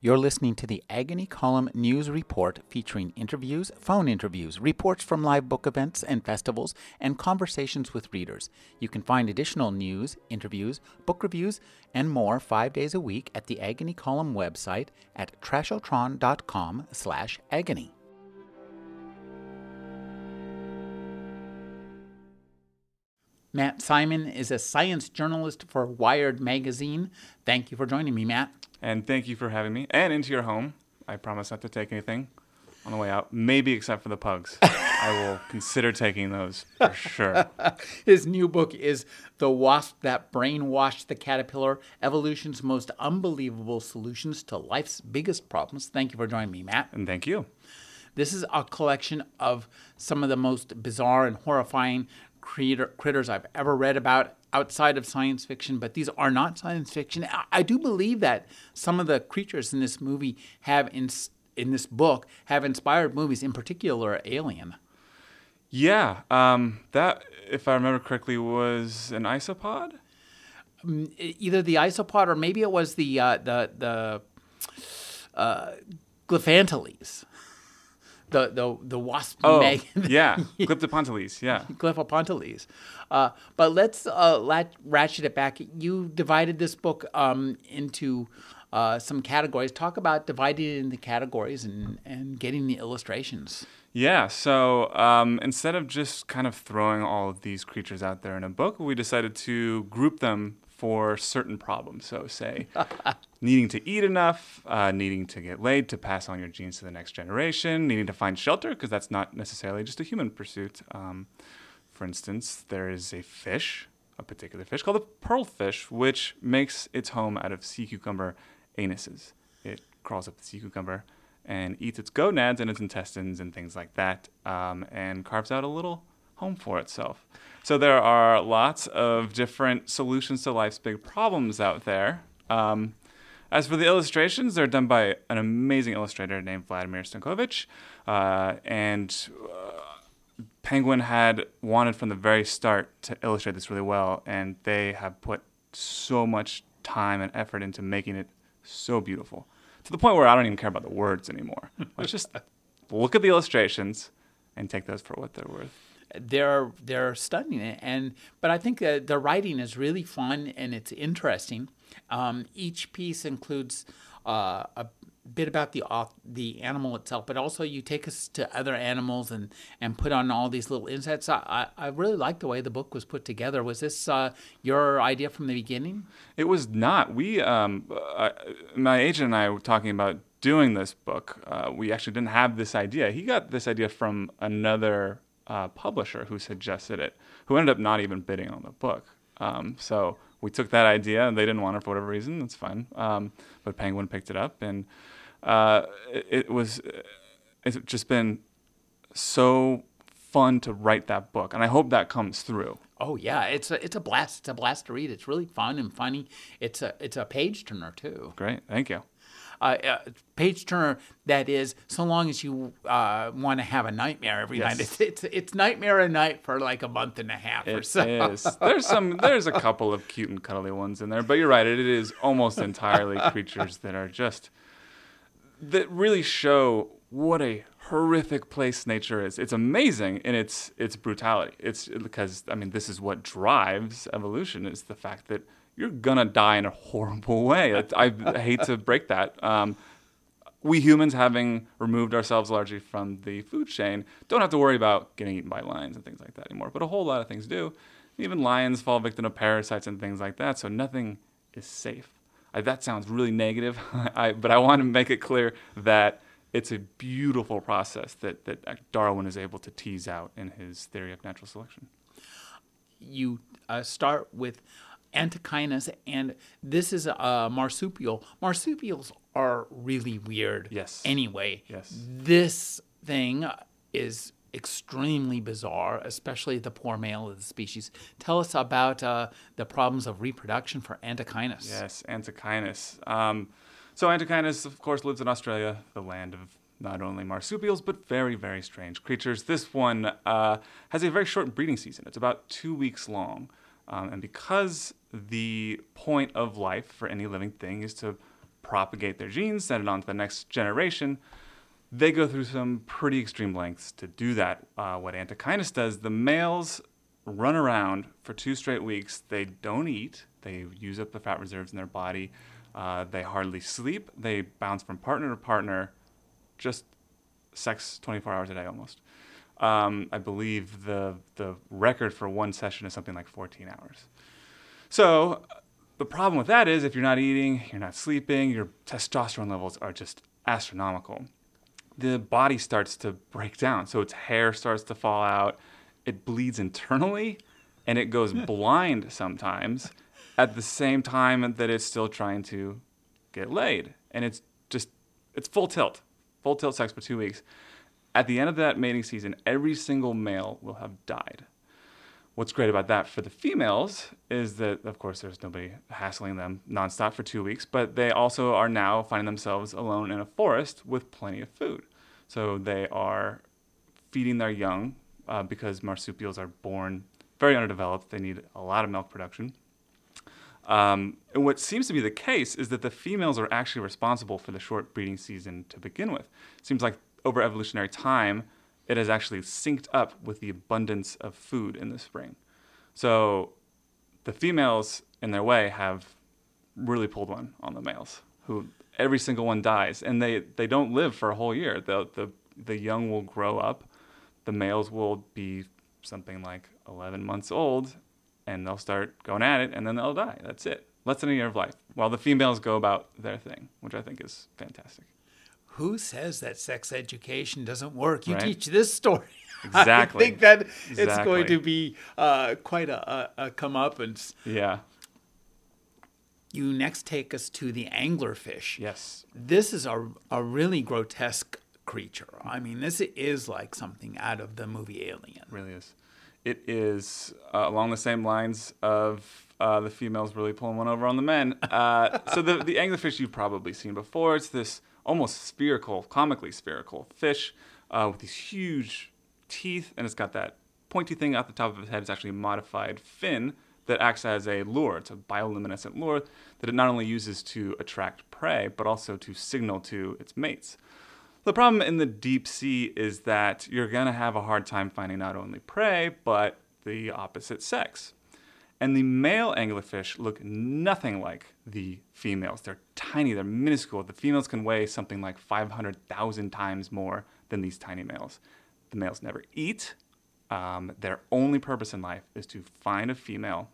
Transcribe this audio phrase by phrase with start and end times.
[0.00, 5.48] You're listening to the Agony Column News Report featuring interviews, phone interviews, reports from live
[5.48, 8.48] book events and festivals, and conversations with readers.
[8.78, 11.60] You can find additional news, interviews, book reviews,
[11.92, 17.92] and more five days a week at the Agony Column website at trashotron.com slash agony.
[23.52, 27.10] Matt Simon is a science journalist for Wired Magazine.
[27.44, 28.67] Thank you for joining me, Matt.
[28.80, 29.86] And thank you for having me.
[29.90, 30.74] And into your home.
[31.06, 32.28] I promise not to take anything
[32.84, 34.58] on the way out, maybe except for the pugs.
[34.62, 37.46] I will consider taking those for sure.
[38.04, 39.04] His new book is
[39.38, 45.86] The Wasp That Brainwashed the Caterpillar Evolution's Most Unbelievable Solutions to Life's Biggest Problems.
[45.86, 46.88] Thank you for joining me, Matt.
[46.92, 47.46] And thank you.
[48.14, 52.08] This is a collection of some of the most bizarre and horrifying
[52.40, 56.92] creator, critters I've ever read about outside of science fiction, but these are not science
[56.92, 57.26] fiction.
[57.30, 61.08] I, I do believe that some of the creatures in this movie have in
[61.56, 64.76] in this book have inspired movies, in particular Alien.
[65.70, 69.92] Yeah, um, that if I remember correctly was an isopod.
[70.82, 74.22] Um, either the isopod or maybe it was the uh, the the
[75.34, 75.72] uh,
[76.28, 77.24] Glyphanteles
[78.30, 79.82] the the the wasp oh, Meg.
[80.08, 81.64] yeah, Glyptapanteles, yeah.
[81.72, 82.66] Glyptapanteles.
[83.10, 85.58] Uh, but let's uh, lat- ratchet it back.
[85.78, 88.28] You divided this book um, into
[88.72, 89.72] uh, some categories.
[89.72, 93.66] Talk about dividing it into categories and, and getting the illustrations.
[93.92, 98.36] Yeah, so um, instead of just kind of throwing all of these creatures out there
[98.36, 102.06] in a book, we decided to group them for certain problems.
[102.06, 102.68] So, say,
[103.40, 106.84] needing to eat enough, uh, needing to get laid to pass on your genes to
[106.84, 110.80] the next generation, needing to find shelter, because that's not necessarily just a human pursuit.
[110.92, 111.26] Um,
[111.92, 113.88] for instance, there is a fish,
[114.20, 118.36] a particular fish called the pearlfish, which makes its home out of sea cucumber
[118.78, 119.32] anuses.
[119.64, 121.04] It crawls up the sea cucumber
[121.44, 125.64] and eats its gonads and its intestines and things like that, um, and carves out
[125.64, 126.04] a little
[126.36, 127.26] home for itself.
[127.68, 132.22] So there are lots of different solutions to life's big problems out there.
[132.48, 132.94] Um,
[133.50, 137.66] as for the illustrations, they're done by an amazing illustrator named Vladimir Stankovic.
[138.06, 139.82] Uh, and uh,
[140.62, 145.20] Penguin had wanted from the very start to illustrate this really well, and they have
[145.20, 145.42] put
[145.74, 148.30] so much time and effort into making it
[148.62, 149.46] so beautiful
[149.84, 151.70] to the point where I don't even care about the words anymore.
[151.98, 152.28] Let's just
[152.90, 154.10] look at the illustrations
[154.56, 155.87] and take those for what they're worth
[156.18, 160.92] they're they're studying it and but I think the writing is really fun and it's
[160.92, 161.68] interesting.
[162.10, 163.84] Um, each piece includes
[164.26, 164.86] uh, a
[165.34, 165.82] bit about the
[166.24, 170.30] the animal itself, but also you take us to other animals and and put on
[170.30, 171.28] all these little insights.
[171.28, 173.62] I, I really like the way the book was put together.
[173.62, 176.06] Was this uh, your idea from the beginning?
[176.36, 177.14] It was not.
[177.14, 178.30] We um, uh,
[178.76, 181.42] my agent and I were talking about doing this book.
[181.46, 183.10] Uh, we actually didn't have this idea.
[183.10, 187.16] He got this idea from another uh, publisher who suggested it,
[187.46, 189.06] who ended up not even bidding on the book.
[189.38, 192.38] Um, so we took that idea, and they didn't want it for whatever reason.
[192.38, 192.86] That's fine.
[192.94, 193.32] Um,
[193.64, 194.84] but Penguin picked it up, and
[195.42, 195.82] uh,
[196.12, 196.80] it, it, was.
[197.64, 198.40] It's just been
[199.14, 202.78] so fun to write that book, and I hope that comes through.
[203.00, 204.40] Oh yeah, it's a it's a blast.
[204.40, 205.10] It's a blast to read.
[205.10, 206.28] It's really fun and funny.
[206.60, 208.32] It's a it's a page turner too.
[208.36, 209.02] Great, thank you
[209.60, 209.98] uh, uh,
[210.36, 214.58] page turner that is so long as you uh, want to have a nightmare every
[214.58, 214.72] yes.
[214.72, 214.80] night.
[214.80, 217.82] It's, it's it's nightmare a night for like a month and a half it or
[217.82, 218.02] so.
[218.02, 218.46] Is.
[218.60, 221.66] There's some there's a couple of cute and cuddly ones in there, but you're right.
[221.66, 224.50] It is almost entirely creatures that are just
[225.60, 229.38] that really show what a horrific place nature is.
[229.38, 231.54] It's amazing in its its brutality.
[231.58, 235.42] It's because I mean this is what drives evolution is the fact that
[235.78, 237.84] you're gonna die in a horrible way.
[237.96, 239.42] I, I hate to break that.
[239.42, 239.76] Um,
[240.60, 245.14] we humans, having removed ourselves largely from the food chain, don't have to worry about
[245.14, 246.70] getting eaten by lions and things like that anymore.
[246.72, 247.72] But a whole lot of things do.
[248.18, 250.58] Even lions fall victim to parasites and things like that.
[250.58, 251.18] So nothing
[251.54, 252.08] is safe.
[252.52, 253.78] I, that sounds really negative,
[254.16, 256.20] I, but I want to make it clear that
[256.52, 261.12] it's a beautiful process that, that Darwin is able to tease out in his theory
[261.12, 261.86] of natural selection.
[262.98, 263.38] You
[263.68, 264.60] uh, start with
[265.14, 268.24] Antechinus, and this is a marsupial.
[268.40, 270.68] Marsupials are really weird.
[270.70, 271.02] Yes.
[271.04, 271.94] Anyway, yes.
[272.06, 273.46] This thing
[273.92, 277.90] is extremely bizarre, especially the poor male of the species.
[278.18, 281.68] Tell us about uh, the problems of reproduction for Antechinus.
[281.68, 282.98] Yes, Antechinus.
[283.06, 283.48] Um,
[283.94, 288.34] so Antechinus, of course, lives in Australia, the land of not only marsupials but very,
[288.36, 289.44] very strange creatures.
[289.44, 290.58] This one uh,
[290.90, 292.04] has a very short breeding season.
[292.06, 293.50] It's about two weeks long.
[293.88, 298.16] Um, and because the point of life for any living thing is to
[298.62, 301.18] propagate their genes, send it on to the next generation.
[301.90, 304.66] They go through some pretty extreme lengths to do that.
[304.76, 306.82] Uh, what Antechinus does, the males
[307.24, 309.22] run around for two straight weeks.
[309.28, 310.26] They don't eat.
[310.42, 312.32] They use up the fat reserves in their body.
[312.74, 314.10] Uh, they hardly sleep.
[314.18, 315.92] They bounce from partner to partner,
[316.58, 316.84] just
[317.54, 319.00] sex 24 hours a day almost.
[319.60, 324.06] Um, I believe the the record for one session is something like 14 hours.
[324.88, 325.42] So
[325.98, 329.76] the problem with that is if you're not eating, you're not sleeping, your testosterone levels
[329.78, 331.24] are just astronomical.
[331.96, 335.58] The body starts to break down, so its hair starts to fall out.
[336.06, 337.38] It bleeds internally,
[337.86, 339.90] and it goes blind sometimes.
[340.38, 342.80] At the same time that it's still trying to
[343.32, 344.88] get laid, and it's just
[345.34, 346.00] it's full tilt,
[346.44, 347.42] full tilt sex for two weeks.
[348.14, 351.44] At the end of that mating season, every single male will have died.
[352.34, 356.60] What's great about that for the females is that, of course, there's nobody hassling them
[356.70, 360.86] nonstop for two weeks, but they also are now finding themselves alone in a forest
[360.86, 361.82] with plenty of food.
[362.28, 363.40] So they are
[364.12, 364.94] feeding their young
[365.28, 367.04] uh, because marsupials are born
[367.40, 368.10] very underdeveloped.
[368.10, 369.52] They need a lot of milk production.
[370.68, 374.38] Um, and what seems to be the case is that the females are actually responsible
[374.38, 376.28] for the short breeding season to begin with.
[376.58, 378.44] It seems like over evolutionary time,
[378.86, 382.36] it has actually synced up with the abundance of food in the spring.
[382.94, 383.52] So
[384.24, 386.06] the females, in their way, have
[386.74, 388.68] really pulled one on the males, who
[388.98, 391.80] every single one dies, and they, they don't live for a whole year.
[391.80, 393.84] The, the, the young will grow up,
[394.46, 395.64] the males will be
[396.02, 397.94] something like 11 months old,
[398.46, 400.38] and they'll start going at it, and then they'll die.
[400.42, 400.86] That's it.
[401.04, 404.02] Less than a year of life, while the females go about their thing, which I
[404.02, 405.04] think is fantastic
[405.78, 408.26] who says that sex education doesn't work?
[408.26, 408.42] You Right.
[408.44, 409.26] teach this story.
[409.64, 410.24] Exactly.
[410.24, 413.00] I think that it's going to be uh, quite a,
[413.38, 414.32] a, a comeuppance.
[414.44, 414.78] Yeah.
[416.52, 418.78] You next take us to the anglerfish.
[418.78, 419.26] Yes.
[419.34, 422.38] This is a, a really grotesque creature.
[422.44, 425.44] I mean, this is like something out of the movie Alien.
[425.50, 425.92] really is.
[426.44, 431.04] It is uh, along the same lines of uh, the females really pulling one over
[431.06, 431.58] on the men.
[431.62, 434.36] Uh, so the the anglerfish you've probably seen before.
[434.36, 437.54] It's this almost spherical, comically spherical fish
[437.90, 439.10] uh, with these huge
[439.48, 440.56] teeth, and it's got that
[440.90, 442.02] pointy thing at the top of its head.
[442.02, 443.54] It's actually a modified fin
[443.86, 444.98] that acts as a lure.
[444.98, 446.22] It's a bioluminescent lure
[446.60, 450.76] that it not only uses to attract prey, but also to signal to its mates.
[451.44, 454.90] The problem in the deep sea is that you're going to have a hard time
[454.90, 458.12] finding not only prey, but the opposite sex.
[458.80, 462.60] And the male anglerfish look nothing like the females.
[462.60, 464.02] They're tiny, they're minuscule.
[464.02, 468.40] The females can weigh something like 500,000 times more than these tiny males.
[468.90, 469.94] The males never eat.
[470.50, 473.68] Um, their only purpose in life is to find a female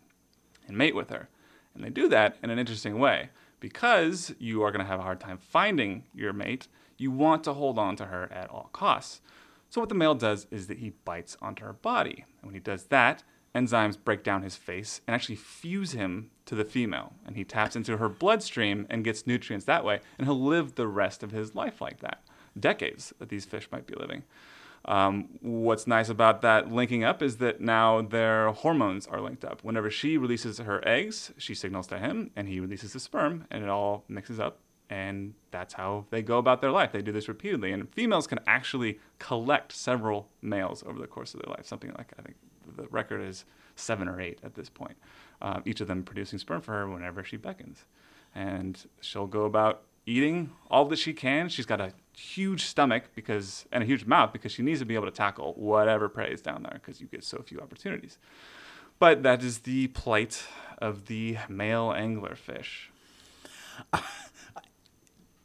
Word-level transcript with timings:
and 0.67 0.77
mate 0.77 0.95
with 0.95 1.09
her. 1.09 1.29
And 1.73 1.83
they 1.83 1.89
do 1.89 2.07
that 2.09 2.37
in 2.43 2.49
an 2.49 2.59
interesting 2.59 2.99
way. 2.99 3.29
Because 3.59 4.33
you 4.37 4.61
are 4.63 4.71
going 4.71 4.83
to 4.83 4.89
have 4.89 4.99
a 4.99 5.03
hard 5.03 5.19
time 5.19 5.37
finding 5.37 6.03
your 6.13 6.33
mate, 6.33 6.67
you 6.97 7.11
want 7.11 7.43
to 7.45 7.53
hold 7.53 7.79
on 7.79 7.95
to 7.95 8.05
her 8.05 8.31
at 8.31 8.49
all 8.49 8.69
costs. 8.73 9.21
So, 9.69 9.81
what 9.81 9.89
the 9.89 9.95
male 9.95 10.15
does 10.15 10.47
is 10.51 10.67
that 10.67 10.77
he 10.77 10.91
bites 11.03 11.35
onto 11.41 11.65
her 11.65 11.73
body. 11.73 12.25
And 12.41 12.49
when 12.49 12.53
he 12.53 12.59
does 12.59 12.85
that, 12.85 13.23
enzymes 13.55 13.97
break 13.97 14.23
down 14.23 14.43
his 14.43 14.55
face 14.55 15.01
and 15.07 15.15
actually 15.15 15.37
fuse 15.37 15.93
him 15.93 16.29
to 16.45 16.55
the 16.55 16.65
female. 16.65 17.13
And 17.25 17.35
he 17.35 17.43
taps 17.43 17.75
into 17.75 17.97
her 17.97 18.09
bloodstream 18.09 18.85
and 18.89 19.03
gets 19.03 19.25
nutrients 19.25 19.65
that 19.65 19.85
way. 19.85 20.01
And 20.17 20.27
he'll 20.27 20.39
live 20.39 20.75
the 20.75 20.87
rest 20.87 21.23
of 21.23 21.31
his 21.31 21.55
life 21.55 21.81
like 21.81 22.01
that. 22.01 22.21
Decades 22.59 23.13
that 23.19 23.29
these 23.29 23.45
fish 23.45 23.67
might 23.71 23.87
be 23.87 23.95
living. 23.95 24.23
Um, 24.85 25.29
what's 25.41 25.87
nice 25.87 26.09
about 26.09 26.41
that 26.41 26.71
linking 26.71 27.03
up 27.03 27.23
is 27.23 27.37
that 27.37 27.59
now 27.59 28.01
their 28.01 28.51
hormones 28.51 29.07
are 29.07 29.19
linked 29.19 29.43
up. 29.43 29.63
Whenever 29.63 29.89
she 29.89 30.17
releases 30.17 30.59
her 30.59 30.87
eggs, 30.87 31.33
she 31.37 31.55
signals 31.55 31.87
to 31.87 31.97
him, 31.97 32.29
and 32.35 32.47
he 32.47 32.59
releases 32.59 32.93
the 32.93 32.99
sperm, 32.99 33.45
and 33.49 33.63
it 33.63 33.69
all 33.69 34.03
mixes 34.07 34.39
up. 34.39 34.59
And 34.87 35.33
that's 35.49 35.73
how 35.73 36.05
they 36.11 36.21
go 36.21 36.37
about 36.37 36.61
their 36.61 36.69
life. 36.69 36.91
They 36.91 37.01
do 37.01 37.11
this 37.11 37.27
repeatedly. 37.27 37.71
And 37.71 37.91
females 37.91 38.27
can 38.27 38.39
actually 38.45 38.99
collect 39.17 39.71
several 39.71 40.29
males 40.43 40.83
over 40.85 40.99
the 40.99 41.07
course 41.07 41.33
of 41.33 41.41
their 41.41 41.51
life. 41.51 41.65
Something 41.65 41.91
like, 41.97 42.13
I 42.19 42.21
think 42.21 42.35
the 42.75 42.87
record 42.87 43.21
is 43.21 43.45
seven 43.75 44.07
or 44.07 44.19
eight 44.21 44.39
at 44.43 44.55
this 44.55 44.69
point. 44.69 44.97
Uh, 45.41 45.61
each 45.65 45.81
of 45.81 45.87
them 45.87 46.03
producing 46.03 46.39
sperm 46.39 46.61
for 46.61 46.71
her 46.71 46.89
whenever 46.89 47.23
she 47.23 47.37
beckons. 47.37 47.85
And 48.33 48.85
she'll 49.01 49.27
go 49.27 49.45
about 49.45 49.83
eating 50.05 50.51
all 50.69 50.85
that 50.85 50.99
she 50.99 51.13
can. 51.13 51.49
She's 51.49 51.65
got 51.65 51.81
a 51.81 51.93
huge 52.15 52.65
stomach 52.65 53.05
because 53.15 53.65
and 53.71 53.83
a 53.83 53.85
huge 53.85 54.05
mouth 54.05 54.31
because 54.31 54.51
she 54.51 54.61
needs 54.61 54.79
to 54.79 54.85
be 54.85 54.95
able 54.95 55.05
to 55.05 55.11
tackle 55.11 55.53
whatever 55.53 56.09
prey 56.09 56.31
is 56.31 56.41
down 56.41 56.63
there 56.63 56.79
because 56.81 57.01
you 57.01 57.07
get 57.07 57.23
so 57.23 57.41
few 57.45 57.59
opportunities. 57.59 58.17
But 58.99 59.23
that 59.23 59.43
is 59.43 59.59
the 59.59 59.87
plight 59.87 60.43
of 60.77 61.07
the 61.07 61.37
male 61.49 61.89
anglerfish. 61.89 62.89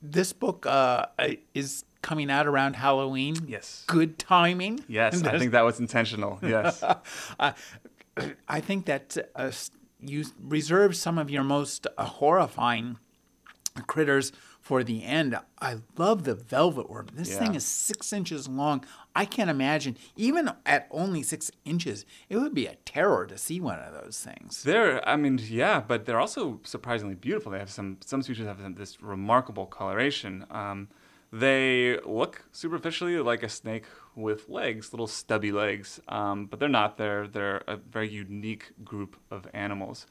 This 0.03 0.33
book 0.33 0.65
uh, 0.65 1.07
is 1.53 1.85
coming 2.03 2.31
out 2.31 2.47
around 2.47 2.77
Halloween. 2.77 3.37
Yes. 3.47 3.85
Good 3.87 4.19
timing. 4.19 4.85
Yes, 4.89 5.23
I 5.23 5.39
think 5.39 5.53
that 5.53 5.65
was 5.65 5.81
intentional. 5.81 6.39
Yes. 6.43 6.83
Uh, 7.39 7.53
I 8.49 8.61
think 8.61 8.87
that 8.87 9.17
uh, 9.35 9.51
you 10.01 10.25
reserve 10.43 10.97
some 10.97 11.17
of 11.17 11.31
your 11.31 11.45
most 11.45 11.87
uh, 11.97 12.05
horrifying 12.05 12.99
critters 13.87 14.33
for 14.61 14.85
the 14.85 15.05
end. 15.05 15.37
I 15.61 15.79
love 15.97 16.25
the 16.25 16.35
velvet 16.35 16.91
worm. 16.91 17.09
This 17.15 17.37
thing 17.37 17.55
is 17.55 17.65
six 17.65 18.13
inches 18.13 18.47
long. 18.47 18.85
I 19.17 19.25
can't 19.25 19.51
imagine, 19.51 19.97
even 20.17 20.51
at 20.67 20.87
only 20.91 21.23
six 21.23 21.51
inches, 21.65 22.05
it 22.29 22.37
would 22.37 22.55
be 22.55 22.67
a 22.67 22.77
terror 22.85 23.27
to 23.27 23.39
see 23.39 23.59
one 23.61 23.79
of 23.79 23.93
those 23.93 24.21
things. 24.21 24.63
They're, 24.63 25.07
I 25.09 25.17
mean, 25.17 25.41
yeah, 25.43 25.81
but 25.81 26.05
they're 26.05 26.21
also 26.21 26.61
surprisingly 26.63 27.15
beautiful. 27.15 27.53
They 27.53 27.59
have 27.59 27.71
some, 27.71 27.99
some 28.05 28.23
species 28.23 28.47
have 28.47 28.77
this 28.77 29.03
remarkable 29.03 29.67
coloration. 29.67 30.45
Um, 30.51 30.89
they 31.33 31.99
look 32.05 32.45
superficially 32.53 33.19
like 33.19 33.43
a 33.43 33.49
snake 33.49 33.85
with 34.17 34.49
legs, 34.49 34.93
little 34.93 35.07
stubby 35.07 35.53
legs, 35.53 36.01
um, 36.09 36.47
but 36.47 36.59
they're 36.59 36.69
not. 36.69 36.97
They're, 36.97 37.29
they're 37.29 37.63
a 37.69 37.77
very 37.77 38.09
unique 38.09 38.73
group 38.85 39.17
of 39.31 39.47
animals. 39.55 40.07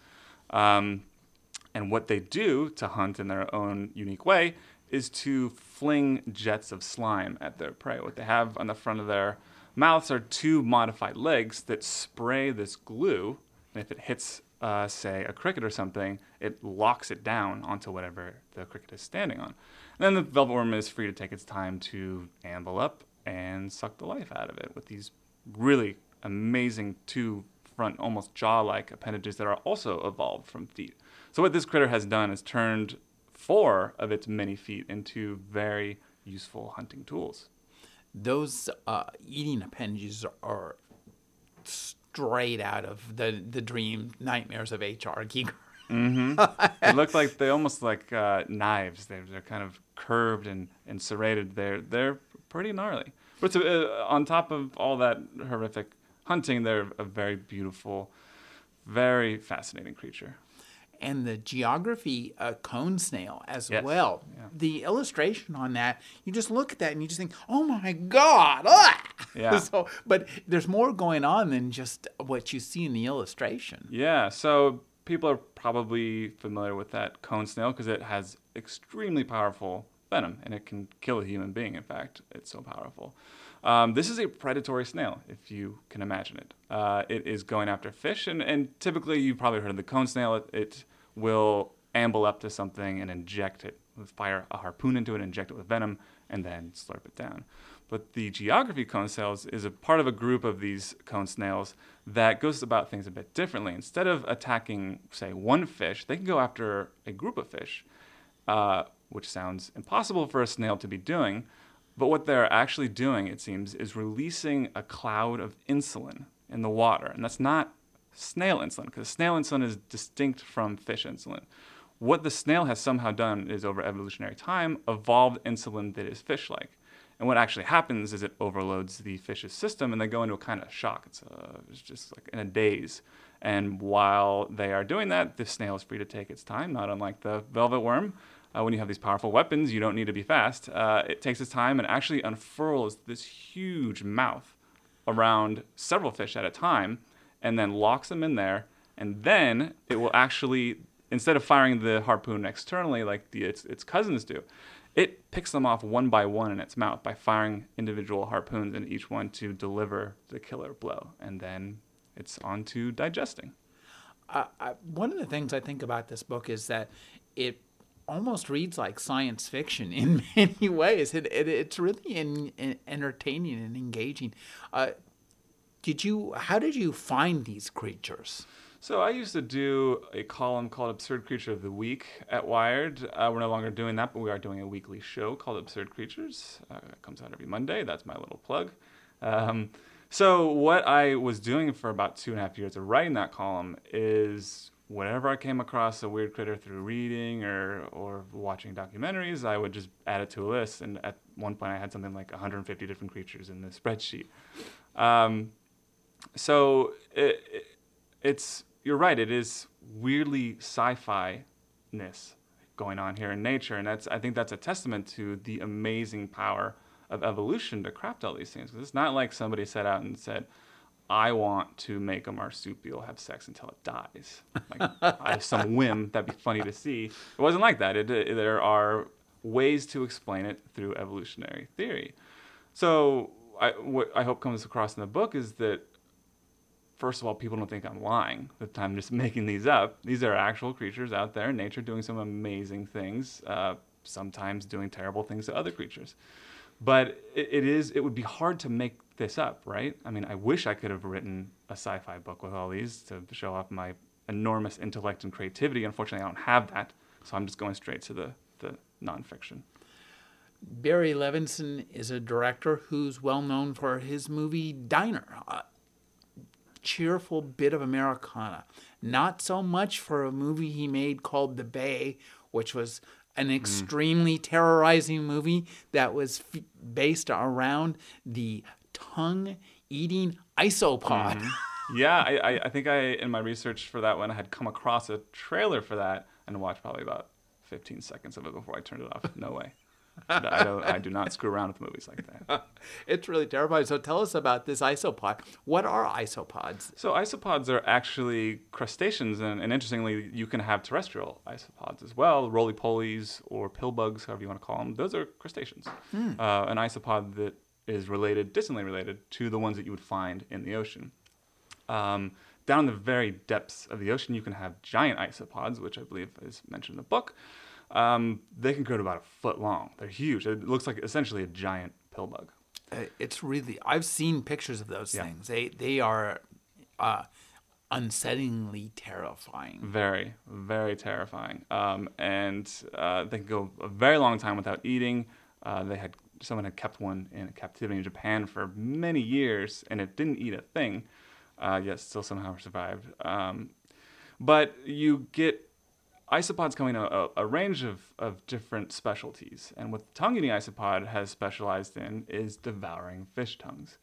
Um, 0.49 1.03
and 1.73 1.91
what 1.91 2.07
they 2.07 2.19
do 2.19 2.69
to 2.71 2.87
hunt 2.87 3.19
in 3.19 3.27
their 3.27 3.53
own 3.53 3.91
unique 3.93 4.25
way 4.25 4.55
is 4.89 5.09
to 5.09 5.49
fling 5.49 6.23
jets 6.31 6.71
of 6.71 6.81
slime 6.81 7.37
at 7.41 7.57
their 7.59 7.71
prey. 7.71 7.99
What 7.99 8.15
they 8.15 8.23
have 8.23 8.57
on 8.57 8.67
the 8.67 8.73
front 8.73 8.99
of 8.99 9.07
their 9.07 9.37
mouths 9.75 10.09
are 10.09 10.19
two 10.19 10.63
modified 10.63 11.15
legs 11.15 11.61
that 11.63 11.83
spray 11.83 12.51
this 12.51 12.75
glue. 12.75 13.37
And 13.73 13.81
if 13.81 13.91
it 13.91 13.99
hits 13.99 14.41
uh, 14.61 14.87
say, 14.87 15.23
a 15.25 15.33
cricket 15.33 15.63
or 15.63 15.69
something, 15.69 16.19
it 16.39 16.63
locks 16.63 17.11
it 17.11 17.23
down 17.23 17.63
onto 17.63 17.91
whatever 17.91 18.35
the 18.55 18.65
cricket 18.65 18.91
is 18.93 19.01
standing 19.01 19.39
on. 19.39 19.53
And 19.99 20.05
then 20.05 20.13
the 20.15 20.21
velvet 20.21 20.53
worm 20.53 20.73
is 20.73 20.87
free 20.87 21.07
to 21.07 21.13
take 21.13 21.33
its 21.33 21.43
time 21.43 21.77
to 21.79 22.29
amble 22.45 22.79
up 22.79 23.03
and 23.25 23.71
suck 23.71 23.97
the 23.97 24.05
life 24.05 24.31
out 24.33 24.49
of 24.49 24.57
it 24.57 24.71
with 24.73 24.85
these 24.85 25.11
really 25.57 25.97
amazing 26.23 26.95
two 27.05 27.43
front, 27.75 27.99
almost 27.99 28.33
jaw-like 28.33 28.91
appendages 28.91 29.35
that 29.37 29.47
are 29.47 29.55
also 29.57 29.99
evolved 30.07 30.47
from 30.47 30.67
feet. 30.67 30.95
So 31.33 31.41
what 31.41 31.53
this 31.53 31.65
critter 31.65 31.89
has 31.89 32.05
done 32.05 32.31
is 32.31 32.41
turned 32.41 32.97
four 33.33 33.93
of 33.99 34.11
its 34.11 34.27
many 34.27 34.55
feet 34.55 34.85
into 34.87 35.39
very 35.49 35.99
useful 36.23 36.73
hunting 36.75 37.03
tools. 37.03 37.49
Those 38.15 38.69
uh, 38.87 39.03
eating 39.25 39.61
appendages 39.61 40.25
are 40.41 40.77
straight 41.63 42.59
out 42.59 42.85
of 42.85 43.17
the 43.17 43.43
the 43.47 43.61
dream 43.61 44.11
nightmares 44.19 44.71
of 44.71 44.81
H.R. 44.81 45.23
Giger. 45.25 45.53
Mm-hmm. 45.89 46.39
they 46.81 46.93
look 46.93 47.13
like 47.13 47.37
they 47.37 47.49
almost 47.49 47.81
like 47.81 48.11
uh, 48.13 48.43
knives. 48.47 49.05
They're 49.07 49.25
they're 49.29 49.41
kind 49.41 49.63
of 49.63 49.79
curved 49.95 50.47
and, 50.47 50.67
and 50.87 51.01
serrated. 51.01 51.55
They're 51.55 51.81
they're 51.81 52.19
pretty 52.49 52.71
gnarly. 52.71 53.11
But 53.41 53.55
uh, 53.55 54.05
on 54.07 54.25
top 54.25 54.51
of 54.51 54.75
all 54.77 54.97
that 54.97 55.17
horrific 55.47 55.91
hunting, 56.25 56.63
they're 56.63 56.87
a 56.97 57.03
very 57.03 57.35
beautiful, 57.35 58.11
very 58.85 59.37
fascinating 59.37 59.95
creature. 59.95 60.35
And 61.01 61.25
the 61.25 61.37
geography 61.37 62.33
uh, 62.37 62.53
cone 62.61 62.99
snail 62.99 63.41
as 63.47 63.69
Yes. 63.69 63.85
well. 63.85 64.21
Yeah. 64.35 64.43
The 64.53 64.83
illustration 64.83 65.55
on 65.55 65.71
that, 65.73 66.01
you 66.25 66.33
just 66.33 66.51
look 66.51 66.73
at 66.73 66.79
that 66.79 66.91
and 66.91 67.01
you 67.01 67.07
just 67.07 67.17
think, 67.19 67.31
"Oh 67.47 67.63
my 67.63 67.93
God!" 67.93 68.65
Ah! 68.67 69.01
Yeah. 69.33 69.59
so, 69.69 69.87
but 70.05 70.27
there's 70.45 70.67
more 70.67 70.91
going 70.91 71.23
on 71.23 71.51
than 71.51 71.71
just 71.71 72.07
what 72.17 72.51
you 72.51 72.59
see 72.59 72.83
in 72.83 72.91
the 72.91 73.05
illustration. 73.05 73.87
Yeah, 73.89 74.27
so 74.27 74.81
people 75.09 75.27
are 75.27 75.37
probably 75.37 76.29
familiar 76.29 76.75
with 76.75 76.91
that 76.91 77.19
cone 77.23 77.47
snail 77.47 77.71
because 77.71 77.87
it 77.87 78.03
has 78.03 78.37
extremely 78.55 79.23
powerful 79.23 79.87
venom 80.11 80.37
and 80.43 80.53
it 80.53 80.67
can 80.67 80.87
kill 81.01 81.19
a 81.19 81.25
human 81.25 81.51
being. 81.51 81.73
In 81.73 81.81
fact, 81.81 82.21
it's 82.29 82.51
so 82.51 82.61
powerful. 82.61 83.15
Um, 83.63 83.95
this 83.95 84.07
is 84.07 84.19
a 84.19 84.27
predatory 84.27 84.85
snail, 84.85 85.19
if 85.27 85.49
you 85.49 85.79
can 85.89 86.03
imagine 86.03 86.37
it. 86.37 86.53
Uh, 86.69 87.03
it 87.09 87.25
is 87.25 87.41
going 87.41 87.69
after 87.69 87.91
fish, 87.91 88.27
and, 88.27 88.39
and 88.39 88.79
typically 88.79 89.19
you've 89.19 89.39
probably 89.39 89.61
heard 89.61 89.71
of 89.71 89.77
the 89.77 89.83
cone 89.83 90.05
snail. 90.05 90.35
It, 90.35 90.49
it 90.53 90.83
will 91.15 91.73
amble 91.95 92.23
up 92.23 92.39
to 92.41 92.49
something 92.51 93.01
and 93.01 93.09
inject 93.09 93.65
it, 93.65 93.79
fire 94.05 94.45
a 94.51 94.57
harpoon 94.57 94.95
into 94.95 95.15
it, 95.15 95.21
inject 95.21 95.49
it 95.49 95.55
with 95.55 95.67
venom, 95.67 95.97
and 96.29 96.45
then 96.45 96.71
slurp 96.75 97.03
it 97.05 97.15
down. 97.15 97.45
But 97.89 98.13
the 98.13 98.29
geography 98.29 98.85
cone 98.85 99.09
snails 99.09 99.47
is 99.47 99.65
a 99.65 99.71
part 99.71 99.99
of 99.99 100.05
a 100.05 100.11
group 100.11 100.43
of 100.43 100.59
these 100.59 100.95
cone 101.05 101.25
snails 101.25 101.73
that 102.05 102.39
goes 102.39 102.61
about 102.61 102.89
things 102.89 103.07
a 103.07 103.11
bit 103.11 103.33
differently. 103.33 103.73
Instead 103.73 104.05
of 104.05 104.23
attacking, 104.27 104.99
say, 105.11 105.33
one 105.33 105.65
fish, 105.65 106.05
they 106.05 106.15
can 106.15 106.25
go 106.25 106.39
after 106.39 106.91
a 107.07 107.11
group 107.11 107.37
of 107.37 107.47
fish, 107.47 107.83
uh, 108.47 108.83
which 109.09 109.27
sounds 109.27 109.71
impossible 109.75 110.27
for 110.27 110.43
a 110.43 110.47
snail 110.47 110.77
to 110.77 110.87
be 110.87 110.97
doing. 110.97 111.45
But 111.97 112.07
what 112.07 112.27
they're 112.27 112.51
actually 112.53 112.89
doing, 112.89 113.27
it 113.27 113.41
seems, 113.41 113.73
is 113.73 113.95
releasing 113.95 114.69
a 114.75 114.83
cloud 114.83 115.39
of 115.39 115.57
insulin 115.67 116.25
in 116.47 116.61
the 116.61 116.69
water. 116.69 117.07
And 117.07 117.23
that's 117.23 117.39
not 117.39 117.73
snail 118.13 118.59
insulin, 118.59 118.85
because 118.85 119.07
snail 119.07 119.35
insulin 119.35 119.63
is 119.63 119.77
distinct 119.77 120.41
from 120.41 120.77
fish 120.77 121.05
insulin. 121.05 121.41
What 121.97 122.23
the 122.23 122.31
snail 122.31 122.65
has 122.65 122.79
somehow 122.79 123.11
done 123.11 123.49
is, 123.49 123.65
over 123.65 123.81
evolutionary 123.81 124.35
time, 124.35 124.77
evolved 124.87 125.43
insulin 125.43 125.95
that 125.95 126.05
is 126.05 126.21
fish 126.21 126.49
like. 126.49 126.69
And 127.19 127.27
what 127.27 127.37
actually 127.37 127.65
happens 127.65 128.13
is 128.13 128.23
it 128.23 128.33
overloads 128.39 128.99
the 128.99 129.17
fish's 129.17 129.51
system 129.51 129.91
and 129.91 130.01
they 130.01 130.07
go 130.07 130.23
into 130.23 130.35
a 130.35 130.37
kind 130.37 130.61
of 130.61 130.71
shock. 130.71 131.03
It's, 131.05 131.21
uh, 131.23 131.59
it's 131.69 131.81
just 131.81 132.15
like 132.15 132.29
in 132.31 132.39
a 132.39 132.45
daze. 132.45 133.01
And 133.41 133.81
while 133.81 134.47
they 134.49 134.71
are 134.71 134.83
doing 134.83 135.09
that, 135.09 135.37
the 135.37 135.45
snail 135.45 135.75
is 135.75 135.83
free 135.83 135.97
to 135.97 136.05
take 136.05 136.29
its 136.29 136.43
time, 136.43 136.71
not 136.71 136.89
unlike 136.89 137.21
the 137.21 137.43
velvet 137.51 137.81
worm. 137.81 138.13
Uh, 138.55 138.63
when 138.63 138.73
you 138.73 138.79
have 138.79 138.87
these 138.87 138.97
powerful 138.97 139.31
weapons, 139.31 139.73
you 139.73 139.79
don't 139.79 139.95
need 139.95 140.07
to 140.07 140.13
be 140.13 140.23
fast. 140.23 140.69
Uh, 140.69 141.03
it 141.07 141.21
takes 141.21 141.39
its 141.39 141.51
time 141.51 141.77
and 141.77 141.87
actually 141.87 142.21
unfurls 142.21 142.97
this 143.05 143.23
huge 143.23 144.03
mouth 144.03 144.55
around 145.07 145.63
several 145.75 146.11
fish 146.11 146.35
at 146.35 146.45
a 146.45 146.49
time 146.49 146.99
and 147.41 147.59
then 147.59 147.73
locks 147.73 148.09
them 148.09 148.23
in 148.23 148.35
there. 148.35 148.65
And 148.97 149.23
then 149.23 149.73
it 149.87 149.97
will 149.97 150.11
actually, 150.13 150.77
instead 151.11 151.35
of 151.35 151.43
firing 151.43 151.81
the 151.81 152.01
harpoon 152.01 152.45
externally 152.45 153.03
like 153.03 153.31
the, 153.31 153.43
its, 153.43 153.65
its 153.65 153.83
cousins 153.83 154.23
do, 154.23 154.43
it 154.99 155.31
picks 155.31 155.53
them 155.53 155.65
off 155.65 155.81
one 155.81 156.09
by 156.09 156.25
one 156.25 156.51
in 156.51 156.59
its 156.59 156.75
mouth 156.75 157.01
by 157.03 157.13
firing 157.13 157.65
individual 157.77 158.25
harpoons 158.25 158.75
in 158.75 158.85
each 158.85 159.09
one 159.09 159.29
to 159.29 159.53
deliver 159.53 160.15
the 160.27 160.39
killer 160.41 160.73
blow. 160.73 161.11
And 161.21 161.39
then 161.39 161.79
it's 162.17 162.37
on 162.43 162.65
to 162.65 162.91
digesting. 162.91 163.53
uh, 164.29 164.45
I, 164.59 164.73
one 164.93 165.13
of 165.13 165.17
the 165.17 165.25
things 165.25 165.53
I 165.53 165.61
think 165.61 165.81
about 165.83 166.09
this 166.09 166.21
book 166.23 166.49
is 166.49 166.67
that 166.67 166.89
it 167.37 167.61
almost 168.09 168.49
reads 168.49 168.77
like 168.77 168.99
science 168.99 169.47
fiction 169.47 169.93
in 170.03 170.21
many 170.35 170.67
ways. 170.67 171.13
It, 171.13 171.27
it, 171.31 171.47
it's 171.47 171.79
really 171.79 172.03
in, 172.03 172.51
in 172.57 172.77
entertaining 172.85 173.63
and 173.63 173.77
engaging. 173.77 174.33
Uh, 174.73 174.89
did 175.81 176.03
you? 176.03 176.33
How 176.35 176.59
did 176.59 176.75
you 176.75 176.91
find 176.91 177.45
these 177.45 177.69
creatures? 177.69 178.45
So 178.81 179.01
I 179.01 179.09
used 179.09 179.33
to 179.33 179.41
do 179.41 180.01
a 180.13 180.23
column 180.23 180.69
called 180.69 180.91
Absurd 180.91 181.25
Creature 181.25 181.51
of 181.51 181.61
the 181.61 181.71
Week 181.71 182.05
at 182.29 182.47
Wired. 182.47 183.03
Uh, 183.11 183.29
we're 183.33 183.41
no 183.41 183.49
longer 183.49 183.69
doing 183.69 183.97
that, 183.97 184.13
but 184.13 184.21
we 184.21 184.29
are 184.29 184.39
doing 184.39 184.61
a 184.61 184.67
weekly 184.67 185.01
show 185.01 185.35
called 185.35 185.57
Absurd 185.57 185.89
Creatures. 185.89 186.59
Uh, 186.71 186.79
it 186.87 187.01
comes 187.01 187.21
out 187.21 187.31
every 187.33 187.45
Monday. 187.45 187.83
That's 187.83 188.05
my 188.05 188.15
little 188.15 188.37
plug. 188.37 188.71
Um, 189.21 189.71
so 190.09 190.53
what 190.53 190.87
I 190.87 191.15
was 191.15 191.41
doing 191.41 191.73
for 191.73 191.89
about 191.89 192.15
two 192.15 192.31
and 192.31 192.39
a 192.39 192.43
half 192.43 192.57
years 192.57 192.77
of 192.77 192.87
writing 192.87 193.13
that 193.15 193.33
column 193.33 193.75
is 193.91 194.71
whenever 194.87 195.27
I 195.27 195.35
came 195.35 195.59
across 195.59 196.01
a 196.01 196.07
weird 196.07 196.33
critter 196.33 196.55
through 196.55 196.81
reading 196.81 197.43
or, 197.43 197.81
or 197.91 198.23
watching 198.31 198.73
documentaries, 198.73 199.43
I 199.43 199.57
would 199.57 199.73
just 199.73 199.89
add 200.07 200.21
it 200.21 200.29
to 200.31 200.47
a 200.47 200.49
list. 200.49 200.79
And 200.79 201.03
at 201.03 201.17
one 201.35 201.55
point, 201.55 201.73
I 201.73 201.77
had 201.77 201.91
something 201.91 202.13
like 202.13 202.31
150 202.31 202.87
different 202.87 203.11
creatures 203.11 203.49
in 203.49 203.61
the 203.61 203.67
spreadsheet. 203.67 204.27
Um, 204.95 205.51
so 206.37 206.93
it, 207.13 207.43
it, 207.51 207.65
it's 208.23 208.63
you're 208.83 208.97
right. 208.97 209.17
It 209.19 209.31
is 209.31 209.67
weirdly 209.95 210.55
sci-fi 210.59 211.43
ness 211.91 212.35
going 212.77 212.99
on 212.99 213.15
here 213.17 213.31
in 213.31 213.41
nature, 213.41 213.75
and 213.75 213.85
that's 213.87 214.07
I 214.07 214.19
think 214.19 214.35
that's 214.35 214.51
a 214.51 214.57
testament 214.57 215.07
to 215.09 215.35
the 215.37 215.59
amazing 215.59 216.27
power 216.29 216.75
of 217.09 217.23
evolution 217.23 217.83
to 217.83 217.91
craft 217.91 218.23
all 218.23 218.35
these 218.35 218.51
things. 218.51 218.71
'Cause 218.71 218.81
it's 218.81 218.93
not 218.93 219.13
like 219.13 219.33
somebody 219.33 219.65
set 219.65 219.85
out 219.85 220.01
and 220.01 220.17
said, 220.17 220.45
"I 221.09 221.31
want 221.31 221.75
to 221.79 221.99
make 221.99 222.27
a 222.27 222.31
marsupial 222.31 223.01
have 223.01 223.19
sex 223.19 223.47
until 223.47 223.69
it 223.69 223.83
dies." 223.83 224.43
Like 224.71 224.91
out 225.01 225.37
of 225.37 225.43
some 225.43 225.75
whim, 225.75 226.09
that'd 226.13 226.33
be 226.33 226.41
funny 226.41 226.61
to 226.61 226.71
see. 226.71 227.05
It 227.05 227.41
wasn't 227.41 227.61
like 227.61 227.79
that. 227.79 227.95
It, 227.97 228.09
it- 228.09 228.35
there 228.35 228.61
are 228.61 229.07
ways 229.43 229.85
to 229.87 230.03
explain 230.03 230.45
it 230.45 230.61
through 230.73 230.93
evolutionary 230.95 231.67
theory. 231.77 232.13
So 232.73 233.31
I, 233.59 233.71
what 233.71 234.11
I 234.15 234.23
hope 234.23 234.39
comes 234.41 234.63
across 234.65 234.95
in 234.95 235.01
the 235.01 235.07
book 235.07 235.33
is 235.35 235.53
that 235.53 235.81
first 236.99 237.21
of 237.21 237.27
all, 237.27 237.33
people 237.33 237.57
don't 237.57 237.69
think 237.69 237.85
I'm 237.85 238.03
lying, 238.03 238.49
that 238.59 238.77
I'm 238.77 238.95
just 238.95 239.11
making 239.23 239.47
these 239.47 239.65
up. 239.65 239.97
These 240.03 240.23
are 240.23 240.35
actual 240.35 240.73
creatures 240.73 241.11
out 241.11 241.33
there 241.33 241.49
in 241.49 241.57
nature 241.57 241.81
doing 241.81 242.01
some 242.01 242.19
amazing 242.19 242.85
things, 242.85 243.41
uh, 243.47 243.75
sometimes 244.03 244.65
doing 244.65 244.89
terrible 244.89 245.23
things 245.23 245.47
to 245.47 245.55
other 245.55 245.71
creatures. 245.71 246.15
But 246.81 247.21
it, 247.33 247.49
it 247.51 247.65
is, 247.65 247.91
it 247.91 248.01
would 248.01 248.15
be 248.15 248.21
hard 248.21 248.59
to 248.59 248.69
make 248.69 248.99
this 249.17 249.37
up, 249.37 249.61
right? 249.65 249.95
I 250.05 250.11
mean, 250.11 250.25
I 250.25 250.35
wish 250.35 250.67
I 250.67 250.73
could 250.73 250.91
have 250.91 251.03
written 251.03 251.51
a 251.69 251.73
sci 251.73 251.97
fi 251.99 252.19
book 252.19 252.43
with 252.43 252.53
all 252.53 252.69
these 252.69 253.01
to 253.03 253.23
show 253.31 253.53
off 253.53 253.71
my 253.71 253.93
enormous 254.27 254.77
intellect 254.77 255.23
and 255.23 255.33
creativity. 255.33 255.83
Unfortunately, 255.83 256.23
I 256.23 256.27
don't 256.27 256.43
have 256.43 256.71
that. 256.73 256.93
So 257.23 257.35
I'm 257.35 257.45
just 257.45 257.57
going 257.57 257.73
straight 257.73 258.01
to 258.03 258.13
the, 258.13 258.31
the 258.59 258.75
nonfiction. 259.03 259.63
Barry 260.61 261.13
Levinson 261.13 261.85
is 261.93 262.11
a 262.11 262.19
director 262.19 262.81
who's 262.87 263.23
well 263.23 263.41
known 263.41 263.73
for 263.73 263.99
his 263.99 264.29
movie 264.29 264.73
Diner, 264.73 265.25
a 265.47 265.63
cheerful 266.81 267.41
bit 267.41 267.73
of 267.73 267.81
Americana. 267.81 268.65
Not 269.01 269.41
so 269.41 269.61
much 269.63 269.99
for 269.99 270.25
a 270.25 270.31
movie 270.31 270.71
he 270.71 270.87
made 270.87 271.23
called 271.23 271.57
The 271.57 271.63
Bay, 271.63 272.17
which 272.51 272.73
was 272.73 273.01
an 273.35 273.47
mm-hmm. 273.47 273.55
extremely 273.55 274.37
terrorizing 274.37 275.23
movie 275.23 275.65
that 275.91 276.13
was 276.13 276.43
f- 276.53 276.61
based 276.93 277.29
around 277.29 277.97
the 278.25 278.63
tongue 278.93 279.55
eating 279.89 280.37
isopod. 280.57 281.37
Mm-hmm. 281.37 281.47
yeah, 281.97 282.17
I, 282.17 282.37
I, 282.37 282.59
I 282.65 282.69
think 282.69 282.87
I 282.87 282.99
in 283.13 283.31
my 283.31 283.39
research 283.39 283.87
for 283.87 284.01
that 284.01 284.17
one 284.17 284.31
I 284.31 284.33
had 284.33 284.51
come 284.51 284.67
across 284.67 285.09
a 285.09 285.19
trailer 285.31 285.81
for 285.81 285.95
that 285.95 286.27
and 286.47 286.59
watched 286.59 286.81
probably 286.81 287.03
about 287.03 287.29
15 287.63 288.01
seconds 288.01 288.37
of 288.37 288.45
it 288.45 288.53
before 288.53 288.77
I 288.77 288.81
turned 288.81 289.03
it 289.03 289.15
off. 289.15 289.23
No 289.35 289.51
way. 289.51 289.73
I 290.27 290.63
don't. 290.63 290.83
I 290.83 290.97
do 290.99 291.09
not 291.09 291.31
screw 291.33 291.49
around 291.49 291.69
with 291.69 291.81
movies 291.81 292.07
like 292.07 292.25
that. 292.27 292.67
It's 293.07 293.27
really 293.27 293.45
terrifying. 293.45 293.85
So 293.85 293.97
tell 293.97 294.21
us 294.21 294.33
about 294.33 294.65
this 294.65 294.81
isopod. 294.81 295.41
What 295.65 295.85
are 295.85 296.05
isopods? 296.05 296.91
So 296.95 297.11
isopods 297.13 297.67
are 297.69 297.83
actually 297.85 298.61
crustaceans, 298.71 299.39
and, 299.39 299.61
and 299.61 299.73
interestingly, 299.73 300.29
you 300.33 300.47
can 300.47 300.59
have 300.59 300.81
terrestrial 300.81 301.41
isopods 301.47 302.03
as 302.03 302.15
well, 302.15 302.49
roly-polies 302.49 303.41
or 303.47 303.69
pillbugs, 303.69 304.25
however 304.25 304.41
you 304.41 304.47
want 304.47 304.61
to 304.61 304.65
call 304.65 304.77
them. 304.77 304.93
Those 304.95 305.13
are 305.13 305.25
crustaceans. 305.25 305.87
Uh, 306.39 306.65
an 306.67 306.77
isopod 306.77 307.35
that 307.35 307.53
is 307.87 308.07
related, 308.07 308.53
distantly 308.53 308.83
related, 308.83 309.29
to 309.31 309.49
the 309.49 309.59
ones 309.59 309.75
that 309.77 309.85
you 309.85 309.91
would 309.91 309.99
find 309.99 310.45
in 310.49 310.63
the 310.63 310.75
ocean. 310.75 311.11
Um, 311.89 312.31
down 312.65 312.81
in 312.81 312.85
the 312.85 312.91
very 312.91 313.31
depths 313.31 313.87
of 313.87 313.99
the 313.99 314.11
ocean, 314.11 314.35
you 314.35 314.41
can 314.43 314.53
have 314.53 314.79
giant 314.83 315.19
isopods, 315.19 315.79
which 315.79 315.97
I 315.97 316.03
believe 316.03 316.29
is 316.43 316.61
mentioned 316.69 316.93
in 316.93 316.97
the 316.97 317.09
book. 317.09 317.33
Um, 317.91 318.41
they 318.57 318.73
can 318.73 318.83
grow 318.83 318.97
to 318.97 319.01
about 319.01 319.17
a 319.17 319.27
foot 319.41 319.59
long. 319.59 319.91
They're 319.97 320.07
huge. 320.07 320.45
It 320.45 320.67
looks 320.67 320.85
like 320.87 320.99
essentially 320.99 321.43
a 321.43 321.47
giant 321.47 321.93
pill 322.13 322.27
bug. 322.27 322.51
Uh, 322.91 323.05
It's 323.19 323.43
really 323.43 323.79
I've 323.85 324.05
seen 324.05 324.43
pictures 324.43 324.81
of 324.81 324.87
those 324.87 325.13
Yeah. 325.15 325.23
things. 325.23 325.47
They 325.47 325.69
they 325.69 325.99
are 325.99 326.41
uh, 326.99 327.23
unsettlingly 327.91 328.91
terrifying. 328.95 329.79
Very, 329.81 330.33
very 330.47 330.95
terrifying. 330.95 331.65
Um, 331.71 332.09
and 332.17 332.71
uh, 332.93 333.23
they 333.25 333.37
can 333.37 333.47
go 333.47 333.71
a 333.81 333.87
very 333.87 334.17
long 334.17 334.37
time 334.37 334.55
without 334.57 334.79
eating. 334.83 335.25
Uh, 335.63 335.83
they 335.83 335.97
had 335.97 336.15
someone 336.41 336.65
had 336.65 336.75
kept 336.77 337.01
one 337.01 337.27
in 337.33 337.49
captivity 337.49 337.97
in 337.97 338.03
Japan 338.03 338.45
for 338.45 338.67
many 338.75 339.19
years, 339.19 339.83
and 339.89 339.99
it 339.99 340.15
didn't 340.15 340.37
eat 340.37 340.53
a 340.53 340.61
thing. 340.61 341.03
Uh, 341.57 341.81
yet 341.83 341.99
still 341.99 342.23
somehow 342.23 342.55
survived. 342.57 343.05
Um, 343.25 343.71
but 344.39 344.73
you 344.85 345.27
get 345.33 345.68
isopods 346.31 346.75
coming 346.75 346.95
in 346.95 347.01
a, 347.01 347.27
a 347.37 347.45
range 347.45 347.83
of, 347.83 348.01
of 348.19 348.45
different 348.45 348.91
specialties. 348.91 349.73
And 349.77 349.91
what 349.91 350.01
the 350.01 350.13
tongue 350.13 350.37
eating 350.37 350.51
isopod 350.51 351.07
has 351.07 351.29
specialized 351.29 351.97
in 351.97 352.25
is 352.27 352.57
devouring 352.57 353.27
fish 353.33 353.57
tongues. 353.57 353.97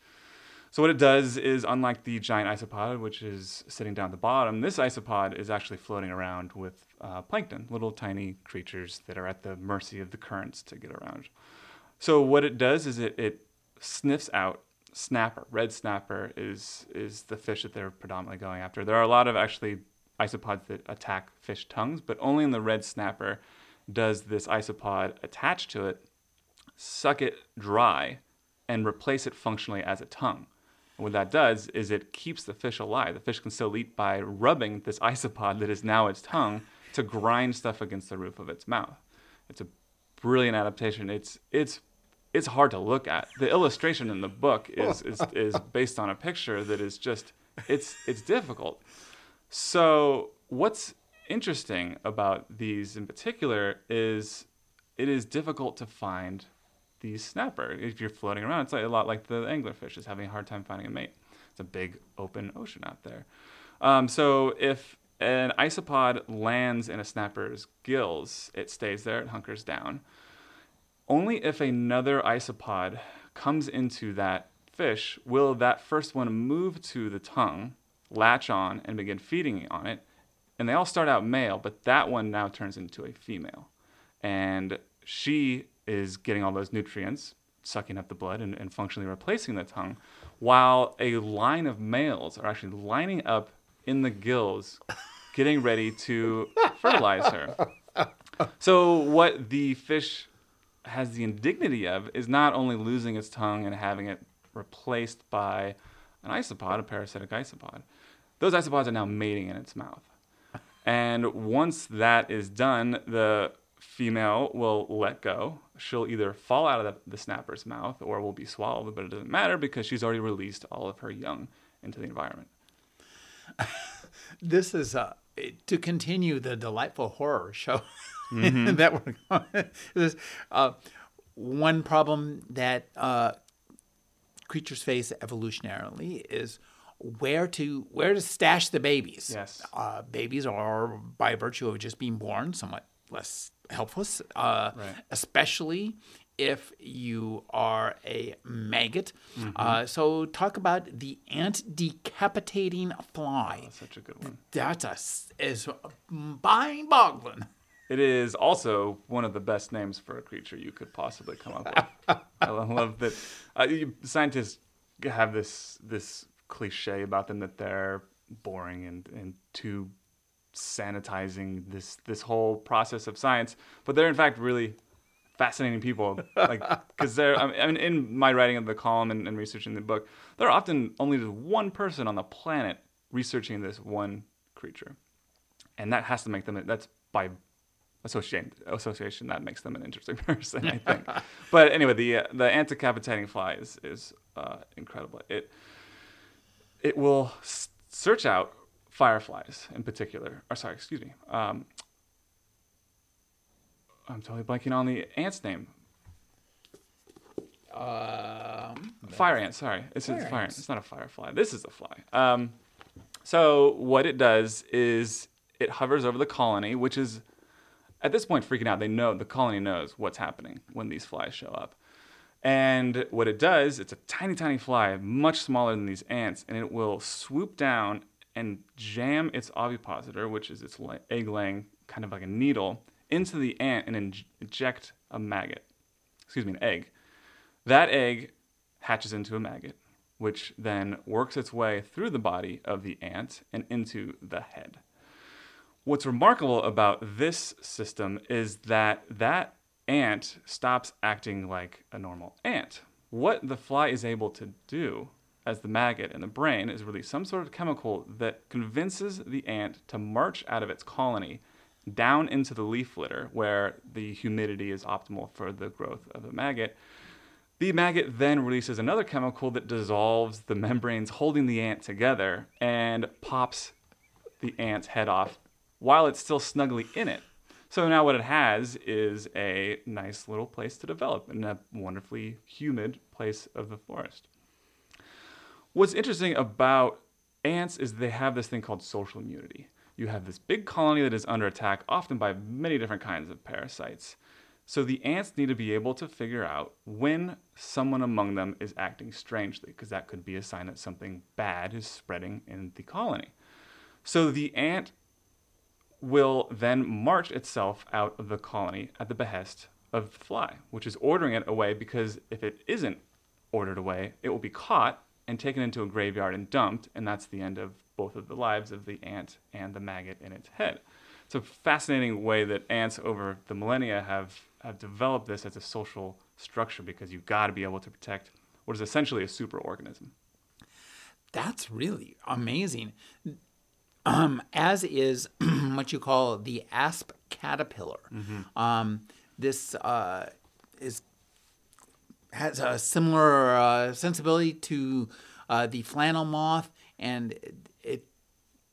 So 0.71 0.83
what 0.83 0.91
it 0.91 0.99
does 0.99 1.37
is, 1.37 1.65
unlike 1.67 2.05
the 2.05 2.19
giant 2.19 2.49
isopod, 2.49 3.01
which 3.01 3.23
is 3.23 3.65
sitting 3.69 3.95
down 3.95 4.07
at 4.07 4.11
the 4.11 4.17
bottom, 4.17 4.61
this 4.61 4.77
isopod 4.77 5.39
is 5.39 5.49
actually 5.49 5.79
floating 5.79 6.11
around 6.11 6.53
with 6.53 6.87
uh, 7.01 7.23
plankton, 7.23 7.67
little 7.71 7.93
tiny 7.93 8.37
creatures 8.45 9.03
that 9.07 9.17
are 9.17 9.27
at 9.27 9.43
the 9.43 9.57
mercy 9.57 10.01
of 10.01 10.11
the 10.11 10.17
currents 10.17 10.63
to 10.65 10.77
get 10.77 10.91
around. 10.91 11.29
So 11.99 12.21
what 12.21 12.45
it 12.45 12.59
does 12.59 12.87
is 12.87 12.99
it, 12.99 13.15
it 13.19 13.47
sniffs 13.81 14.29
out 14.35 14.63
snapper. 14.93 15.47
Red 15.51 15.73
snapper 15.73 16.33
is 16.37 16.87
is 16.95 17.23
the 17.25 17.37
fish 17.37 17.63
that 17.63 17.73
they're 17.73 17.91
predominantly 17.91 18.39
going 18.39 18.61
after. 18.61 18.85
There 18.85 18.97
are 18.97 19.03
a 19.03 19.09
lot 19.09 19.29
of 19.29 19.37
actually 19.37 19.79
isopods 20.19 20.67
that 20.67 20.83
attack 20.89 21.31
fish 21.41 21.69
tongues, 21.69 22.01
but 22.01 22.19
only 22.21 22.45
in 22.45 22.51
the 22.51 22.61
red 22.61 22.85
snapper 22.85 23.41
does 23.93 24.23
this 24.23 24.47
isopod 24.47 25.15
attach 25.23 25.69
to 25.69 25.87
it, 25.87 26.05
suck 26.77 27.23
it 27.23 27.37
dry, 27.59 28.19
and 28.69 28.87
replace 28.87 29.27
it 29.27 29.35
functionally 29.35 29.83
as 29.83 30.01
a 30.01 30.07
tongue. 30.07 30.47
And 30.97 31.05
what 31.05 31.13
that 31.13 31.31
does 31.31 31.69
is 31.69 31.91
it 31.91 32.13
keeps 32.13 32.45
the 32.45 32.55
fish 32.55 32.79
alive. 32.79 33.15
The 33.15 33.21
fish 33.21 33.41
can 33.41 33.51
still 33.51 33.77
eat 33.77 33.97
by 33.97 34.21
rubbing 34.21 34.81
this 34.81 34.99
isopod 35.01 35.61
that 35.61 35.71
is 35.71 35.85
now 35.85 36.07
its 36.09 36.23
tongue 36.23 36.63
to 36.95 37.03
grind 37.03 37.55
stuff 37.55 37.81
against 37.81 38.09
the 38.09 38.19
roof 38.19 38.39
of 38.39 38.49
its 38.49 38.67
mouth. 38.67 38.99
It's 39.49 39.61
a 39.61 39.67
brilliant 40.21 40.57
adaptation. 40.57 41.11
It's 41.11 41.39
it's 41.53 41.81
it's 42.33 42.49
hard 42.49 42.71
to 42.73 42.79
look 42.79 43.07
at. 43.07 43.29
The 43.39 43.51
illustration 43.51 44.11
in 44.11 44.21
the 44.21 44.29
book 44.29 44.71
is 44.71 45.03
is, 45.03 45.21
is 45.33 45.57
based 45.73 45.99
on 45.99 46.11
a 46.11 46.15
picture 46.15 46.65
that 46.65 46.81
is 46.81 46.99
just 46.99 47.33
it's 47.69 47.97
it's 48.07 48.23
difficult. 48.23 48.83
So 49.49 50.31
what's 50.49 50.95
interesting 51.29 51.97
about 52.05 52.47
these 52.59 52.97
in 52.97 53.07
particular 53.07 53.81
is 53.89 54.47
it 54.97 55.09
is 55.09 55.25
difficult 55.25 55.77
to 55.79 55.87
find 55.87 56.45
these 57.01 57.25
snapper. 57.25 57.73
If 57.73 58.01
you're 58.01 58.11
floating 58.11 58.45
around, 58.45 58.63
it's 58.63 58.73
a 58.73 58.87
lot 58.89 59.07
like 59.07 59.27
the 59.27 59.45
anglerfish 59.45 59.99
is 59.99 60.07
having 60.07 60.27
a 60.27 60.31
hard 60.31 60.47
time 60.47 60.65
finding 60.65 60.87
a 60.87 60.91
mate. 60.91 61.15
It's 61.51 61.61
a 61.61 61.65
big 61.65 61.99
open 62.19 62.53
ocean 62.57 62.83
out 62.85 63.03
there. 63.03 63.27
Um, 63.81 64.09
so 64.09 64.55
if 64.59 64.97
an 65.21 65.53
isopod 65.59 66.23
lands 66.29 66.89
in 66.89 67.01
a 67.01 67.05
snapper's 67.05 67.67
gills, 67.83 68.51
it 68.55 68.71
stays 68.71 69.05
there, 69.05 69.21
it 69.21 69.29
hunkers 69.29 69.65
down. 69.65 70.01
Only 71.09 71.45
if 71.45 71.61
another 71.61 72.21
isopod 72.23 72.99
comes 73.35 73.69
into 73.69 74.13
that 74.15 74.51
fish 74.73 75.19
will 75.25 75.55
that 75.55 75.81
first 75.81 76.15
one 76.15 76.33
move 76.33 76.83
to 76.83 77.09
the 77.09 77.19
tongue, 77.19 77.75
latch 78.11 78.51
on, 78.51 78.81
and 78.85 78.97
begin 78.97 79.19
feeding 79.19 79.67
on 79.71 79.87
it. 79.87 80.03
And 80.59 80.69
they 80.69 80.73
all 80.73 80.87
start 80.87 81.09
out 81.09 81.25
male, 81.25 81.59
but 81.59 81.85
that 81.85 82.09
one 82.09 82.31
now 82.31 82.49
turns 82.49 82.77
into 82.77 83.05
a 83.05 83.13
female. 83.13 83.69
And 84.23 84.79
she 85.05 85.67
is 85.87 86.17
getting 86.17 86.43
all 86.43 86.53
those 86.53 86.73
nutrients, 86.73 87.35
sucking 87.63 87.99
up 87.99 88.09
the 88.09 88.15
blood 88.15 88.41
and, 88.41 88.55
and 88.55 88.73
functionally 88.73 89.09
replacing 89.09 89.55
the 89.55 89.65
tongue, 89.65 89.97
while 90.39 90.97
a 90.99 91.17
line 91.19 91.67
of 91.67 91.81
males 91.81 92.39
are 92.39 92.47
actually 92.47 92.73
lining 92.73 93.27
up 93.27 93.51
in 93.85 94.03
the 94.03 94.11
gills, 94.11 94.81
getting 95.35 95.63
ready 95.63 95.91
to 95.91 96.49
fertilize 96.81 97.27
her. 97.33 97.55
So, 98.59 98.97
what 98.97 99.51
the 99.51 99.75
fish 99.75 100.29
has 100.85 101.13
the 101.13 101.25
indignity 101.25 101.87
of 101.87 102.11
is 102.15 102.29
not 102.29 102.55
only 102.55 102.77
losing 102.77 103.17
its 103.17 103.29
tongue 103.29 103.67
and 103.67 103.75
having 103.75 104.07
it 104.07 104.21
replaced 104.55 105.29
by 105.31 105.75
an 106.23 106.31
isopod, 106.31 106.79
a 106.79 106.83
parasitic 106.83 107.31
isopod. 107.31 107.83
Those 108.39 108.53
isopods 108.53 108.87
are 108.87 108.93
now 108.93 109.05
mating 109.05 109.49
in 109.49 109.57
its 109.57 109.75
mouth. 109.75 110.03
And 110.85 111.35
once 111.35 111.87
that 111.87 112.31
is 112.31 112.49
done, 112.49 113.01
the 113.07 113.53
female 113.81 114.51
will 114.55 114.87
let 114.89 115.21
go. 115.21 115.59
She'll 115.77 116.07
either 116.07 116.33
fall 116.33 116.69
out 116.69 116.85
of 116.85 116.95
the, 116.95 117.01
the 117.11 117.17
snapper's 117.17 117.67
mouth 117.67 118.01
or 118.01 118.21
will 118.21 118.33
be 118.33 118.45
swallowed, 118.45 118.95
but 118.95 119.05
it 119.05 119.11
doesn't 119.11 119.31
matter 119.31 119.57
because 119.57 119.87
she's 119.87 120.05
already 120.05 120.21
released 120.21 120.65
all 120.71 120.89
of 120.89 121.01
her 121.01 121.11
young 121.11 121.49
into 121.83 121.99
the 121.99 122.05
environment. 122.05 122.49
This 124.43 124.75
is 124.75 124.95
uh, 124.95 125.15
to 125.67 125.79
continue 125.79 126.41
the 126.41 126.57
delightful 126.57 127.09
horror 127.09 127.53
show 127.53 127.83
that 128.33 128.93
we're 128.93 129.15
going. 129.31 129.71
This, 129.95 130.17
uh, 130.51 130.73
one 131.35 131.83
problem 131.83 132.43
that 132.51 132.89
uh, 132.97 133.33
creatures 134.49 134.83
face 134.83 135.13
evolutionarily 135.21 136.25
is 136.31 136.59
where 136.99 137.47
to 137.49 137.87
where 137.91 138.15
to 138.15 138.21
stash 138.21 138.69
the 138.71 138.81
babies. 138.81 139.31
Yes. 139.35 139.63
uh, 139.73 140.03
babies 140.03 140.47
are 140.47 140.99
by 141.19 141.35
virtue 141.35 141.69
of 141.69 141.79
just 141.79 141.99
being 141.99 142.17
born 142.17 142.53
somewhat 142.53 142.87
less 143.11 143.51
helpless, 143.71 144.23
uh, 144.35 144.71
Right. 144.77 144.95
especially 145.11 145.97
if 146.39 146.73
you 146.79 147.45
are 147.51 147.97
a 148.05 148.35
maggot. 148.45 149.13
Mm-hmm. 149.39 149.51
Uh, 149.57 149.87
so 149.87 150.27
talk 150.27 150.57
about 150.57 150.99
the 150.99 151.19
ant 151.29 151.75
decapitating 151.77 152.93
fly. 153.15 153.61
That's 153.63 153.79
such 153.79 153.97
a 153.97 154.01
good 154.01 154.23
one. 154.23 154.39
That's 154.51 154.85
a 154.85 154.91
s- 154.91 155.29
is 155.39 155.69
mind 156.09 156.89
boggling. 156.91 157.47
It 157.89 158.01
is 158.01 158.35
also 158.35 158.99
one 159.07 159.25
of 159.25 159.33
the 159.33 159.41
best 159.41 159.71
names 159.73 159.99
for 159.99 160.19
a 160.19 160.23
creature 160.23 160.57
you 160.57 160.73
could 160.73 160.93
possibly 160.93 161.37
come 161.37 161.53
up 161.55 161.65
with. 162.09 162.19
I 162.41 162.51
lo- 162.51 162.67
love 162.67 162.99
that 162.99 163.15
uh, 163.55 163.67
you, 163.69 163.95
scientists 164.03 164.59
have 165.05 165.33
this 165.33 165.79
this 165.83 166.27
cliche 166.49 167.03
about 167.03 167.27
them 167.29 167.41
that 167.41 167.59
they're 167.59 168.03
boring 168.43 168.87
and, 168.87 169.09
and 169.15 169.35
too 169.53 169.91
sanitizing 170.55 171.65
this 171.71 171.97
this 172.07 172.23
whole 172.23 172.57
process 172.57 173.07
of 173.07 173.19
science, 173.19 173.57
but 173.85 173.95
they're 173.95 174.09
in 174.09 174.15
fact 174.15 174.39
really 174.39 174.75
fascinating 175.39 175.81
people. 175.81 176.21
Like 176.37 176.63
because 176.89 177.15
they're 177.15 177.37
I 177.37 177.67
mean- 177.67 177.77
in 177.77 178.17
my 178.17 178.33
writing 178.33 178.57
of 178.57 178.67
the 178.67 178.75
column 178.75 179.11
and, 179.11 179.29
and 179.29 179.37
researching 179.37 179.75
the 179.75 179.81
book, 179.81 180.09
there 180.39 180.49
are 180.49 180.53
often 180.53 180.95
only 180.99 181.19
just 181.19 181.31
one 181.31 181.71
person 181.71 182.09
on 182.09 182.15
the 182.15 182.23
planet 182.23 182.79
researching 183.13 183.61
this 183.61 183.79
one 183.79 184.25
creature, 184.55 184.97
and 185.79 185.93
that 185.93 186.05
has 186.05 186.25
to 186.25 186.31
make 186.31 186.45
them 186.45 186.63
that's 186.67 186.89
by 187.13 187.31
association 188.05 188.53
association 188.67 189.27
that 189.27 189.43
makes 189.43 189.61
them 189.63 189.77
an 189.77 189.85
interesting 189.85 190.17
person, 190.31 190.67
I 190.69 190.79
think. 190.79 191.07
but 191.51 191.73
anyway, 191.73 191.93
the 191.93 192.17
uh, 192.19 192.23
the 192.33 192.45
anticapitating 192.45 193.27
fly 193.27 193.55
is 193.55 193.79
is 193.83 194.13
uh, 194.37 194.59
incredible. 194.77 195.21
It 195.29 195.51
it 196.87 196.97
will 196.97 197.33
s- 197.43 197.69
search 197.89 198.25
out 198.25 198.53
fireflies 198.91 199.67
in 199.75 199.83
particular. 199.83 200.43
Or 200.51 200.57
sorry, 200.57 200.75
excuse 200.75 201.01
me. 201.01 201.13
Um, 201.29 201.65
I'm 204.09 204.23
totally 204.23 204.45
blanking 204.45 204.73
on 204.73 204.87
the 204.87 205.07
ant's 205.19 205.43
name. 205.43 205.67
Um, 207.75 208.95
Fire 209.11 209.37
ant. 209.37 209.55
Sorry, 209.55 209.85
it's, 209.95 210.07
Fire 210.07 210.21
fire 210.31 210.43
ant. 210.43 210.57
It's 210.57 210.69
not 210.69 210.79
a 210.79 210.83
firefly. 210.83 211.33
This 211.33 211.53
is 211.53 211.65
a 211.65 211.71
fly. 211.71 211.95
Um, 212.13 212.53
so 213.23 213.73
what 213.73 214.07
it 214.07 214.17
does 214.17 214.63
is 214.73 215.29
it 215.59 215.69
hovers 215.71 216.05
over 216.05 216.17
the 216.17 216.25
colony, 216.27 216.75
which 216.75 216.97
is 216.97 217.21
at 218.03 218.13
this 218.13 218.25
point 218.25 218.49
freaking 218.49 218.67
out. 218.69 218.79
They 218.79 218.89
know 218.89 219.13
the 219.15 219.25
colony 219.25 219.61
knows 219.61 219.99
what's 219.99 220.19
happening 220.19 220.61
when 220.73 220.89
these 220.89 221.05
flies 221.05 221.35
show 221.35 221.49
up. 221.49 221.75
And 222.47 223.07
what 223.11 223.27
it 223.27 223.41
does, 223.41 223.81
it's 223.81 223.93
a 223.93 223.97
tiny, 224.07 224.37
tiny 224.37 224.57
fly, 224.57 224.97
much 224.99 225.41
smaller 225.41 225.73
than 225.73 225.85
these 225.85 226.03
ants, 226.03 226.45
and 226.47 226.57
it 226.57 226.71
will 226.71 227.01
swoop 227.01 227.57
down 227.57 228.05
and 228.37 228.59
jam 228.77 229.33
its 229.35 229.51
ovipositor, 229.57 230.29
which 230.29 230.49
is 230.49 230.63
its 230.63 230.79
egg 231.11 231.27
laying 231.27 231.67
kind 231.89 232.05
of 232.05 232.13
like 232.13 232.23
a 232.23 232.27
needle, 232.29 232.85
into 233.11 233.37
the 233.37 233.61
ant 233.61 233.89
and 233.89 233.97
inj- 233.97 234.27
inject 234.41 234.93
a 235.11 235.19
maggot. 235.19 235.65
Excuse 236.23 236.47
me, 236.47 236.53
an 236.53 236.63
egg. 236.63 236.93
That 237.65 237.89
egg 237.89 238.31
hatches 238.79 239.13
into 239.13 239.35
a 239.35 239.41
maggot, 239.41 239.77
which 240.19 240.55
then 240.57 240.99
works 241.05 241.37
its 241.37 241.53
way 241.53 241.81
through 241.81 242.11
the 242.11 242.21
body 242.21 242.61
of 242.65 242.85
the 242.85 242.97
ant 243.03 243.43
and 243.53 243.65
into 243.69 244.13
the 244.23 244.43
head. 244.43 244.79
What's 245.83 246.07
remarkable 246.07 246.63
about 246.63 247.19
this 247.19 247.57
system 247.61 248.21
is 248.31 248.59
that 248.59 249.03
that 249.11 249.57
ant 249.89 250.39
stops 250.45 250.93
acting 251.03 251.49
like 251.49 251.85
a 251.93 251.99
normal 251.99 252.37
ant. 252.45 252.83
What 253.11 253.47
the 253.47 253.57
fly 253.57 253.89
is 253.89 254.05
able 254.05 254.31
to 254.31 254.53
do 254.67 255.09
as 255.47 255.61
the 255.61 255.69
maggot 255.69 256.13
in 256.13 256.21
the 256.21 256.27
brain 256.27 256.69
is 256.69 256.83
release 256.83 257.09
some 257.09 257.25
sort 257.25 257.43
of 257.43 257.53
chemical 257.53 258.05
that 258.19 258.49
convinces 258.49 259.23
the 259.27 259.47
ant 259.47 259.87
to 259.89 259.99
march 259.99 260.45
out 260.49 260.63
of 260.63 260.71
its 260.71 260.83
colony 260.83 261.41
down 261.95 262.29
into 262.29 262.53
the 262.53 262.63
leaf 262.63 262.97
litter 262.97 263.31
where 263.33 263.77
the 263.93 264.13
humidity 264.13 264.73
is 264.73 264.85
optimal 264.85 265.31
for 265.33 265.53
the 265.53 265.69
growth 265.69 266.09
of 266.13 266.25
the 266.25 266.33
maggot. 266.33 266.77
The 267.59 267.73
maggot 267.73 268.19
then 268.19 268.45
releases 268.45 268.79
another 268.79 269.05
chemical 269.05 269.51
that 269.53 269.69
dissolves 269.69 270.41
the 270.41 270.57
membranes 270.57 271.11
holding 271.11 271.47
the 271.47 271.61
ant 271.61 271.83
together 271.83 272.49
and 272.61 273.09
pops 273.21 273.73
the 274.41 274.55
ant's 274.59 274.89
head 274.89 275.09
off 275.09 275.39
while 275.79 276.07
it's 276.07 276.21
still 276.21 276.41
snugly 276.41 276.87
in 276.95 277.09
it. 277.09 277.23
So 277.77 277.87
now 277.91 278.05
what 278.05 278.15
it 278.15 278.23
has 278.23 278.77
is 278.87 279.29
a 279.37 279.81
nice 279.85 280.29
little 280.29 280.47
place 280.47 280.79
to 280.79 280.87
develop 280.87 281.29
in 281.31 281.45
a 281.45 281.59
wonderfully 281.75 282.39
humid 282.47 283.01
place 283.15 283.49
of 283.55 283.69
the 283.69 283.77
forest. 283.77 284.29
What's 285.75 285.93
interesting 285.93 286.35
about 286.37 287.03
ants 287.45 287.77
is 287.77 287.93
they 287.93 288.09
have 288.09 288.35
this 288.35 288.47
thing 288.47 288.63
called 288.63 288.83
social 288.83 289.21
immunity. 289.21 289.69
You 289.95 290.07
have 290.07 290.25
this 290.25 290.39
big 290.39 290.65
colony 290.65 291.03
that 291.03 291.13
is 291.13 291.27
under 291.29 291.47
attack, 291.47 291.85
often 291.87 292.17
by 292.17 292.33
many 292.33 292.79
different 292.79 293.03
kinds 293.03 293.31
of 293.31 293.45
parasites. 293.45 294.17
So 294.65 294.83
the 294.83 295.05
ants 295.05 295.35
need 295.37 295.51
to 295.51 295.55
be 295.55 295.75
able 295.75 295.93
to 295.97 296.09
figure 296.09 296.47
out 296.47 296.73
when 296.87 297.37
someone 297.57 298.01
among 298.01 298.37
them 298.37 298.57
is 298.59 298.73
acting 298.79 299.13
strangely, 299.13 299.73
because 299.73 299.91
that 299.91 300.09
could 300.09 300.25
be 300.25 300.37
a 300.37 300.43
sign 300.43 300.69
that 300.69 300.79
something 300.79 301.21
bad 301.37 301.75
is 301.75 301.87
spreading 301.87 302.41
in 302.47 302.73
the 302.75 302.83
colony. 302.83 303.35
So 304.03 304.31
the 304.31 304.55
ant 304.55 304.93
will 306.01 306.49
then 306.51 306.87
march 306.87 307.31
itself 307.31 307.85
out 307.93 308.15
of 308.19 308.29
the 308.29 308.39
colony 308.39 308.91
at 309.01 309.09
the 309.09 309.15
behest 309.15 309.69
of 309.93 310.13
the 310.13 310.25
fly, 310.25 310.57
which 310.71 310.87
is 310.87 310.97
ordering 310.97 311.33
it 311.35 311.45
away 311.47 311.73
because 311.73 312.21
if 312.31 312.43
it 312.43 312.63
isn't 312.67 312.99
ordered 313.53 313.79
away, 313.79 314.13
it 314.23 314.29
will 314.29 314.39
be 314.39 314.51
caught 314.51 315.03
and 315.27 315.41
taken 315.41 315.63
into 315.63 315.83
a 315.83 315.87
graveyard 315.87 316.35
and 316.35 316.51
dumped, 316.51 316.89
and 316.95 317.07
that's 317.07 317.27
the 317.27 317.41
end 317.41 317.59
of 317.59 317.73
both 317.97 318.15
of 318.15 318.29
the 318.29 318.37
lives 318.37 318.73
of 318.73 318.85
the 318.85 318.99
ant 319.03 319.39
and 319.53 319.75
the 319.75 319.81
maggot 319.81 320.19
in 320.21 320.33
its 320.33 320.49
head. 320.51 320.81
It's 321.25 321.35
a 321.35 321.41
fascinating 321.41 322.23
way 322.23 322.45
that 322.45 322.63
ants 322.71 323.01
over 323.03 323.39
the 323.49 323.55
millennia 323.55 324.05
have, 324.07 324.39
have 324.61 324.79
developed 324.79 325.27
this 325.27 325.45
as 325.45 325.57
a 325.57 325.61
social 325.61 326.19
structure 326.37 326.83
because 326.83 327.13
you've 327.13 327.27
got 327.27 327.49
to 327.49 327.53
be 327.53 327.65
able 327.65 327.81
to 327.81 327.91
protect 327.91 328.31
what 328.65 328.77
is 328.77 328.81
essentially 328.81 329.25
a 329.25 329.27
superorganism. 329.27 330.11
That's 331.33 331.71
really 331.71 332.17
amazing. 332.27 332.93
Um, 334.07 334.41
as 334.53 334.85
is 334.85 335.29
what 335.75 335.93
you 335.93 335.99
call 335.99 336.39
the 336.39 336.65
asp 336.71 337.13
caterpillar. 337.29 338.01
Mm-hmm. 338.13 338.59
Um, 338.59 339.01
this 339.39 339.75
uh, 339.75 340.31
is 340.81 341.03
has 342.33 342.61
a 342.61 342.79
similar 342.79 343.57
uh, 343.57 343.93
sensibility 343.93 344.53
to 344.53 345.09
uh, 345.49 345.67
the 345.67 345.83
flannel 345.83 346.25
moth, 346.25 346.71
and 346.99 347.33
it, 347.33 347.55
it 347.83 348.07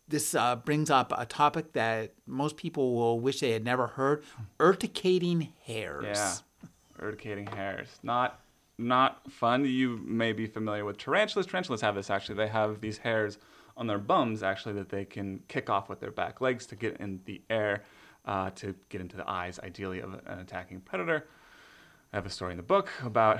this 0.08 0.36
uh, 0.36 0.56
brings 0.56 0.90
up 0.90 1.14
a 1.18 1.26
topic 1.26 1.74
that 1.74 2.14
most 2.28 2.58
people 2.58 2.94
will 2.94 3.20
wish 3.20 3.40
they 3.40 3.52
had 3.52 3.64
never 3.64 3.88
heard: 3.88 4.24
urticating 4.60 5.50
hairs. 5.64 6.06
Yeah, 6.06 6.70
urticating 7.00 7.48
hairs. 7.48 7.88
Not 8.04 8.40
not 8.78 9.32
fun. 9.32 9.66
You 9.66 10.00
may 10.04 10.34
be 10.34 10.46
familiar 10.46 10.86
with 10.86 10.98
tarantulas. 10.98 11.48
Tarantulas 11.48 11.82
have 11.82 11.96
this 11.96 12.10
actually. 12.10 12.36
They 12.36 12.48
have 12.48 12.82
these 12.82 13.00
hairs 13.00 13.38
on 13.76 13.88
their 13.88 13.98
bums 13.98 14.44
actually 14.44 14.74
that 14.76 14.90
they 14.90 15.06
can 15.06 15.42
kick 15.48 15.70
off 15.70 15.90
with 15.90 16.00
their 16.00 16.12
back 16.12 16.42
legs 16.42 16.66
to 16.68 16.76
get 16.76 16.98
in 16.98 17.20
the 17.26 17.42
air 17.50 17.84
uh, 18.26 18.50
to 18.52 18.76
get 18.90 19.02
into 19.02 19.18
the 19.18 19.30
eyes, 19.30 19.60
ideally, 19.64 20.00
of 20.00 20.14
an 20.14 20.40
attacking 20.40 20.80
predator. 20.82 21.28
I 22.12 22.18
have 22.18 22.26
a 22.26 22.30
story 22.30 22.52
in 22.52 22.58
the 22.58 22.64
book 22.64 22.90
about 23.04 23.40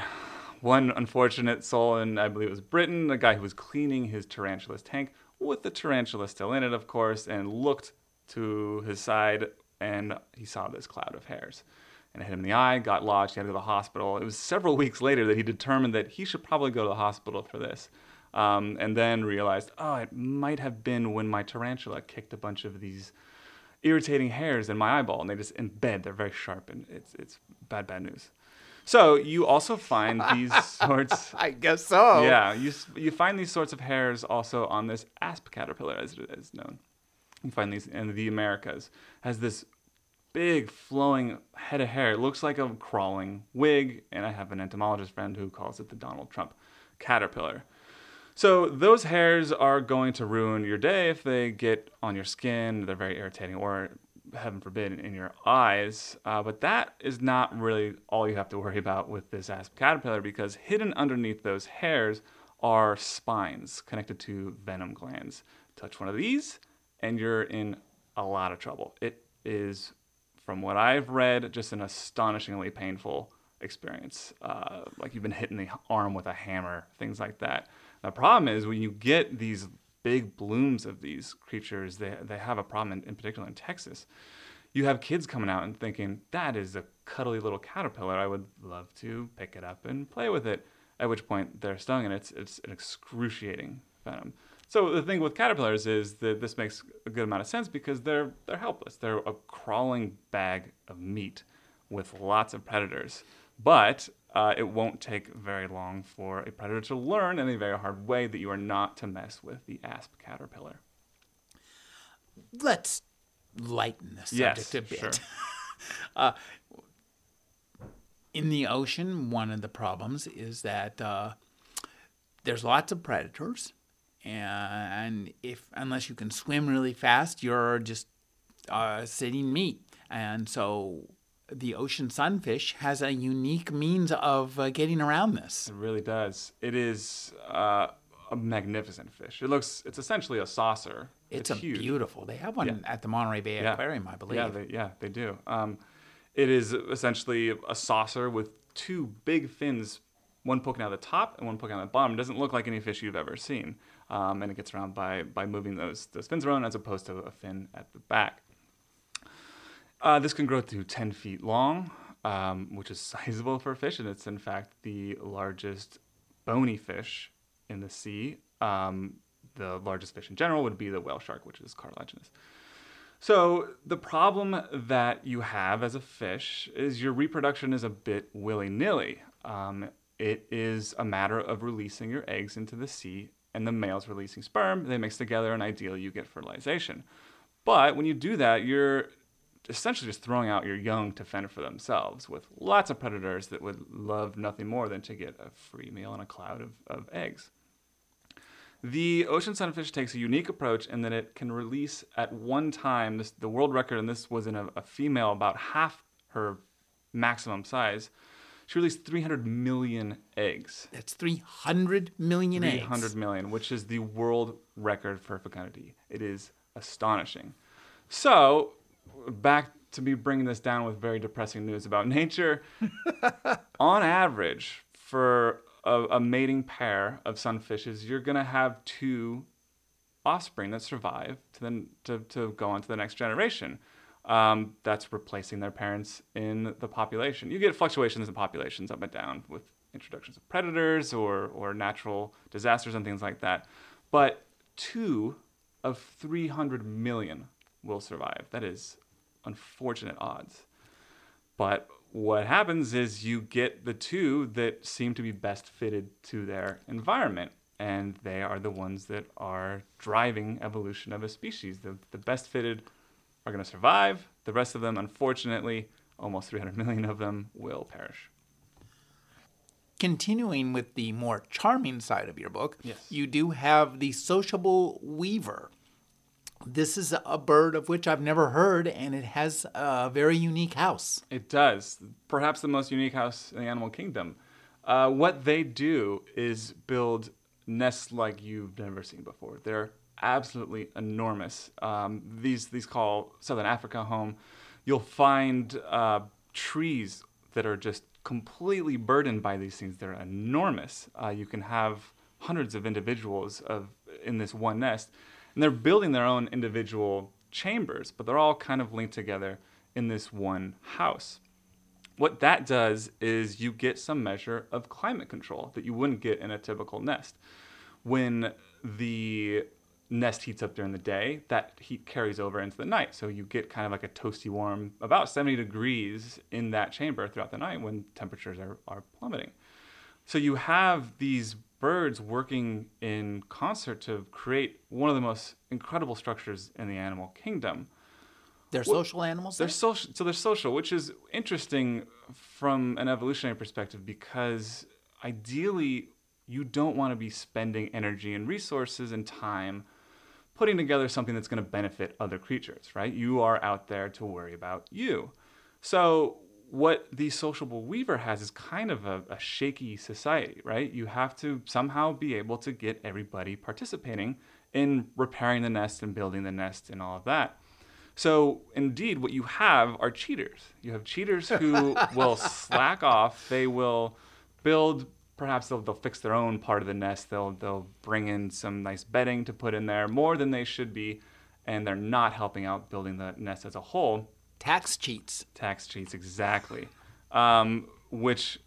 one 0.62 0.92
unfortunate 0.96 1.64
soul 1.64 1.98
in, 1.98 2.18
I 2.18 2.28
believe 2.28 2.48
it 2.48 2.52
was 2.52 2.62
Britain, 2.62 3.12
a 3.12 3.18
guy 3.18 3.36
who 3.36 3.42
was 3.42 3.54
cleaning 3.54 4.06
his 4.06 4.26
tarantula's 4.26 4.82
tank 4.82 5.14
with 5.40 5.62
the 5.62 5.70
tarantula 5.70 6.28
still 6.28 6.54
in 6.54 6.64
it, 6.64 6.74
of 6.74 6.88
course, 6.88 7.28
and 7.28 7.50
looked 7.50 7.92
to 8.30 8.82
his 8.88 9.00
side 9.00 9.48
and 9.80 10.14
he 10.36 10.46
saw 10.46 10.70
this 10.70 10.88
cloud 10.88 11.14
of 11.16 11.26
hairs. 11.26 11.64
And 12.14 12.22
it 12.22 12.26
hit 12.26 12.34
him 12.34 12.40
in 12.40 12.46
the 12.46 12.54
eye, 12.54 12.80
got 12.80 13.04
lodged, 13.04 13.34
he 13.34 13.40
had 13.40 13.44
to 13.44 13.48
go 13.48 13.54
to 13.54 13.60
the 13.60 13.66
hospital. 13.66 14.18
It 14.18 14.24
was 14.24 14.38
several 14.38 14.78
weeks 14.84 15.02
later 15.02 15.26
that 15.26 15.38
he 15.38 15.44
determined 15.44 15.94
that 15.94 16.10
he 16.10 16.26
should 16.26 16.44
probably 16.44 16.72
go 16.72 16.84
to 16.84 16.90
the 16.90 16.96
hospital 16.96 17.44
for 17.44 17.58
this. 17.58 17.90
Um, 18.34 18.78
and 18.80 18.98
then 18.98 19.24
realized, 19.26 19.72
oh, 19.78 19.96
it 19.96 20.12
might 20.12 20.60
have 20.60 20.84
been 20.84 21.14
when 21.14 21.28
my 21.28 21.44
tarantula 21.44 22.02
kicked 22.02 22.34
a 22.34 22.38
bunch 22.38 22.66
of 22.66 22.80
these 22.80 23.12
irritating 23.84 24.30
hairs 24.30 24.70
in 24.70 24.78
my 24.78 25.00
eyeball, 25.00 25.22
and 25.22 25.30
they 25.30 25.36
just 25.36 25.56
embed. 25.56 26.04
They're 26.04 26.14
very 26.14 26.32
sharp, 26.32 26.70
and 26.70 26.86
it's 26.90 27.14
it's 27.20 27.38
bad, 27.70 27.86
bad 27.86 28.04
news. 28.04 28.32
So 28.86 29.16
you 29.16 29.46
also 29.46 29.78
find 29.78 30.22
these 30.34 30.54
sorts. 30.64 31.34
I 31.36 31.52
guess 31.52 31.86
so. 31.86 32.24
Yeah, 32.24 32.54
you 32.54 32.74
you 32.96 33.12
find 33.12 33.38
these 33.38 33.52
sorts 33.52 33.74
of 33.74 33.80
hairs 33.80 34.24
also 34.24 34.66
on 34.68 34.88
this 34.88 35.06
asp 35.22 35.52
caterpillar, 35.52 35.96
as 35.96 36.14
it 36.14 36.32
is 36.38 36.54
known. 36.54 36.80
You 37.44 37.52
find 37.52 37.72
these 37.72 37.88
in 37.88 38.16
the 38.16 38.28
Americas. 38.28 38.90
Has 39.22 39.40
this 39.40 39.66
big 40.34 40.72
flowing 40.72 41.38
head 41.56 41.80
of 41.80 41.90
hair. 41.90 42.14
It 42.14 42.20
looks 42.20 42.42
like 42.42 42.58
a 42.58 42.68
crawling 42.70 43.44
wig, 43.54 44.04
and 44.12 44.26
I 44.26 44.32
have 44.32 44.52
an 44.52 44.60
entomologist 44.60 45.12
friend 45.12 45.38
who 45.38 45.50
calls 45.50 45.80
it 45.80 45.90
the 45.90 45.96
Donald 45.96 46.32
Trump 46.32 46.54
caterpillar. 47.00 47.64
So 48.36 48.68
those 48.68 49.04
hairs 49.04 49.52
are 49.52 49.80
going 49.80 50.14
to 50.14 50.26
ruin 50.26 50.66
your 50.66 50.78
day 50.78 51.10
if 51.10 51.24
they 51.24 51.52
get 51.52 51.92
on 52.02 52.16
your 52.16 52.24
skin. 52.24 52.86
They're 52.86 52.96
very 52.96 53.18
irritating, 53.18 53.56
or 53.56 53.90
heaven 54.34 54.60
forbid, 54.60 55.00
in 55.00 55.14
your 55.14 55.34
eyes. 55.46 56.18
Uh, 56.26 56.42
but 56.42 56.62
that 56.62 56.96
is 57.00 57.22
not 57.22 57.58
really 57.58 57.94
all 58.10 58.28
you 58.28 58.36
have 58.36 58.50
to 58.50 58.60
worry 58.60 58.80
about 58.80 59.08
with 59.08 59.30
this 59.30 59.50
asp 59.50 59.76
caterpillar 59.76 60.22
because 60.22 60.56
hidden 60.56 60.94
underneath 60.94 61.44
those 61.44 61.66
hairs 61.68 62.22
are 62.62 62.96
spines 62.96 63.82
connected 63.82 64.18
to 64.20 64.56
venom 64.64 64.94
glands. 64.94 65.44
Touch 65.76 66.00
one 66.00 66.10
of 66.10 66.16
these, 66.16 66.60
and 67.02 67.20
you're 67.20 67.44
in 67.44 67.76
a 68.16 68.24
lot 68.24 68.52
of 68.52 68.58
trouble. 68.58 68.96
It 69.02 69.24
is, 69.46 69.94
from 70.46 70.62
what 70.62 70.78
I've 70.78 71.10
read, 71.10 71.52
just 71.52 71.74
an 71.74 71.82
astonishingly 71.82 72.70
painful 72.70 73.32
experience. 73.62 74.34
Uh, 74.42 74.82
like 75.00 75.14
you've 75.14 75.24
been 75.24 75.32
hitting 75.32 75.58
the 75.58 75.68
arm 75.90 76.14
with 76.14 76.26
a 76.26 76.34
hammer, 76.34 76.88
things 76.98 77.20
like 77.20 77.40
that. 77.40 77.70
The 78.04 78.12
problem 78.12 78.48
is 78.48 78.68
when 78.68 78.82
you 78.82 78.92
get 78.92 79.40
these 79.40 79.68
big 80.04 80.36
blooms 80.36 80.86
of 80.86 81.02
these 81.02 81.34
creatures, 81.34 81.98
they, 81.98 82.16
they 82.22 82.38
have 82.38 82.58
a 82.58 82.64
problem, 82.64 83.00
in, 83.00 83.10
in 83.10 83.16
particular 83.16 83.48
in 83.48 83.54
Texas. 83.54 84.06
You 84.74 84.86
have 84.86 85.00
kids 85.00 85.26
coming 85.26 85.50
out 85.50 85.64
and 85.64 85.80
thinking, 85.80 86.22
that 86.32 86.56
is 86.56 86.76
a 86.76 86.84
cuddly 87.06 87.40
little 87.40 87.60
caterpillar. 87.60 88.16
I 88.16 88.28
would 88.28 88.46
love 88.62 88.94
to 88.96 89.30
pick 89.38 89.56
it 89.56 89.64
up 89.64 89.86
and 89.86 90.10
play 90.10 90.30
with 90.30 90.46
it. 90.46 90.68
At 91.00 91.10
which 91.10 91.28
point 91.28 91.62
they're 91.62 91.78
stung, 91.78 92.06
and 92.06 92.14
it's, 92.14 92.32
it's 92.32 92.60
an 92.64 92.72
excruciating 92.72 93.82
venom. 94.06 94.34
So 94.70 94.94
the 94.94 95.02
thing 95.02 95.20
with 95.20 95.36
caterpillars 95.36 95.86
is 95.86 96.16
that 96.16 96.42
this 96.42 96.58
makes 96.58 96.84
a 97.06 97.10
good 97.10 97.24
amount 97.24 97.42
of 97.42 97.48
sense 97.48 97.68
because 97.68 98.02
they're 98.02 98.34
they're 98.46 98.58
helpless. 98.58 98.96
They're 98.96 99.20
a 99.20 99.34
crawling 99.48 100.18
bag 100.32 100.72
of 100.88 101.00
meat 101.00 101.44
with 101.90 102.20
lots 102.20 102.54
of 102.54 102.66
predators. 102.66 103.24
But 103.64 104.10
uh, 104.34 104.54
it 104.58 104.64
won't 104.64 105.00
take 105.00 105.28
very 105.34 105.68
long 105.68 106.04
for 106.04 106.40
a 106.40 106.52
predator 106.52 106.82
to 106.82 106.96
learn 106.96 107.40
in 107.40 107.48
a 107.50 107.58
very 107.58 107.78
hard 107.78 108.08
way 108.08 108.28
that 108.28 108.40
you 108.40 108.50
are 108.50 108.58
not 108.58 108.98
to 108.98 109.08
mess 109.08 109.42
with 109.44 109.66
the 109.66 109.80
asp 109.84 110.12
caterpillar. 110.24 110.80
Let's 112.62 113.02
lighten 113.60 114.16
the 114.16 114.36
Yes, 114.36 114.68
subject 114.68 114.76
a 114.76 114.82
bit. 114.82 115.16
sure. 115.16 115.26
uh, 116.16 116.32
in 118.34 118.50
the 118.50 118.66
ocean, 118.66 119.30
one 119.30 119.52
of 119.52 119.62
the 119.62 119.70
problems 119.70 120.26
is 120.28 120.64
that 120.64 121.00
uh, 121.00 121.34
there's 122.44 122.64
lots 122.64 122.92
of 122.92 123.04
predators, 123.04 123.74
and 124.26 125.32
if 125.44 125.68
unless 125.74 126.10
you 126.10 126.16
can 126.16 126.32
swim 126.32 126.68
really 126.68 126.94
fast, 126.94 127.44
you're 127.44 127.78
just 127.78 128.08
uh, 128.70 129.06
sitting 129.06 129.54
meat, 129.54 129.82
and 130.10 130.50
so 130.50 131.10
the 131.52 131.76
ocean 131.76 132.10
sunfish 132.10 132.74
has 132.80 133.02
a 133.02 133.12
unique 133.14 133.72
means 133.72 134.12
of 134.12 134.60
uh, 134.60 134.70
getting 134.70 135.02
around 135.02 135.36
this. 135.36 135.68
It 135.68 135.74
really 135.76 136.02
does. 136.02 136.54
It 136.62 136.76
is 136.76 137.34
uh, 137.48 137.88
a 138.32 138.36
magnificent 138.36 139.12
fish. 139.14 139.42
It 139.42 139.50
looks. 139.50 139.84
It's 139.86 139.98
essentially 140.00 140.40
a 140.40 140.48
saucer. 140.48 141.10
It's, 141.30 141.50
a 141.50 141.56
huge. 141.56 141.80
beautiful. 141.80 142.26
They 142.26 142.38
have 142.38 142.56
one 142.56 142.68
Yeah. 142.68 142.76
at 142.86 143.02
the 143.02 143.08
Monterey 143.08 143.42
Bay 143.42 143.56
Yeah. 143.62 143.74
Aquarium, 143.74 144.08
I 144.08 144.16
believe. 144.16 144.36
Yeah, 144.38 144.48
they, 144.50 144.68
yeah, 144.70 144.90
they 145.00 145.10
do. 145.10 145.38
Um, 145.48 145.80
it 146.36 146.50
is 146.50 146.74
essentially 146.74 147.54
a 147.68 147.74
saucer 147.76 148.30
with 148.30 148.52
two 148.76 149.08
big 149.26 149.50
fins, 149.50 150.00
one 150.44 150.60
poking 150.60 150.84
out 150.84 150.90
the 150.92 150.98
top 150.98 151.38
and 151.40 151.48
one 151.48 151.58
poking 151.58 151.76
out 151.76 151.82
the 151.82 151.88
bottom. 151.88 152.14
It 152.14 152.18
doesn't 152.18 152.38
look 152.38 152.54
like 152.54 152.68
any 152.68 152.80
fish 152.80 153.02
you've 153.02 153.16
ever 153.16 153.36
seen, 153.36 153.76
um, 154.12 154.42
and 154.44 154.52
it 154.52 154.56
gets 154.56 154.74
around 154.74 154.94
by 154.94 155.24
by 155.24 155.46
moving 155.46 155.76
those 155.76 156.06
those 156.08 156.28
fins 156.28 156.46
around 156.46 156.66
as 156.66 156.76
opposed 156.76 157.06
to 157.08 157.14
a 157.18 157.32
fin 157.32 157.68
at 157.74 157.92
the 157.94 158.00
back. 158.00 158.42
Uh, 160.04 160.20
this 160.20 160.34
can 160.34 160.46
grow 160.46 160.60
to 160.60 160.84
10 160.84 161.14
feet 161.14 161.42
long, 161.42 161.90
um, 162.26 162.76
which 162.76 162.92
is 162.92 163.00
sizable 163.26 163.58
for 163.58 163.72
a 163.72 163.76
fish, 163.76 164.00
and 164.00 164.08
it's 164.08 164.28
in 164.28 164.38
fact 164.38 164.74
the 164.84 165.18
largest 165.22 166.00
bony 166.46 166.78
fish 166.78 167.32
in 167.70 167.80
the 167.80 167.90
sea. 167.90 168.38
Um, 168.60 169.16
the 169.56 169.80
largest 169.80 170.14
fish 170.14 170.30
in 170.30 170.36
general 170.36 170.64
would 170.64 170.78
be 170.78 170.90
the 170.90 171.00
whale 171.00 171.20
shark, 171.20 171.46
which 171.46 171.62
is 171.62 171.74
cartilaginous. 171.74 172.30
So 173.20 173.70
the 173.86 173.96
problem 173.96 174.62
that 174.74 175.26
you 175.26 175.40
have 175.40 175.82
as 175.82 175.96
a 175.96 176.02
fish 176.02 176.70
is 176.76 177.02
your 177.02 177.14
reproduction 177.14 177.72
is 177.72 177.86
a 177.86 177.90
bit 177.90 178.30
willy 178.34 178.68
nilly. 178.68 179.22
Um, 179.46 179.90
it 180.20 180.46
is 180.52 180.94
a 180.98 181.06
matter 181.06 181.40
of 181.40 181.64
releasing 181.64 182.10
your 182.10 182.26
eggs 182.28 182.58
into 182.58 182.76
the 182.76 182.88
sea 182.88 183.30
and 183.54 183.66
the 183.66 183.72
male's 183.72 184.10
releasing 184.10 184.44
sperm. 184.44 184.88
They 184.88 184.98
mix 184.98 185.18
together, 185.18 185.54
and 185.54 185.64
ideally 185.64 186.02
you 186.02 186.12
get 186.12 186.28
fertilization. 186.28 187.04
But 187.66 187.96
when 187.96 188.06
you 188.06 188.14
do 188.14 188.36
that, 188.38 188.66
you're 188.66 189.08
essentially 189.70 190.10
just 190.10 190.22
throwing 190.22 190.50
out 190.50 190.66
your 190.66 190.76
young 190.76 191.12
to 191.14 191.24
fend 191.24 191.52
for 191.52 191.62
themselves 191.62 192.28
with 192.28 192.46
lots 192.60 192.90
of 192.90 193.00
predators 193.00 193.48
that 193.48 193.62
would 193.62 193.86
love 193.92 194.38
nothing 194.38 194.68
more 194.68 194.90
than 194.90 195.02
to 195.02 195.16
get 195.16 195.36
a 195.40 195.50
free 195.50 195.90
meal 195.92 196.14
and 196.14 196.22
a 196.22 196.26
cloud 196.26 196.62
of, 196.62 196.72
of 196.88 197.10
eggs. 197.14 197.52
The 198.84 199.28
ocean 199.28 199.56
sunfish 199.56 199.92
takes 199.92 200.14
a 200.14 200.20
unique 200.20 200.50
approach 200.50 200.88
in 200.88 201.02
that 201.04 201.14
it 201.14 201.36
can 201.36 201.52
release 201.52 202.04
at 202.18 202.34
one 202.34 202.70
time 202.70 203.18
this, 203.18 203.32
the 203.32 203.48
world 203.48 203.74
record, 203.74 203.98
and 203.98 204.10
this 204.10 204.30
was 204.30 204.46
in 204.46 204.56
a, 204.56 204.68
a 204.76 204.82
female 204.82 205.32
about 205.32 205.56
half 205.56 206.04
her 206.30 206.58
maximum 207.14 207.64
size. 207.64 208.10
She 208.66 208.80
released 208.80 209.06
300 209.06 209.48
million 209.48 210.18
eggs. 210.36 210.90
That's 210.92 211.14
300 211.14 212.12
million 212.18 212.62
300 212.62 213.06
eggs. 213.06 213.16
million, 213.16 213.52
which 213.52 213.72
is 213.72 213.86
the 213.86 214.00
world 214.00 214.58
record 214.76 215.22
for 215.22 215.40
fecundity. 215.40 215.96
It 216.10 216.22
is 216.22 216.52
astonishing. 216.76 217.54
So, 218.10 218.74
back 219.28 219.72
to 219.92 220.02
me 220.02 220.14
bringing 220.14 220.46
this 220.46 220.60
down 220.60 220.86
with 220.86 221.00
very 221.00 221.20
depressing 221.20 221.66
news 221.66 221.86
about 221.86 222.08
nature. 222.20 222.64
On 223.80 224.04
average, 224.04 224.86
for 224.94 225.62
a, 225.84 226.04
a 226.12 226.20
mating 226.20 226.64
pair 226.64 227.22
of 227.26 227.36
sunfishes, 227.36 228.08
you're 228.08 228.20
going 228.20 228.36
to 228.36 228.44
have 228.44 228.84
two 228.86 229.46
offspring 230.26 230.72
that 230.72 230.82
survive 230.82 231.38
to 231.54 231.60
then 231.60 231.88
to, 232.06 232.20
to 232.30 232.52
go 232.54 232.70
on 232.70 232.82
to 232.82 232.88
the 232.88 232.96
next 232.96 233.16
generation. 233.16 233.78
Um, 234.26 234.76
that's 234.84 235.12
replacing 235.12 235.60
their 235.60 235.72
parents 235.72 236.22
in 236.34 236.76
the 236.80 236.88
population. 236.88 237.52
You 237.52 237.60
get 237.60 237.76
fluctuations 237.76 238.30
in 238.30 238.34
populations 238.34 238.90
up 238.90 239.04
and 239.04 239.12
down 239.12 239.44
with 239.50 239.64
introductions 239.94 240.38
of 240.38 240.48
predators 240.48 241.14
or 241.14 241.48
or 241.48 241.74
natural 241.74 242.34
disasters 242.50 242.96
and 242.96 243.04
things 243.04 243.22
like 243.22 243.42
that. 243.42 243.68
But 244.12 244.46
two 244.78 245.36
of 245.84 245.98
300 245.98 246.86
million 246.86 247.50
will 247.84 248.00
survive. 248.00 248.46
That 248.52 248.64
is 248.64 248.98
unfortunate 249.46 250.16
odds. 250.20 250.64
But 251.58 251.88
what 252.12 252.46
happens 252.46 252.94
is 252.94 253.26
you 253.26 253.42
get 253.42 253.86
the 253.86 253.94
two 253.94 254.48
that 254.54 254.86
seem 254.86 255.14
to 255.16 255.22
be 255.22 255.32
best 255.32 255.68
fitted 255.68 256.10
to 256.24 256.46
their 256.46 256.80
environment. 256.88 257.52
And 257.80 258.16
they 258.24 258.42
are 258.42 258.60
the 258.60 258.70
ones 258.70 259.06
that 259.06 259.26
are 259.36 259.84
driving 259.98 260.60
evolution 260.62 261.12
of 261.12 261.24
a 261.24 261.30
species. 261.30 261.80
The, 261.80 261.98
the 262.12 262.18
best 262.18 262.48
fitted 262.48 262.84
are 263.46 263.52
going 263.52 263.64
to 263.64 263.70
survive. 263.70 264.28
The 264.46 264.54
rest 264.54 264.76
of 264.76 264.82
them, 264.82 264.98
unfortunately, 264.98 265.90
almost 266.18 266.50
300 266.50 266.78
million 266.78 267.04
of 267.04 267.18
them 267.18 267.50
will 267.54 267.84
perish. 267.84 268.30
Continuing 270.00 270.74
with 270.74 270.96
the 270.96 271.12
more 271.14 271.44
charming 271.50 272.00
side 272.00 272.28
of 272.30 272.38
your 272.38 272.50
book, 272.50 272.78
Yes. 272.84 272.98
you 273.10 273.26
do 273.28 273.52
have 273.52 274.00
the 274.00 274.12
sociable 274.12 275.00
weaver. 275.02 275.70
This 276.66 276.98
is 276.98 277.14
a 277.26 277.38
bird 277.38 277.76
of 277.76 277.90
which 277.90 278.08
I've 278.08 278.22
never 278.22 278.50
heard, 278.50 278.88
and 278.88 279.14
it 279.14 279.26
has 279.26 279.66
a 279.74 280.10
very 280.10 280.38
unique 280.38 280.76
house. 280.76 281.22
It 281.30 281.50
does. 281.50 282.00
Perhaps 282.28 282.62
the 282.62 282.68
most 282.68 282.92
unique 282.92 283.14
house 283.14 283.52
in 283.52 283.60
the 283.60 283.70
animal 283.70 283.90
kingdom. 283.90 284.36
Uh, 284.84 285.10
what 285.10 285.46
they 285.46 285.64
do 285.64 286.24
is 286.36 286.74
build 286.88 287.30
nests 287.68 288.12
like 288.12 288.44
you've 288.44 288.78
never 288.78 289.04
seen 289.04 289.24
before. 289.24 289.60
They're 289.64 289.92
absolutely 290.22 290.90
enormous. 290.96 291.72
Um, 291.82 292.22
these 292.42 292.68
these 292.68 292.86
call 292.86 293.34
Southern 293.40 293.66
Africa 293.66 294.04
home. 294.04 294.36
You'll 294.86 295.00
find 295.00 295.80
uh, 295.90 296.22
trees 296.54 297.24
that 297.54 297.66
are 297.66 297.78
just 297.78 298.04
completely 298.24 298.98
burdened 298.98 299.42
by 299.42 299.58
these 299.58 299.76
things. 299.78 299.98
They're 299.98 300.14
enormous. 300.14 301.10
Uh, 301.22 301.30
you 301.30 301.46
can 301.46 301.62
have 301.62 302.12
hundreds 302.40 302.76
of 302.76 302.86
individuals 302.86 303.62
of 303.62 303.88
in 304.24 304.38
this 304.38 304.54
one 304.54 304.80
nest, 304.80 305.10
and 305.54 305.64
they're 305.64 305.72
building 305.72 306.12
their 306.12 306.26
own 306.26 306.50
individual 306.52 307.32
chambers, 307.52 308.12
but 308.12 308.26
they're 308.26 308.38
all 308.38 308.56
kind 308.56 308.82
of 308.82 308.94
linked 308.94 309.14
together 309.14 309.60
in 309.96 310.08
this 310.08 310.34
one 310.34 310.76
house. 310.82 311.40
What 312.18 312.40
that 312.42 312.66
does 312.66 313.12
is 313.20 313.60
you 313.60 313.72
get 313.72 313.98
some 313.98 314.24
measure 314.24 314.68
of 314.72 314.90
climate 314.90 315.30
control 315.30 315.72
that 315.74 315.84
you 315.84 315.94
wouldn't 315.94 316.20
get 316.20 316.40
in 316.40 316.52
a 316.52 316.58
typical 316.58 317.00
nest. 317.00 317.36
When 318.04 318.54
the 318.84 319.66
nest 320.10 320.44
heats 320.44 320.62
up 320.62 320.76
during 320.76 320.92
the 320.92 321.00
day, 321.00 321.42
that 321.48 321.74
heat 321.80 322.06
carries 322.06 322.40
over 322.40 322.60
into 322.60 322.78
the 322.78 322.86
night. 322.86 323.16
So 323.16 323.28
you 323.28 323.46
get 323.46 323.70
kind 323.70 323.86
of 323.86 323.92
like 323.92 324.04
a 324.04 324.10
toasty 324.10 324.50
warm, 324.50 324.94
about 325.02 325.30
70 325.30 325.56
degrees 325.56 326.40
in 326.52 326.72
that 326.72 326.92
chamber 326.92 327.28
throughout 327.28 327.52
the 327.52 327.58
night 327.58 327.82
when 327.82 328.06
temperatures 328.14 328.60
are, 328.60 328.78
are 328.88 329.04
plummeting. 329.18 329.52
So 330.26 330.38
you 330.38 330.56
have 330.56 331.18
these 331.18 331.56
birds 331.84 332.22
working 332.22 332.86
in 333.02 333.44
concert 333.50 334.00
to 334.00 334.26
create 334.32 334.80
one 334.88 335.10
of 335.10 335.16
the 335.16 335.22
most 335.22 335.56
incredible 335.70 336.16
structures 336.16 336.72
in 336.80 336.88
the 336.88 336.96
animal 336.96 337.28
kingdom. 337.36 337.88
They're 338.72 338.86
social 338.86 339.22
animals. 339.22 339.58
They're 339.58 339.68
then? 339.68 339.74
social, 339.74 340.12
so 340.14 340.24
they're 340.24 340.32
social, 340.32 340.74
which 340.74 340.94
is 340.94 341.12
interesting 341.34 342.06
from 342.32 342.98
an 342.98 343.10
evolutionary 343.10 343.58
perspective 343.58 344.06
because 344.06 344.86
ideally 345.26 346.08
you 346.48 346.64
don't 346.64 346.96
want 346.96 347.12
to 347.12 347.18
be 347.18 347.30
spending 347.30 347.90
energy 347.94 348.34
and 348.34 348.48
resources 348.48 349.12
and 349.12 349.28
time 349.28 349.84
putting 350.56 350.78
together 350.78 351.10
something 351.10 351.36
that's 351.36 351.50
going 351.50 351.62
to 351.62 351.70
benefit 351.70 352.16
other 352.18 352.40
creatures, 352.40 352.92
right? 352.96 353.14
You 353.14 353.42
are 353.42 353.62
out 353.62 353.90
there 353.90 354.08
to 354.08 354.26
worry 354.26 354.54
about 354.54 354.88
you. 354.90 355.34
So 355.82 356.38
what 356.74 357.06
the 357.14 357.30
sociable 357.30 357.84
weaver 357.84 358.18
has 358.18 358.42
is 358.42 358.50
kind 358.50 358.90
of 358.90 359.06
a, 359.06 359.22
a 359.30 359.38
shaky 359.38 359.96
society, 359.96 360.60
right? 360.64 360.92
You 360.92 361.06
have 361.06 361.36
to 361.36 361.62
somehow 361.66 362.14
be 362.14 362.34
able 362.34 362.58
to 362.58 362.72
get 362.72 363.00
everybody 363.04 363.56
participating 363.56 364.38
in 364.74 365.06
repairing 365.16 365.62
the 365.62 365.70
nest 365.70 366.02
and 366.02 366.16
building 366.16 366.42
the 366.42 366.52
nest 366.52 366.90
and 366.90 367.00
all 367.00 367.16
of 367.16 367.26
that. 367.26 367.60
So, 368.16 368.64
indeed, 368.74 369.20
what 369.20 369.32
you 369.32 369.44
have 369.44 369.96
are 370.00 370.10
cheaters. 370.10 370.62
You 370.82 370.94
have 370.94 371.04
cheaters 371.04 371.50
who 371.50 371.96
will 372.16 372.36
slack 372.38 373.04
off. 373.04 373.48
They 373.50 373.68
will 373.68 374.18
build, 374.64 375.06
perhaps 375.38 375.68
they'll, 375.68 375.82
they'll 375.82 375.94
fix 375.94 376.22
their 376.22 376.34
own 376.34 376.58
part 376.58 376.82
of 376.82 376.88
the 376.88 376.96
nest. 376.96 377.30
They'll, 377.30 377.52
they'll 377.52 377.86
bring 378.02 378.30
in 378.30 378.50
some 378.50 378.82
nice 378.82 379.04
bedding 379.04 379.46
to 379.46 379.54
put 379.54 379.76
in 379.76 379.86
there, 379.86 380.08
more 380.08 380.38
than 380.38 380.50
they 380.50 380.64
should 380.64 380.92
be, 380.92 381.22
and 381.68 381.86
they're 381.86 381.96
not 381.96 382.34
helping 382.34 382.66
out 382.66 382.90
building 382.90 383.18
the 383.18 383.36
nest 383.38 383.64
as 383.64 383.76
a 383.76 383.82
whole. 383.82 384.28
Tax 384.64 384.96
cheats. 384.96 385.46
Tax 385.56 385.88
cheats, 385.88 386.14
exactly. 386.14 386.88
Um, 387.32 387.88
which 388.12 388.60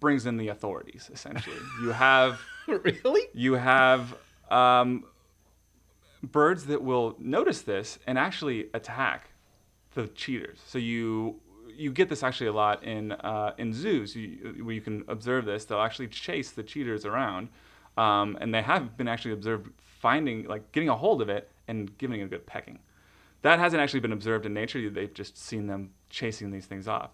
brings 0.00 0.26
in 0.26 0.36
the 0.36 0.48
authorities, 0.48 1.10
essentially. 1.12 1.56
You 1.82 1.90
have 1.90 2.40
really? 2.68 3.22
you 3.34 3.54
have 3.54 4.14
um, 4.50 5.04
birds 6.22 6.66
that 6.66 6.82
will 6.82 7.16
notice 7.18 7.62
this 7.62 7.98
and 8.06 8.16
actually 8.16 8.68
attack 8.74 9.30
the 9.94 10.06
cheaters. 10.08 10.60
So 10.66 10.78
you 10.78 11.40
you 11.74 11.92
get 11.92 12.08
this 12.08 12.22
actually 12.22 12.48
a 12.48 12.52
lot 12.52 12.84
in 12.84 13.12
uh, 13.12 13.54
in 13.58 13.72
zoos 13.72 14.14
you, 14.14 14.62
where 14.62 14.74
you 14.74 14.80
can 14.80 15.04
observe 15.08 15.46
this. 15.46 15.64
They'll 15.64 15.80
actually 15.80 16.08
chase 16.08 16.52
the 16.52 16.62
cheaters 16.62 17.04
around, 17.04 17.48
um, 17.96 18.38
and 18.40 18.54
they 18.54 18.62
have 18.62 18.96
been 18.96 19.08
actually 19.08 19.32
observed 19.32 19.70
finding 19.78 20.44
like 20.44 20.70
getting 20.70 20.88
a 20.88 20.96
hold 20.96 21.22
of 21.22 21.28
it 21.28 21.50
and 21.66 21.96
giving 21.98 22.20
it 22.20 22.24
a 22.24 22.28
good 22.28 22.46
pecking. 22.46 22.78
That 23.42 23.58
hasn't 23.58 23.80
actually 23.80 24.00
been 24.00 24.12
observed 24.12 24.46
in 24.46 24.54
nature. 24.54 24.90
They've 24.90 25.12
just 25.12 25.38
seen 25.38 25.66
them 25.66 25.90
chasing 26.10 26.50
these 26.50 26.66
things 26.66 26.88
off, 26.88 27.10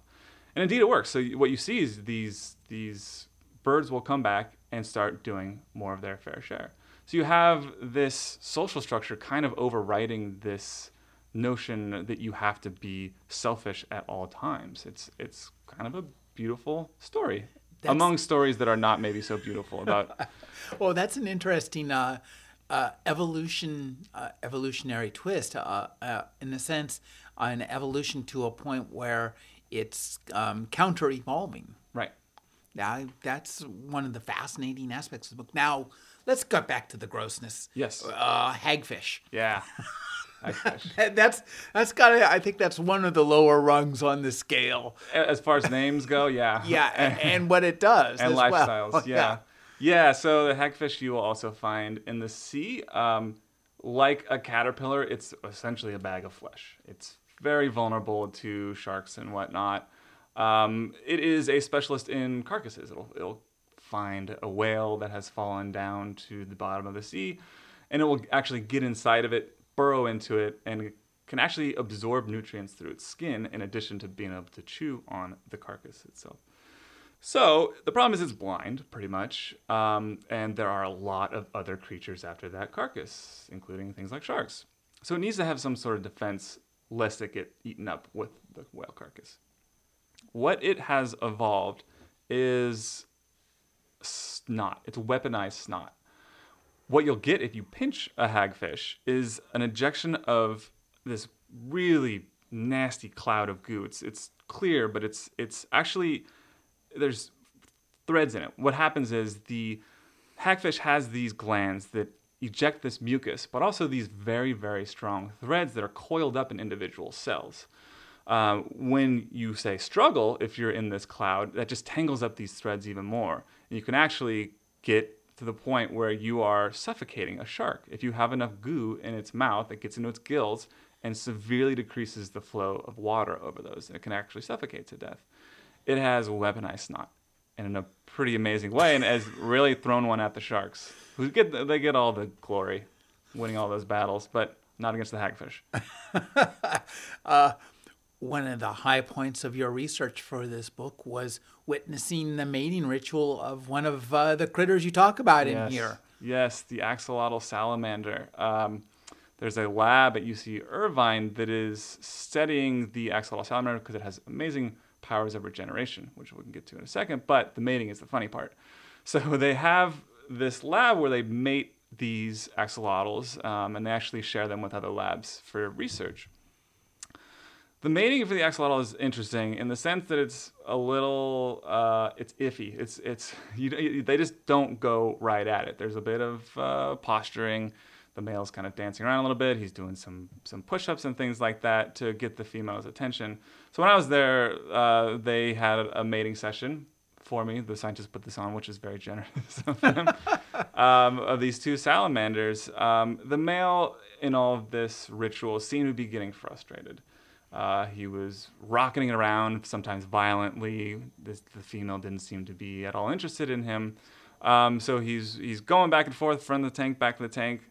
and 0.55 0.63
indeed 0.63 0.81
it 0.81 0.89
works. 0.89 1.11
So 1.11 1.23
what 1.23 1.51
you 1.51 1.57
see 1.57 1.81
is 1.81 2.05
these 2.05 2.57
these 2.69 3.29
birds 3.63 3.91
will 3.91 4.01
come 4.01 4.23
back 4.23 4.57
and 4.73 4.87
start 4.87 5.23
doing 5.23 5.63
more 5.75 5.93
of 5.93 6.01
their 6.01 6.17
fair 6.17 6.41
share. 6.43 6.73
So 7.07 7.17
you 7.17 7.25
have 7.25 7.67
this 7.81 8.39
social 8.41 8.81
structure 8.81 9.17
kind 9.17 9.45
of 9.45 9.53
overriding 9.59 10.39
this 10.41 10.91
notion 11.35 12.07
that 12.07 12.19
you 12.21 12.33
have 12.33 12.61
to 12.63 12.71
be 12.71 13.13
selfish 13.29 13.85
at 13.91 14.05
all 14.09 14.27
times. 14.27 14.87
It's 14.87 15.11
it's 15.19 15.51
kind 15.67 15.87
of 15.87 15.95
a 15.95 16.05
beautiful 16.35 16.91
story 16.99 17.47
That's- 17.83 17.93
among 17.95 18.19
stories 18.19 18.57
that 18.59 18.69
are 18.69 18.77
not 18.77 19.01
maybe 19.01 19.21
so 19.23 19.37
beautiful 19.37 19.83
about 19.83 20.19
Well, 20.79 20.95
that's 20.95 21.17
an 21.17 21.27
interesting 21.27 21.91
uh, 21.91 22.19
uh, 22.71 22.91
evolution, 23.07 23.99
uh, 24.15 24.31
evolutionary 24.43 25.11
twist. 25.11 25.55
Uh, 25.57 25.89
uh, 26.03 26.23
in 26.41 26.53
a 26.53 26.59
sense, 26.59 27.01
an 27.39 27.63
evolution 27.63 28.25
to 28.25 28.45
a 28.47 28.51
point 28.51 28.93
where 28.93 29.35
it's 29.71 30.19
um, 30.33 30.67
counter 30.71 31.11
evolving. 31.11 31.75
right. 31.93 32.13
Now, 32.77 33.07
that's 33.23 33.61
one 33.61 34.05
of 34.05 34.15
the 34.15 34.21
fascinating 34.21 34.91
aspects 34.91 35.31
of 35.31 35.37
the 35.37 35.45
book. 35.45 35.55
Now, 35.55 35.87
let's 36.27 36.43
get 36.43 36.67
back 36.67 36.89
to 36.89 36.97
the 36.97 37.07
grossness. 37.07 37.69
Yes. 37.73 38.05
Uh, 38.05 38.53
hagfish. 38.53 39.21
Yeah. 39.31 39.63
Hagfish. 40.45 41.15
That's 41.15 41.43
that's 41.73 41.93
got. 41.93 42.13
I 42.13 42.39
think 42.39 42.59
that's 42.59 42.79
one 42.79 43.05
of 43.05 43.15
the 43.15 43.25
lower 43.25 43.61
rungs 43.61 44.03
on 44.03 44.23
the 44.23 44.33
scale. 44.33 44.97
as 45.15 45.41
far 45.41 45.57
as 45.57 45.71
names 45.71 46.05
go, 46.05 46.27
yeah. 46.27 46.63
Yeah, 46.67 46.91
and, 46.97 47.19
and 47.23 47.49
what 47.49 47.65
it 47.65 47.81
does 47.81 48.21
and 48.21 48.33
as 48.33 48.37
well. 48.37 48.53
lifestyles. 48.53 49.07
Yeah. 49.07 49.39
Yeah. 49.85 50.13
So 50.13 50.49
the 50.49 50.55
hagfish 50.55 51.03
you 51.03 51.13
will 51.13 51.21
also 51.21 51.51
find 51.51 52.01
in 52.07 52.19
the 52.19 52.29
sea. 52.29 52.83
Um, 52.85 53.35
like 53.83 54.25
a 54.31 54.39
caterpillar, 54.39 55.03
it's 55.03 55.35
essentially 55.47 55.93
a 55.93 55.99
bag 55.99 56.25
of 56.25 56.33
flesh. 56.33 56.79
It's 56.87 57.19
very 57.43 57.69
vulnerable 57.69 58.29
to 58.29 58.75
sharks 58.75 59.19
and 59.19 59.31
whatnot. 59.35 59.91
Um, 60.37 60.95
it 61.07 61.21
is 61.21 61.51
a 61.51 61.61
specialist 61.61 62.09
in 62.09 62.45
carcasses. 62.45 62.91
It'll, 62.91 63.13
it'll 63.15 63.43
find 63.77 64.35
a 64.43 64.49
whale 64.49 64.97
that 64.97 65.11
has 65.11 65.29
fallen 65.29 65.71
down 65.71 66.15
to 66.29 66.47
the 66.47 66.57
bottom 66.57 66.87
of 66.87 66.95
the 66.95 67.03
sea, 67.03 67.39
and 67.91 68.01
it 68.01 68.07
will 68.07 68.23
actually 68.33 68.61
get 68.61 68.83
inside 68.83 69.27
of 69.27 69.35
it, 69.35 69.59
burrow 69.77 70.07
into 70.07 70.39
it, 70.39 70.61
and 70.65 70.93
can 71.27 71.39
actually 71.39 71.75
absorb 71.75 72.27
nutrients 72.27 72.73
through 72.73 72.91
its 72.91 73.07
skin 73.07 73.51
in 73.53 73.61
addition 73.61 73.99
to 73.99 74.09
being 74.09 74.33
able 74.33 74.45
to 74.53 74.63
chew 74.63 75.03
on 75.09 75.37
the 75.51 75.59
carcass 75.59 76.07
itself. 76.07 76.39
So 77.27 77.73
the 77.87 77.91
problem 77.91 78.13
is 78.13 78.21
it's 78.21 78.33
blind, 78.33 78.85
pretty 78.91 79.09
much, 79.09 79.55
um, 79.71 80.19
and 80.29 80.55
there 80.55 80.69
are 80.69 80.83
a 80.83 80.91
lot 80.91 81.33
of 81.33 81.47
other 81.55 81.75
creatures 81.75 82.23
after 82.23 82.51
that 82.51 82.71
carcass, 82.71 83.49
including 83.51 83.95
things 83.95 84.13
like 84.13 84.23
sharks. 84.23 84.67
So 85.03 85.15
it 85.15 85.21
needs 85.21 85.39
to 85.39 85.45
have 85.47 85.59
some 85.59 85.75
sort 85.75 85.97
of 85.97 86.03
defense 86.03 86.59
lest 86.91 87.23
it 87.23 87.33
get 87.33 87.51
eaten 87.65 87.89
up 87.89 88.09
with 88.13 88.29
the 88.55 88.67
whale 88.73 88.93
carcass. 88.95 89.39
What 90.33 90.63
it 90.63 90.79
has 90.81 91.15
evolved 91.23 91.85
is 92.29 93.07
snot. 94.03 94.83
It's 94.85 94.99
weaponized 94.99 95.55
snot. 95.55 95.95
What 96.89 97.07
you'll 97.07 97.17
get 97.17 97.41
if 97.41 97.55
you 97.55 97.63
pinch 97.63 98.11
a 98.19 98.29
hagfish 98.29 98.97
is 99.07 99.41
an 99.55 99.63
ejection 99.63 100.17
of 100.27 100.71
this 101.07 101.29
really 101.71 102.27
nasty 102.51 103.09
cloud 103.09 103.49
of 103.49 103.63
goo. 103.63 103.83
It's 103.83 104.03
it's 104.03 104.29
clear, 104.47 104.89
but 104.89 105.03
it's 105.03 105.31
it's 105.39 105.65
actually 105.73 106.27
there's 106.97 107.31
threads 108.07 108.35
in 108.35 108.43
it. 108.43 108.53
What 108.57 108.75
happens 108.75 109.13
is 109.13 109.39
the 109.47 109.81
hagfish 110.41 110.79
has 110.79 111.09
these 111.09 111.33
glands 111.33 111.87
that 111.89 112.09
eject 112.41 112.83
this 112.83 113.01
mucus, 113.01 113.47
but 113.47 113.63
also 113.63 113.87
these 113.87 114.07
very, 114.09 114.53
very 114.53 114.85
strong 114.85 115.33
threads 115.41 115.75
that 115.75 115.85
are 115.85 115.89
coiled 115.89 116.37
up 116.37 116.51
in 116.51 116.61
individual 116.61 117.13
cells. 117.13 117.67
Uh, 118.27 118.59
when 118.75 119.29
you 119.31 119.55
say 119.55 119.77
struggle, 119.77 120.37
if 120.41 120.59
you're 120.59 120.71
in 120.71 120.89
this 120.89 121.05
cloud, 121.05 121.55
that 121.55 121.69
just 121.69 121.87
tangles 121.87 122.23
up 122.23 122.37
these 122.37 122.53
threads 122.53 122.89
even 122.89 123.05
more. 123.05 123.45
And 123.69 123.79
you 123.79 123.83
can 123.83 123.95
actually 123.95 124.53
get 124.83 125.19
to 125.37 125.45
the 125.45 125.53
point 125.53 125.93
where 125.93 126.13
you 126.13 126.41
are 126.43 126.73
suffocating 126.73 127.41
a 127.41 127.45
shark. 127.45 127.85
If 127.91 128.03
you 128.03 128.13
have 128.13 128.33
enough 128.33 128.61
goo 128.61 129.01
in 129.03 129.15
its 129.15 129.35
mouth 129.35 129.71
it 129.73 129.81
gets 129.81 129.97
into 129.97 130.09
its 130.09 130.19
gills 130.19 130.69
and 131.03 131.17
severely 131.17 131.75
decreases 131.75 132.31
the 132.31 132.41
flow 132.41 132.83
of 132.87 132.99
water 132.99 133.43
over 133.43 133.61
those, 133.61 133.91
it 133.93 134.01
can 134.01 134.13
actually 134.13 134.43
suffocate 134.43 134.87
to 134.87 134.97
death. 134.97 135.23
It 135.87 135.99
has 135.99 136.29
weaponized 136.29 136.81
snot 136.81 137.11
and 137.57 137.67
in 137.67 137.77
a 137.77 137.85
pretty 138.07 138.35
amazing 138.35 138.71
way 138.71 138.95
and 138.95 139.05
has 139.05 139.27
really 139.39 139.75
thrown 139.75 140.07
one 140.07 140.21
at 140.21 140.35
the 140.35 140.41
sharks 140.41 140.93
who 141.17 141.31
get 141.31 141.53
they 141.67 141.79
get 141.79 141.95
all 141.95 142.13
the 142.13 142.27
glory, 142.41 142.85
winning 143.35 143.57
all 143.57 143.69
those 143.69 143.85
battles, 143.85 144.29
but 144.33 144.57
not 144.79 144.95
against 144.95 145.13
the 145.13 145.19
hagfish. 145.19 145.61
uh, 147.25 147.53
one 148.19 148.47
of 148.47 148.59
the 148.59 148.73
high 148.73 149.01
points 149.01 149.45
of 149.45 149.55
your 149.55 149.71
research 149.71 150.23
for 150.23 150.47
this 150.47 150.71
book 150.71 151.05
was 151.05 151.41
witnessing 151.67 152.37
the 152.37 152.45
mating 152.45 152.87
ritual 152.87 153.41
of 153.41 153.69
one 153.69 153.87
of 153.87 154.13
uh, 154.13 154.35
the 154.35 154.47
critters 154.47 154.85
you 154.85 154.91
talk 154.91 155.19
about 155.19 155.47
yes. 155.47 155.67
in 155.67 155.73
here. 155.73 155.99
Yes, 156.21 156.63
the 156.63 156.79
axolotl 156.79 157.43
salamander. 157.43 158.29
Um, 158.37 158.85
there's 159.39 159.59
a 159.59 159.69
lab 159.69 160.17
at 160.17 160.25
UC 160.25 160.63
Irvine 160.69 161.35
that 161.35 161.51
is 161.51 161.99
studying 162.01 162.91
the 162.93 163.09
axolotl 163.09 163.45
salamander 163.45 163.79
because 163.79 163.95
it 163.95 164.03
has 164.03 164.21
amazing 164.27 164.77
powers 165.05 165.35
of 165.35 165.45
regeneration, 165.45 166.11
which 166.15 166.33
we 166.33 166.43
can 166.43 166.51
get 166.51 166.67
to 166.67 166.79
in 166.79 166.83
a 166.83 166.87
second. 166.87 167.23
But 167.27 167.55
the 167.55 167.61
mating 167.61 167.91
is 167.91 168.01
the 168.01 168.07
funny 168.07 168.29
part. 168.29 168.55
So 169.07 169.19
they 169.19 169.53
have 169.53 170.01
this 170.31 170.65
lab 170.65 170.99
where 170.99 171.11
they 171.11 171.21
mate 171.21 171.75
these 171.95 172.49
axolotls 172.57 173.45
um, 173.45 173.77
and 173.77 173.87
they 173.87 173.91
actually 173.91 174.23
share 174.23 174.49
them 174.49 174.63
with 174.63 174.73
other 174.73 174.89
labs 174.89 175.43
for 175.45 175.69
research. 175.69 176.31
The 177.83 177.91
mating 177.91 178.25
for 178.25 178.33
the 178.33 178.41
axolotl 178.41 178.81
is 178.81 178.95
interesting 178.95 179.57
in 179.57 179.69
the 179.69 179.77
sense 179.77 180.09
that 180.09 180.19
it's 180.19 180.53
a 180.67 180.75
little, 180.75 181.63
uh, 181.67 182.13
it's 182.17 182.33
iffy. 182.41 182.81
It's 182.81 182.99
it's 183.01 183.35
you, 183.59 184.03
they 184.03 184.17
just 184.17 184.47
don't 184.47 184.81
go 184.81 185.19
right 185.21 185.47
at 185.47 185.69
it. 185.69 185.77
There's 185.77 185.97
a 185.97 186.01
bit 186.01 186.23
of 186.23 186.57
uh, 186.57 186.95
posturing. 186.95 187.75
The 188.15 188.23
male's 188.23 188.51
kind 188.51 188.67
of 188.67 188.77
dancing 188.77 189.05
around 189.05 189.21
a 189.21 189.23
little 189.23 189.35
bit. 189.35 189.57
He's 189.57 189.73
doing 189.73 189.97
some 189.97 190.29
some 190.45 190.63
push-ups 190.63 191.05
and 191.05 191.17
things 191.17 191.41
like 191.41 191.61
that 191.63 191.97
to 191.97 192.13
get 192.13 192.37
the 192.37 192.45
female's 192.45 192.87
attention. 192.87 193.39
So 193.73 193.83
when 193.83 193.91
I 193.91 193.97
was 193.97 194.09
there, 194.09 194.57
uh, 194.73 195.17
they 195.17 195.55
had 195.55 195.81
a 195.81 196.05
mating 196.05 196.37
session 196.37 196.87
for 197.25 197.45
me. 197.45 197.61
The 197.61 197.77
scientists 197.77 198.07
put 198.07 198.23
this 198.23 198.39
on, 198.39 198.55
which 198.55 198.69
is 198.69 198.79
very 198.79 198.99
generous 198.99 199.63
of 199.67 199.81
them. 199.81 200.09
um, 200.75 201.19
of 201.19 201.41
these 201.41 201.59
two 201.59 201.77
salamanders, 201.77 202.71
um, 202.77 203.19
the 203.25 203.39
male 203.39 203.97
in 204.23 204.35
all 204.35 204.55
of 204.55 204.71
this 204.71 205.09
ritual 205.11 205.59
seemed 205.59 205.89
to 205.89 205.95
be 205.95 206.07
getting 206.07 206.33
frustrated. 206.33 207.01
Uh, 207.53 207.87
he 207.87 208.07
was 208.07 208.49
rocketing 208.61 209.11
around, 209.11 209.65
sometimes 209.65 210.05
violently. 210.05 211.01
This, 211.19 211.41
the 211.55 211.63
female 211.63 211.99
didn't 211.99 212.19
seem 212.19 212.45
to 212.47 212.53
be 212.53 212.85
at 212.85 212.95
all 212.95 213.11
interested 213.11 213.49
in 213.49 213.63
him. 213.63 213.97
Um, 214.43 214.81
so 214.81 214.99
he's 214.99 215.37
he's 215.37 215.61
going 215.61 215.89
back 215.89 216.07
and 216.07 216.15
forth, 216.15 216.43
front 216.43 216.65
of 216.65 216.73
the 216.73 216.77
tank, 216.77 216.99
back 216.99 217.17
to 217.17 217.23
the 217.23 217.29
tank. 217.29 217.63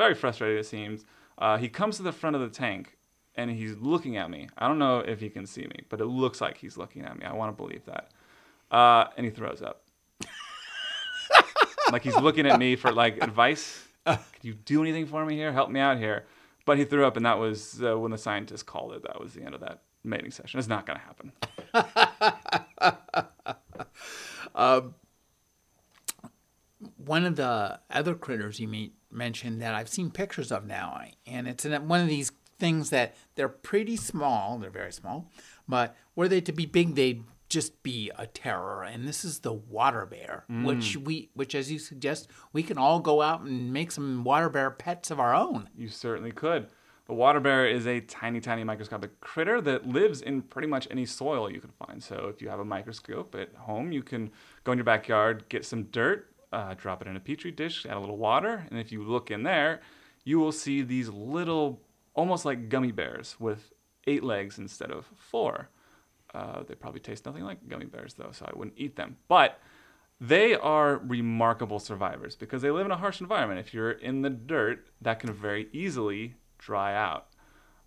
Very 0.00 0.14
frustrated, 0.14 0.58
it 0.58 0.64
seems. 0.64 1.04
Uh, 1.36 1.58
he 1.58 1.68
comes 1.68 1.98
to 1.98 2.02
the 2.02 2.10
front 2.10 2.34
of 2.34 2.40
the 2.40 2.48
tank 2.48 2.96
and 3.34 3.50
he's 3.50 3.76
looking 3.76 4.16
at 4.16 4.30
me. 4.30 4.48
I 4.56 4.66
don't 4.66 4.78
know 4.78 5.00
if 5.00 5.20
he 5.20 5.28
can 5.28 5.44
see 5.44 5.60
me, 5.60 5.84
but 5.90 6.00
it 6.00 6.06
looks 6.06 6.40
like 6.40 6.56
he's 6.56 6.78
looking 6.78 7.04
at 7.04 7.18
me. 7.18 7.26
I 7.26 7.34
want 7.34 7.54
to 7.54 7.62
believe 7.62 7.84
that 7.84 8.10
uh, 8.70 9.08
and 9.18 9.26
he 9.26 9.30
throws 9.30 9.60
up. 9.60 9.82
like 11.92 12.02
he's 12.02 12.16
looking 12.16 12.46
at 12.46 12.58
me 12.58 12.76
for 12.76 12.92
like 12.92 13.22
advice. 13.22 13.86
Can 14.06 14.18
you 14.40 14.54
do 14.54 14.80
anything 14.80 15.04
for 15.04 15.26
me 15.26 15.34
here? 15.34 15.52
Help 15.52 15.68
me 15.68 15.80
out 15.80 15.98
here. 15.98 16.24
But 16.64 16.78
he 16.78 16.86
threw 16.86 17.04
up, 17.04 17.18
and 17.18 17.26
that 17.26 17.38
was 17.38 17.82
uh, 17.82 17.98
when 17.98 18.10
the 18.10 18.16
scientists 18.16 18.62
called 18.62 18.94
it. 18.94 19.02
That 19.02 19.20
was 19.20 19.34
the 19.34 19.42
end 19.42 19.54
of 19.54 19.60
that 19.60 19.82
mating 20.02 20.30
session. 20.30 20.58
It's 20.58 20.66
not 20.66 20.86
going 20.86 20.98
to 20.98 21.04
happen. 21.04 21.32
um, 24.54 24.94
one 26.96 27.26
of 27.26 27.36
the 27.36 27.80
other 27.90 28.14
critters 28.14 28.58
you 28.58 28.68
mentioned 29.12 29.60
that 29.62 29.74
I've 29.74 29.88
seen 29.88 30.10
pictures 30.10 30.52
of 30.52 30.66
now, 30.66 31.00
and 31.26 31.48
it's 31.48 31.64
one 31.64 32.00
of 32.00 32.08
these 32.08 32.32
things 32.58 32.90
that 32.90 33.16
they're 33.34 33.48
pretty 33.48 33.96
small. 33.96 34.58
They're 34.58 34.70
very 34.70 34.92
small, 34.92 35.30
but 35.66 35.96
were 36.14 36.28
they 36.28 36.40
to 36.42 36.52
be 36.52 36.66
big, 36.66 36.94
they'd 36.94 37.24
just 37.48 37.82
be 37.82 38.10
a 38.16 38.26
terror. 38.26 38.84
And 38.84 39.06
this 39.06 39.24
is 39.24 39.40
the 39.40 39.52
water 39.52 40.06
bear, 40.06 40.44
mm. 40.50 40.64
which 40.64 40.96
we, 40.96 41.30
which 41.34 41.54
as 41.54 41.70
you 41.70 41.78
suggest, 41.78 42.28
we 42.52 42.62
can 42.62 42.78
all 42.78 43.00
go 43.00 43.20
out 43.20 43.42
and 43.42 43.72
make 43.72 43.90
some 43.90 44.24
water 44.24 44.48
bear 44.48 44.70
pets 44.70 45.10
of 45.10 45.20
our 45.20 45.34
own. 45.34 45.68
You 45.76 45.88
certainly 45.88 46.30
could. 46.32 46.68
The 47.06 47.14
water 47.14 47.40
bear 47.40 47.66
is 47.66 47.88
a 47.88 48.00
tiny, 48.00 48.40
tiny 48.40 48.62
microscopic 48.62 49.20
critter 49.20 49.60
that 49.62 49.84
lives 49.84 50.22
in 50.22 50.42
pretty 50.42 50.68
much 50.68 50.86
any 50.92 51.04
soil 51.04 51.50
you 51.50 51.60
can 51.60 51.72
find. 51.72 52.00
So 52.00 52.30
if 52.32 52.40
you 52.40 52.48
have 52.48 52.60
a 52.60 52.64
microscope 52.64 53.34
at 53.34 53.52
home, 53.56 53.90
you 53.90 54.04
can 54.04 54.30
go 54.62 54.70
in 54.70 54.78
your 54.78 54.84
backyard, 54.84 55.44
get 55.48 55.64
some 55.64 55.84
dirt, 55.84 56.32
uh, 56.52 56.74
drop 56.74 57.02
it 57.02 57.08
in 57.08 57.16
a 57.16 57.20
petri 57.20 57.50
dish, 57.50 57.86
add 57.86 57.96
a 57.96 58.00
little 58.00 58.18
water, 58.18 58.66
and 58.70 58.78
if 58.78 58.90
you 58.92 59.02
look 59.02 59.30
in 59.30 59.42
there, 59.42 59.80
you 60.24 60.38
will 60.38 60.52
see 60.52 60.82
these 60.82 61.08
little, 61.08 61.80
almost 62.14 62.44
like 62.44 62.68
gummy 62.68 62.92
bears 62.92 63.36
with 63.38 63.72
eight 64.06 64.24
legs 64.24 64.58
instead 64.58 64.90
of 64.90 65.06
four. 65.16 65.68
Uh, 66.34 66.62
they 66.62 66.74
probably 66.74 67.00
taste 67.00 67.26
nothing 67.26 67.44
like 67.44 67.68
gummy 67.68 67.86
bears, 67.86 68.14
though, 68.14 68.30
so 68.32 68.44
I 68.46 68.56
wouldn't 68.56 68.78
eat 68.78 68.96
them. 68.96 69.16
But 69.28 69.58
they 70.20 70.54
are 70.54 70.98
remarkable 70.98 71.78
survivors 71.78 72.36
because 72.36 72.62
they 72.62 72.70
live 72.70 72.86
in 72.86 72.92
a 72.92 72.96
harsh 72.96 73.20
environment. 73.20 73.58
If 73.60 73.72
you're 73.72 73.92
in 73.92 74.22
the 74.22 74.30
dirt, 74.30 74.86
that 75.00 75.18
can 75.18 75.32
very 75.32 75.68
easily 75.72 76.34
dry 76.58 76.94
out. 76.94 77.28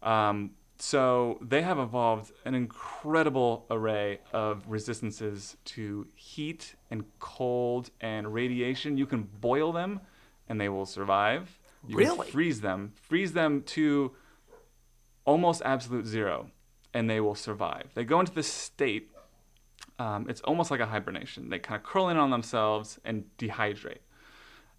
Um, 0.02 0.52
so 0.80 1.38
they 1.42 1.62
have 1.62 1.78
evolved 1.80 2.32
an 2.44 2.56
incredible 2.56 3.66
array 3.70 4.20
of 4.34 4.66
resistances 4.68 5.56
to 5.66 6.08
heat 6.16 6.76
and 6.94 7.04
cold 7.20 7.90
and 8.00 8.32
radiation. 8.32 8.98
You 8.98 9.08
can 9.08 9.24
boil 9.42 9.72
them 9.72 10.00
and 10.48 10.62
they 10.62 10.70
will 10.70 10.86
survive. 10.86 11.60
You 11.88 11.98
really? 11.98 12.30
freeze 12.30 12.62
them. 12.62 12.94
Freeze 12.96 13.34
them 13.34 13.64
to 13.78 14.12
almost 15.26 15.64
absolute 15.66 16.06
zero 16.06 16.52
and 16.94 17.10
they 17.10 17.20
will 17.20 17.34
survive. 17.34 17.90
They 17.96 18.04
go 18.04 18.20
into 18.20 18.32
this 18.32 18.48
state. 18.48 19.10
Um, 19.98 20.28
it's 20.30 20.42
almost 20.42 20.70
like 20.70 20.80
a 20.80 20.86
hibernation. 20.86 21.50
They 21.50 21.58
kind 21.58 21.82
of 21.82 21.84
curl 21.84 22.10
in 22.10 22.18
on 22.18 22.30
themselves 22.30 23.00
and 23.04 23.26
dehydrate. 23.40 24.04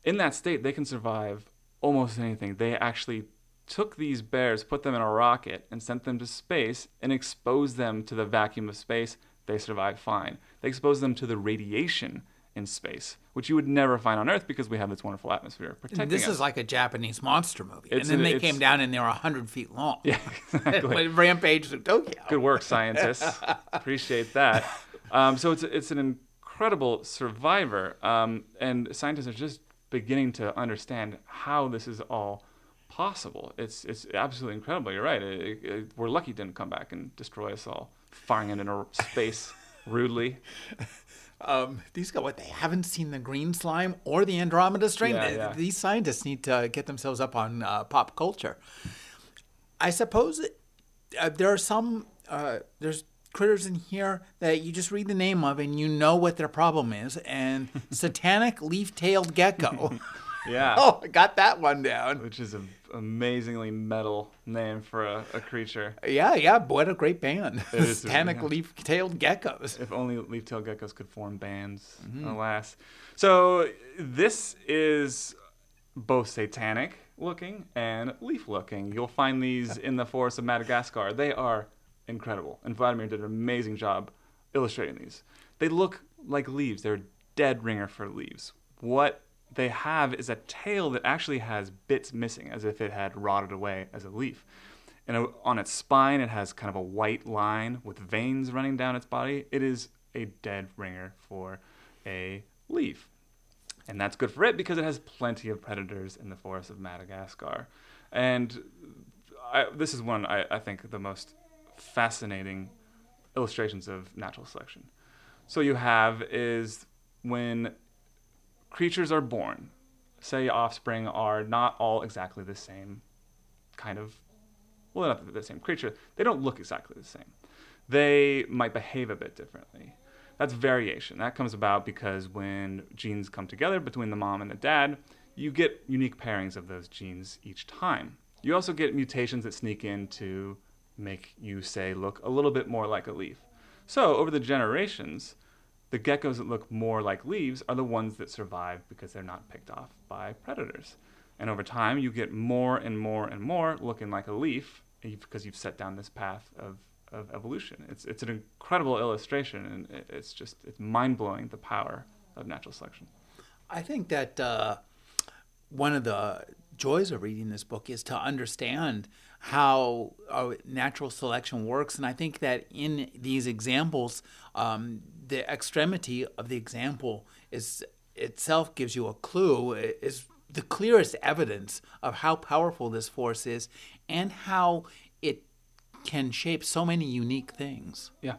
In 0.04 0.16
that 0.18 0.34
state, 0.34 0.62
they 0.62 0.72
can 0.72 0.84
survive 0.84 1.46
almost 1.80 2.18
anything. 2.18 2.56
They 2.56 2.76
actually 2.76 3.24
took 3.66 3.96
these 3.96 4.22
bears, 4.22 4.62
put 4.62 4.84
them 4.84 4.94
in 4.94 5.00
a 5.00 5.10
rocket, 5.10 5.66
and 5.68 5.82
sent 5.82 6.04
them 6.04 6.20
to 6.20 6.26
space 6.26 6.86
and 7.02 7.12
exposed 7.12 7.76
them 7.76 8.04
to 8.04 8.14
the 8.14 8.24
vacuum 8.24 8.68
of 8.68 8.76
space. 8.76 9.16
They 9.46 9.58
survived 9.58 9.98
fine. 9.98 10.38
They 10.64 10.68
expose 10.68 11.02
them 11.02 11.14
to 11.16 11.26
the 11.26 11.36
radiation 11.36 12.22
in 12.54 12.64
space, 12.64 13.18
which 13.34 13.50
you 13.50 13.54
would 13.54 13.68
never 13.68 13.98
find 13.98 14.18
on 14.18 14.30
Earth 14.30 14.46
because 14.46 14.66
we 14.66 14.78
have 14.78 14.88
this 14.88 15.04
wonderful 15.04 15.30
atmosphere 15.30 15.76
protecting 15.78 16.08
This 16.08 16.22
us. 16.22 16.36
is 16.36 16.40
like 16.40 16.56
a 16.56 16.64
Japanese 16.64 17.22
monster 17.22 17.64
movie. 17.64 17.90
It's 17.92 18.08
and 18.08 18.18
then 18.18 18.24
they 18.24 18.40
came 18.40 18.58
down 18.58 18.80
and 18.80 18.92
they 18.92 18.98
were 18.98 19.04
100 19.04 19.50
feet 19.50 19.74
long. 19.74 19.98
Yeah, 20.04 20.18
exactly. 20.54 21.08
Rampage 21.08 21.68
to 21.68 21.76
Tokyo. 21.76 22.14
Good 22.30 22.38
work, 22.38 22.62
scientists. 22.72 23.38
Appreciate 23.74 24.32
that. 24.32 24.64
Um, 25.12 25.36
so 25.36 25.52
it's, 25.52 25.64
it's 25.64 25.90
an 25.90 25.98
incredible 25.98 27.04
survivor. 27.04 27.98
Um, 28.02 28.44
and 28.58 28.88
scientists 28.96 29.26
are 29.26 29.34
just 29.34 29.60
beginning 29.90 30.32
to 30.32 30.58
understand 30.58 31.18
how 31.26 31.68
this 31.68 31.86
is 31.86 32.00
all 32.00 32.42
possible. 32.88 33.52
It's 33.58 33.84
it's 33.84 34.06
absolutely 34.14 34.56
incredible. 34.56 34.92
You're 34.92 35.02
right. 35.02 35.22
It, 35.22 35.62
it, 35.62 35.90
we're 35.94 36.08
lucky 36.08 36.30
it 36.30 36.38
didn't 36.38 36.54
come 36.54 36.70
back 36.70 36.90
and 36.92 37.14
destroy 37.16 37.52
us 37.52 37.66
all, 37.66 37.92
firing 38.10 38.48
it 38.48 38.60
into 38.60 38.86
space 38.92 39.52
rudely. 39.86 40.38
Um, 41.40 41.82
these 41.92 42.10
guys, 42.10 42.22
what 42.22 42.38
they 42.38 42.44
haven't 42.44 42.84
seen 42.84 43.10
the 43.10 43.18
green 43.18 43.52
slime 43.52 43.96
or 44.04 44.24
the 44.24 44.40
Andromeda 44.40 44.88
strain. 44.88 45.14
Yeah, 45.14 45.28
yeah. 45.28 45.52
These 45.52 45.76
scientists 45.76 46.24
need 46.24 46.42
to 46.44 46.70
get 46.72 46.86
themselves 46.86 47.20
up 47.20 47.36
on 47.36 47.62
uh, 47.62 47.84
pop 47.84 48.16
culture. 48.16 48.56
I 49.80 49.90
suppose 49.90 50.40
uh, 51.20 51.28
there 51.28 51.52
are 51.52 51.58
some 51.58 52.06
uh, 52.28 52.60
there's 52.80 53.04
critters 53.34 53.66
in 53.66 53.74
here 53.74 54.22
that 54.38 54.62
you 54.62 54.72
just 54.72 54.90
read 54.90 55.08
the 55.08 55.14
name 55.14 55.44
of 55.44 55.58
and 55.58 55.78
you 55.78 55.88
know 55.88 56.16
what 56.16 56.36
their 56.36 56.48
problem 56.48 56.92
is. 56.92 57.18
And 57.18 57.68
satanic 57.90 58.62
leaf-tailed 58.62 59.34
gecko. 59.34 59.98
Yeah. 60.46 60.74
oh, 60.76 61.00
I 61.02 61.06
got 61.06 61.36
that 61.36 61.58
one 61.58 61.80
down. 61.80 62.20
Which 62.20 62.38
is 62.38 62.52
an 62.52 62.68
amazingly 62.94 63.70
metal 63.70 64.30
name 64.46 64.80
for 64.80 65.04
a, 65.06 65.24
a 65.34 65.40
creature. 65.40 65.94
Yeah, 66.06 66.34
yeah. 66.34 66.58
What 66.58 66.88
a 66.88 66.94
great 66.94 67.20
band. 67.20 67.62
Satanic 67.70 68.36
yeah. 68.40 68.42
leaf-tailed 68.44 69.18
geckos. 69.18 69.80
If 69.80 69.92
only 69.92 70.16
leaf-tailed 70.18 70.64
geckos 70.66 70.94
could 70.94 71.08
form 71.08 71.36
bands, 71.36 71.96
Mm-hmm. 72.06 72.26
alas. 72.28 72.76
So 73.16 73.68
this 73.98 74.56
is 74.66 75.34
both 75.96 76.28
satanic 76.28 76.98
looking 77.18 77.66
and 77.74 78.14
leaf 78.20 78.48
looking. 78.48 78.92
You'll 78.92 79.06
find 79.08 79.42
these 79.42 79.76
in 79.76 79.96
the 79.96 80.06
forests 80.06 80.38
of 80.38 80.44
Madagascar. 80.44 81.12
They 81.12 81.32
are 81.32 81.66
incredible. 82.08 82.58
And 82.64 82.74
Vladimir 82.76 83.06
did 83.06 83.20
an 83.20 83.26
amazing 83.26 83.76
job 83.76 84.10
illustrating 84.54 84.96
these. 84.96 85.22
They 85.58 85.68
look 85.68 86.00
like 86.26 86.48
leaves. 86.48 86.82
They're 86.82 86.94
a 86.94 87.00
dead 87.36 87.64
ringer 87.64 87.86
for 87.88 88.08
leaves. 88.08 88.52
What 88.80 89.20
they 89.54 89.68
have 89.68 90.14
is 90.14 90.28
a 90.28 90.36
tail 90.36 90.90
that 90.90 91.02
actually 91.04 91.38
has 91.38 91.70
bits 91.70 92.12
missing, 92.12 92.50
as 92.50 92.64
if 92.64 92.80
it 92.80 92.92
had 92.92 93.16
rotted 93.16 93.52
away 93.52 93.86
as 93.92 94.04
a 94.04 94.10
leaf. 94.10 94.44
And 95.06 95.16
uh, 95.16 95.26
on 95.44 95.58
its 95.58 95.70
spine, 95.70 96.20
it 96.20 96.28
has 96.28 96.52
kind 96.52 96.70
of 96.70 96.76
a 96.76 96.82
white 96.82 97.26
line 97.26 97.80
with 97.84 97.98
veins 97.98 98.52
running 98.52 98.76
down 98.76 98.96
its 98.96 99.06
body. 99.06 99.46
It 99.50 99.62
is 99.62 99.88
a 100.14 100.26
dead 100.42 100.68
ringer 100.76 101.14
for 101.18 101.60
a 102.06 102.44
leaf. 102.68 103.08
And 103.86 104.00
that's 104.00 104.16
good 104.16 104.30
for 104.30 104.44
it 104.44 104.56
because 104.56 104.78
it 104.78 104.84
has 104.84 104.98
plenty 104.98 105.50
of 105.50 105.60
predators 105.60 106.16
in 106.16 106.30
the 106.30 106.36
forests 106.36 106.70
of 106.70 106.78
Madagascar. 106.78 107.68
And 108.10 108.62
I, 109.52 109.66
this 109.74 109.92
is 109.92 110.00
one, 110.00 110.24
I, 110.24 110.44
I 110.50 110.58
think, 110.58 110.90
the 110.90 110.98
most 110.98 111.34
fascinating 111.76 112.70
illustrations 113.36 113.88
of 113.88 114.16
natural 114.16 114.46
selection. 114.46 114.84
So 115.46 115.60
you 115.60 115.74
have 115.74 116.22
is 116.22 116.86
when 117.22 117.74
creatures 118.74 119.12
are 119.12 119.20
born, 119.20 119.70
say 120.20 120.48
offspring 120.48 121.06
are 121.06 121.44
not 121.44 121.76
all 121.78 122.02
exactly 122.02 122.42
the 122.42 122.56
same 122.56 123.00
kind 123.76 124.00
of, 124.00 124.16
well, 124.94 125.10
not 125.10 125.32
the 125.32 125.44
same 125.44 125.60
creature, 125.60 125.94
they 126.16 126.24
don't 126.24 126.42
look 126.42 126.58
exactly 126.58 126.96
the 126.98 127.06
same. 127.06 127.30
They 127.88 128.44
might 128.48 128.74
behave 128.74 129.10
a 129.10 129.14
bit 129.14 129.36
differently. 129.36 129.94
That's 130.38 130.52
variation. 130.52 131.18
That 131.18 131.36
comes 131.36 131.54
about 131.54 131.86
because 131.86 132.28
when 132.28 132.82
genes 132.96 133.28
come 133.28 133.46
together 133.46 133.78
between 133.78 134.10
the 134.10 134.16
mom 134.16 134.42
and 134.42 134.50
the 134.50 134.56
dad, 134.56 134.98
you 135.36 135.52
get 135.52 135.84
unique 135.86 136.16
pairings 136.16 136.56
of 136.56 136.66
those 136.66 136.88
genes 136.88 137.38
each 137.44 137.68
time. 137.68 138.16
You 138.42 138.56
also 138.56 138.72
get 138.72 138.92
mutations 138.92 139.44
that 139.44 139.54
sneak 139.54 139.84
in 139.84 140.08
to 140.08 140.56
make 140.98 141.34
you, 141.40 141.62
say, 141.62 141.94
look 141.94 142.20
a 142.24 142.28
little 142.28 142.50
bit 142.50 142.66
more 142.66 142.88
like 142.88 143.06
a 143.06 143.12
leaf. 143.12 143.40
So, 143.86 144.16
over 144.16 144.32
the 144.32 144.40
generations, 144.40 145.36
the 145.90 145.98
geckos 145.98 146.38
that 146.38 146.48
look 146.48 146.70
more 146.70 147.02
like 147.02 147.24
leaves 147.24 147.62
are 147.68 147.74
the 147.74 147.84
ones 147.84 148.16
that 148.16 148.30
survive 148.30 148.82
because 148.88 149.12
they're 149.12 149.22
not 149.22 149.48
picked 149.48 149.70
off 149.70 149.90
by 150.08 150.32
predators. 150.32 150.96
And 151.38 151.50
over 151.50 151.62
time, 151.62 151.98
you 151.98 152.10
get 152.10 152.32
more 152.32 152.76
and 152.76 152.98
more 152.98 153.26
and 153.26 153.40
more 153.40 153.76
looking 153.80 154.10
like 154.10 154.26
a 154.28 154.32
leaf 154.32 154.82
because 155.00 155.44
you've 155.44 155.56
set 155.56 155.76
down 155.76 155.96
this 155.96 156.08
path 156.08 156.48
of, 156.58 156.78
of 157.12 157.30
evolution. 157.34 157.84
It's, 157.88 158.04
it's 158.04 158.22
an 158.22 158.30
incredible 158.30 158.98
illustration, 158.98 159.86
and 159.90 160.04
it's 160.08 160.32
just 160.32 160.56
it's 160.64 160.80
mind 160.80 161.16
blowing 161.16 161.48
the 161.48 161.56
power 161.56 162.06
of 162.36 162.46
natural 162.46 162.72
selection. 162.72 163.06
I 163.68 163.82
think 163.82 164.08
that 164.08 164.38
uh, 164.38 164.76
one 165.68 165.94
of 165.94 166.04
the 166.04 166.44
joys 166.76 167.10
of 167.10 167.22
reading 167.22 167.50
this 167.50 167.64
book 167.64 167.90
is 167.90 168.02
to 168.04 168.16
understand 168.16 169.08
how 169.38 170.14
uh, 170.30 170.52
natural 170.64 171.10
selection 171.10 171.66
works. 171.66 171.96
And 171.96 172.06
I 172.06 172.12
think 172.12 172.38
that 172.38 172.64
in 172.70 173.10
these 173.14 173.46
examples, 173.46 174.22
um, 174.54 175.02
the 175.26 175.50
extremity 175.50 176.26
of 176.38 176.48
the 176.48 176.56
example 176.56 177.26
is 177.50 177.84
itself 178.14 178.74
gives 178.74 178.94
you 178.94 179.06
a 179.06 179.14
clue, 179.14 179.74
is 179.74 180.26
the 180.50 180.62
clearest 180.62 181.16
evidence 181.22 181.82
of 182.02 182.16
how 182.16 182.36
powerful 182.36 182.90
this 182.90 183.08
force 183.08 183.46
is 183.46 183.68
and 184.08 184.30
how 184.30 184.84
it 185.20 185.42
can 186.04 186.30
shape 186.30 186.64
so 186.64 186.84
many 186.84 187.04
unique 187.04 187.52
things. 187.52 188.10
Yeah. 188.22 188.36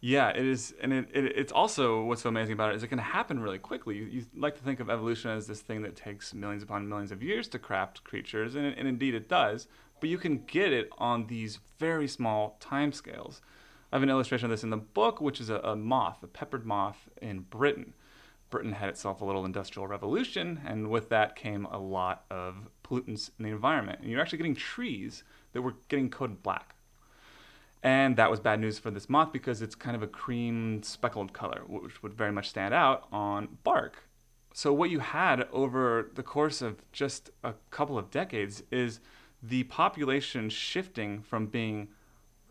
Yeah, 0.00 0.28
it 0.28 0.44
is, 0.44 0.74
and 0.82 0.92
it, 0.92 1.08
it, 1.14 1.24
it's 1.34 1.52
also 1.52 2.04
what's 2.04 2.20
so 2.20 2.28
amazing 2.28 2.52
about 2.52 2.72
it 2.72 2.76
is 2.76 2.82
it 2.82 2.88
can 2.88 2.98
happen 2.98 3.40
really 3.40 3.58
quickly. 3.58 3.96
You, 3.96 4.04
you 4.04 4.26
like 4.36 4.54
to 4.56 4.62
think 4.62 4.80
of 4.80 4.90
evolution 4.90 5.30
as 5.30 5.46
this 5.46 5.62
thing 5.62 5.80
that 5.80 5.96
takes 5.96 6.34
millions 6.34 6.62
upon 6.62 6.86
millions 6.86 7.10
of 7.10 7.22
years 7.22 7.48
to 7.48 7.58
craft 7.58 8.04
creatures, 8.04 8.54
and, 8.54 8.66
and 8.66 8.86
indeed 8.86 9.14
it 9.14 9.30
does. 9.30 9.66
But 10.00 10.10
you 10.10 10.18
can 10.18 10.44
get 10.46 10.74
it 10.74 10.90
on 10.98 11.26
these 11.26 11.58
very 11.78 12.06
small 12.06 12.58
time 12.60 12.92
scales. 12.92 13.40
I 13.94 13.96
have 13.96 14.02
an 14.02 14.10
illustration 14.10 14.46
of 14.46 14.50
this 14.50 14.64
in 14.64 14.70
the 14.70 14.76
book, 14.76 15.20
which 15.20 15.40
is 15.40 15.50
a, 15.50 15.58
a 15.58 15.76
moth, 15.76 16.20
a 16.24 16.26
peppered 16.26 16.66
moth 16.66 17.08
in 17.22 17.42
Britain. 17.42 17.94
Britain 18.50 18.72
had 18.72 18.88
itself 18.88 19.20
a 19.20 19.24
little 19.24 19.44
industrial 19.44 19.86
revolution, 19.86 20.60
and 20.66 20.90
with 20.90 21.10
that 21.10 21.36
came 21.36 21.64
a 21.66 21.78
lot 21.78 22.24
of 22.28 22.66
pollutants 22.82 23.30
in 23.38 23.44
the 23.44 23.52
environment. 23.52 24.00
And 24.00 24.10
you're 24.10 24.20
actually 24.20 24.38
getting 24.38 24.56
trees 24.56 25.22
that 25.52 25.62
were 25.62 25.76
getting 25.86 26.10
coated 26.10 26.42
black. 26.42 26.74
And 27.84 28.16
that 28.16 28.32
was 28.32 28.40
bad 28.40 28.58
news 28.58 28.80
for 28.80 28.90
this 28.90 29.08
moth 29.08 29.32
because 29.32 29.62
it's 29.62 29.76
kind 29.76 29.94
of 29.94 30.02
a 30.02 30.08
cream 30.08 30.82
speckled 30.82 31.32
color, 31.32 31.62
which 31.68 32.02
would 32.02 32.14
very 32.14 32.32
much 32.32 32.48
stand 32.48 32.74
out 32.74 33.06
on 33.12 33.58
bark. 33.62 34.08
So, 34.52 34.72
what 34.72 34.90
you 34.90 34.98
had 34.98 35.46
over 35.52 36.10
the 36.12 36.24
course 36.24 36.62
of 36.62 36.82
just 36.90 37.30
a 37.44 37.54
couple 37.70 37.96
of 37.96 38.10
decades 38.10 38.64
is 38.72 38.98
the 39.40 39.62
population 39.64 40.50
shifting 40.50 41.22
from 41.22 41.46
being 41.46 41.90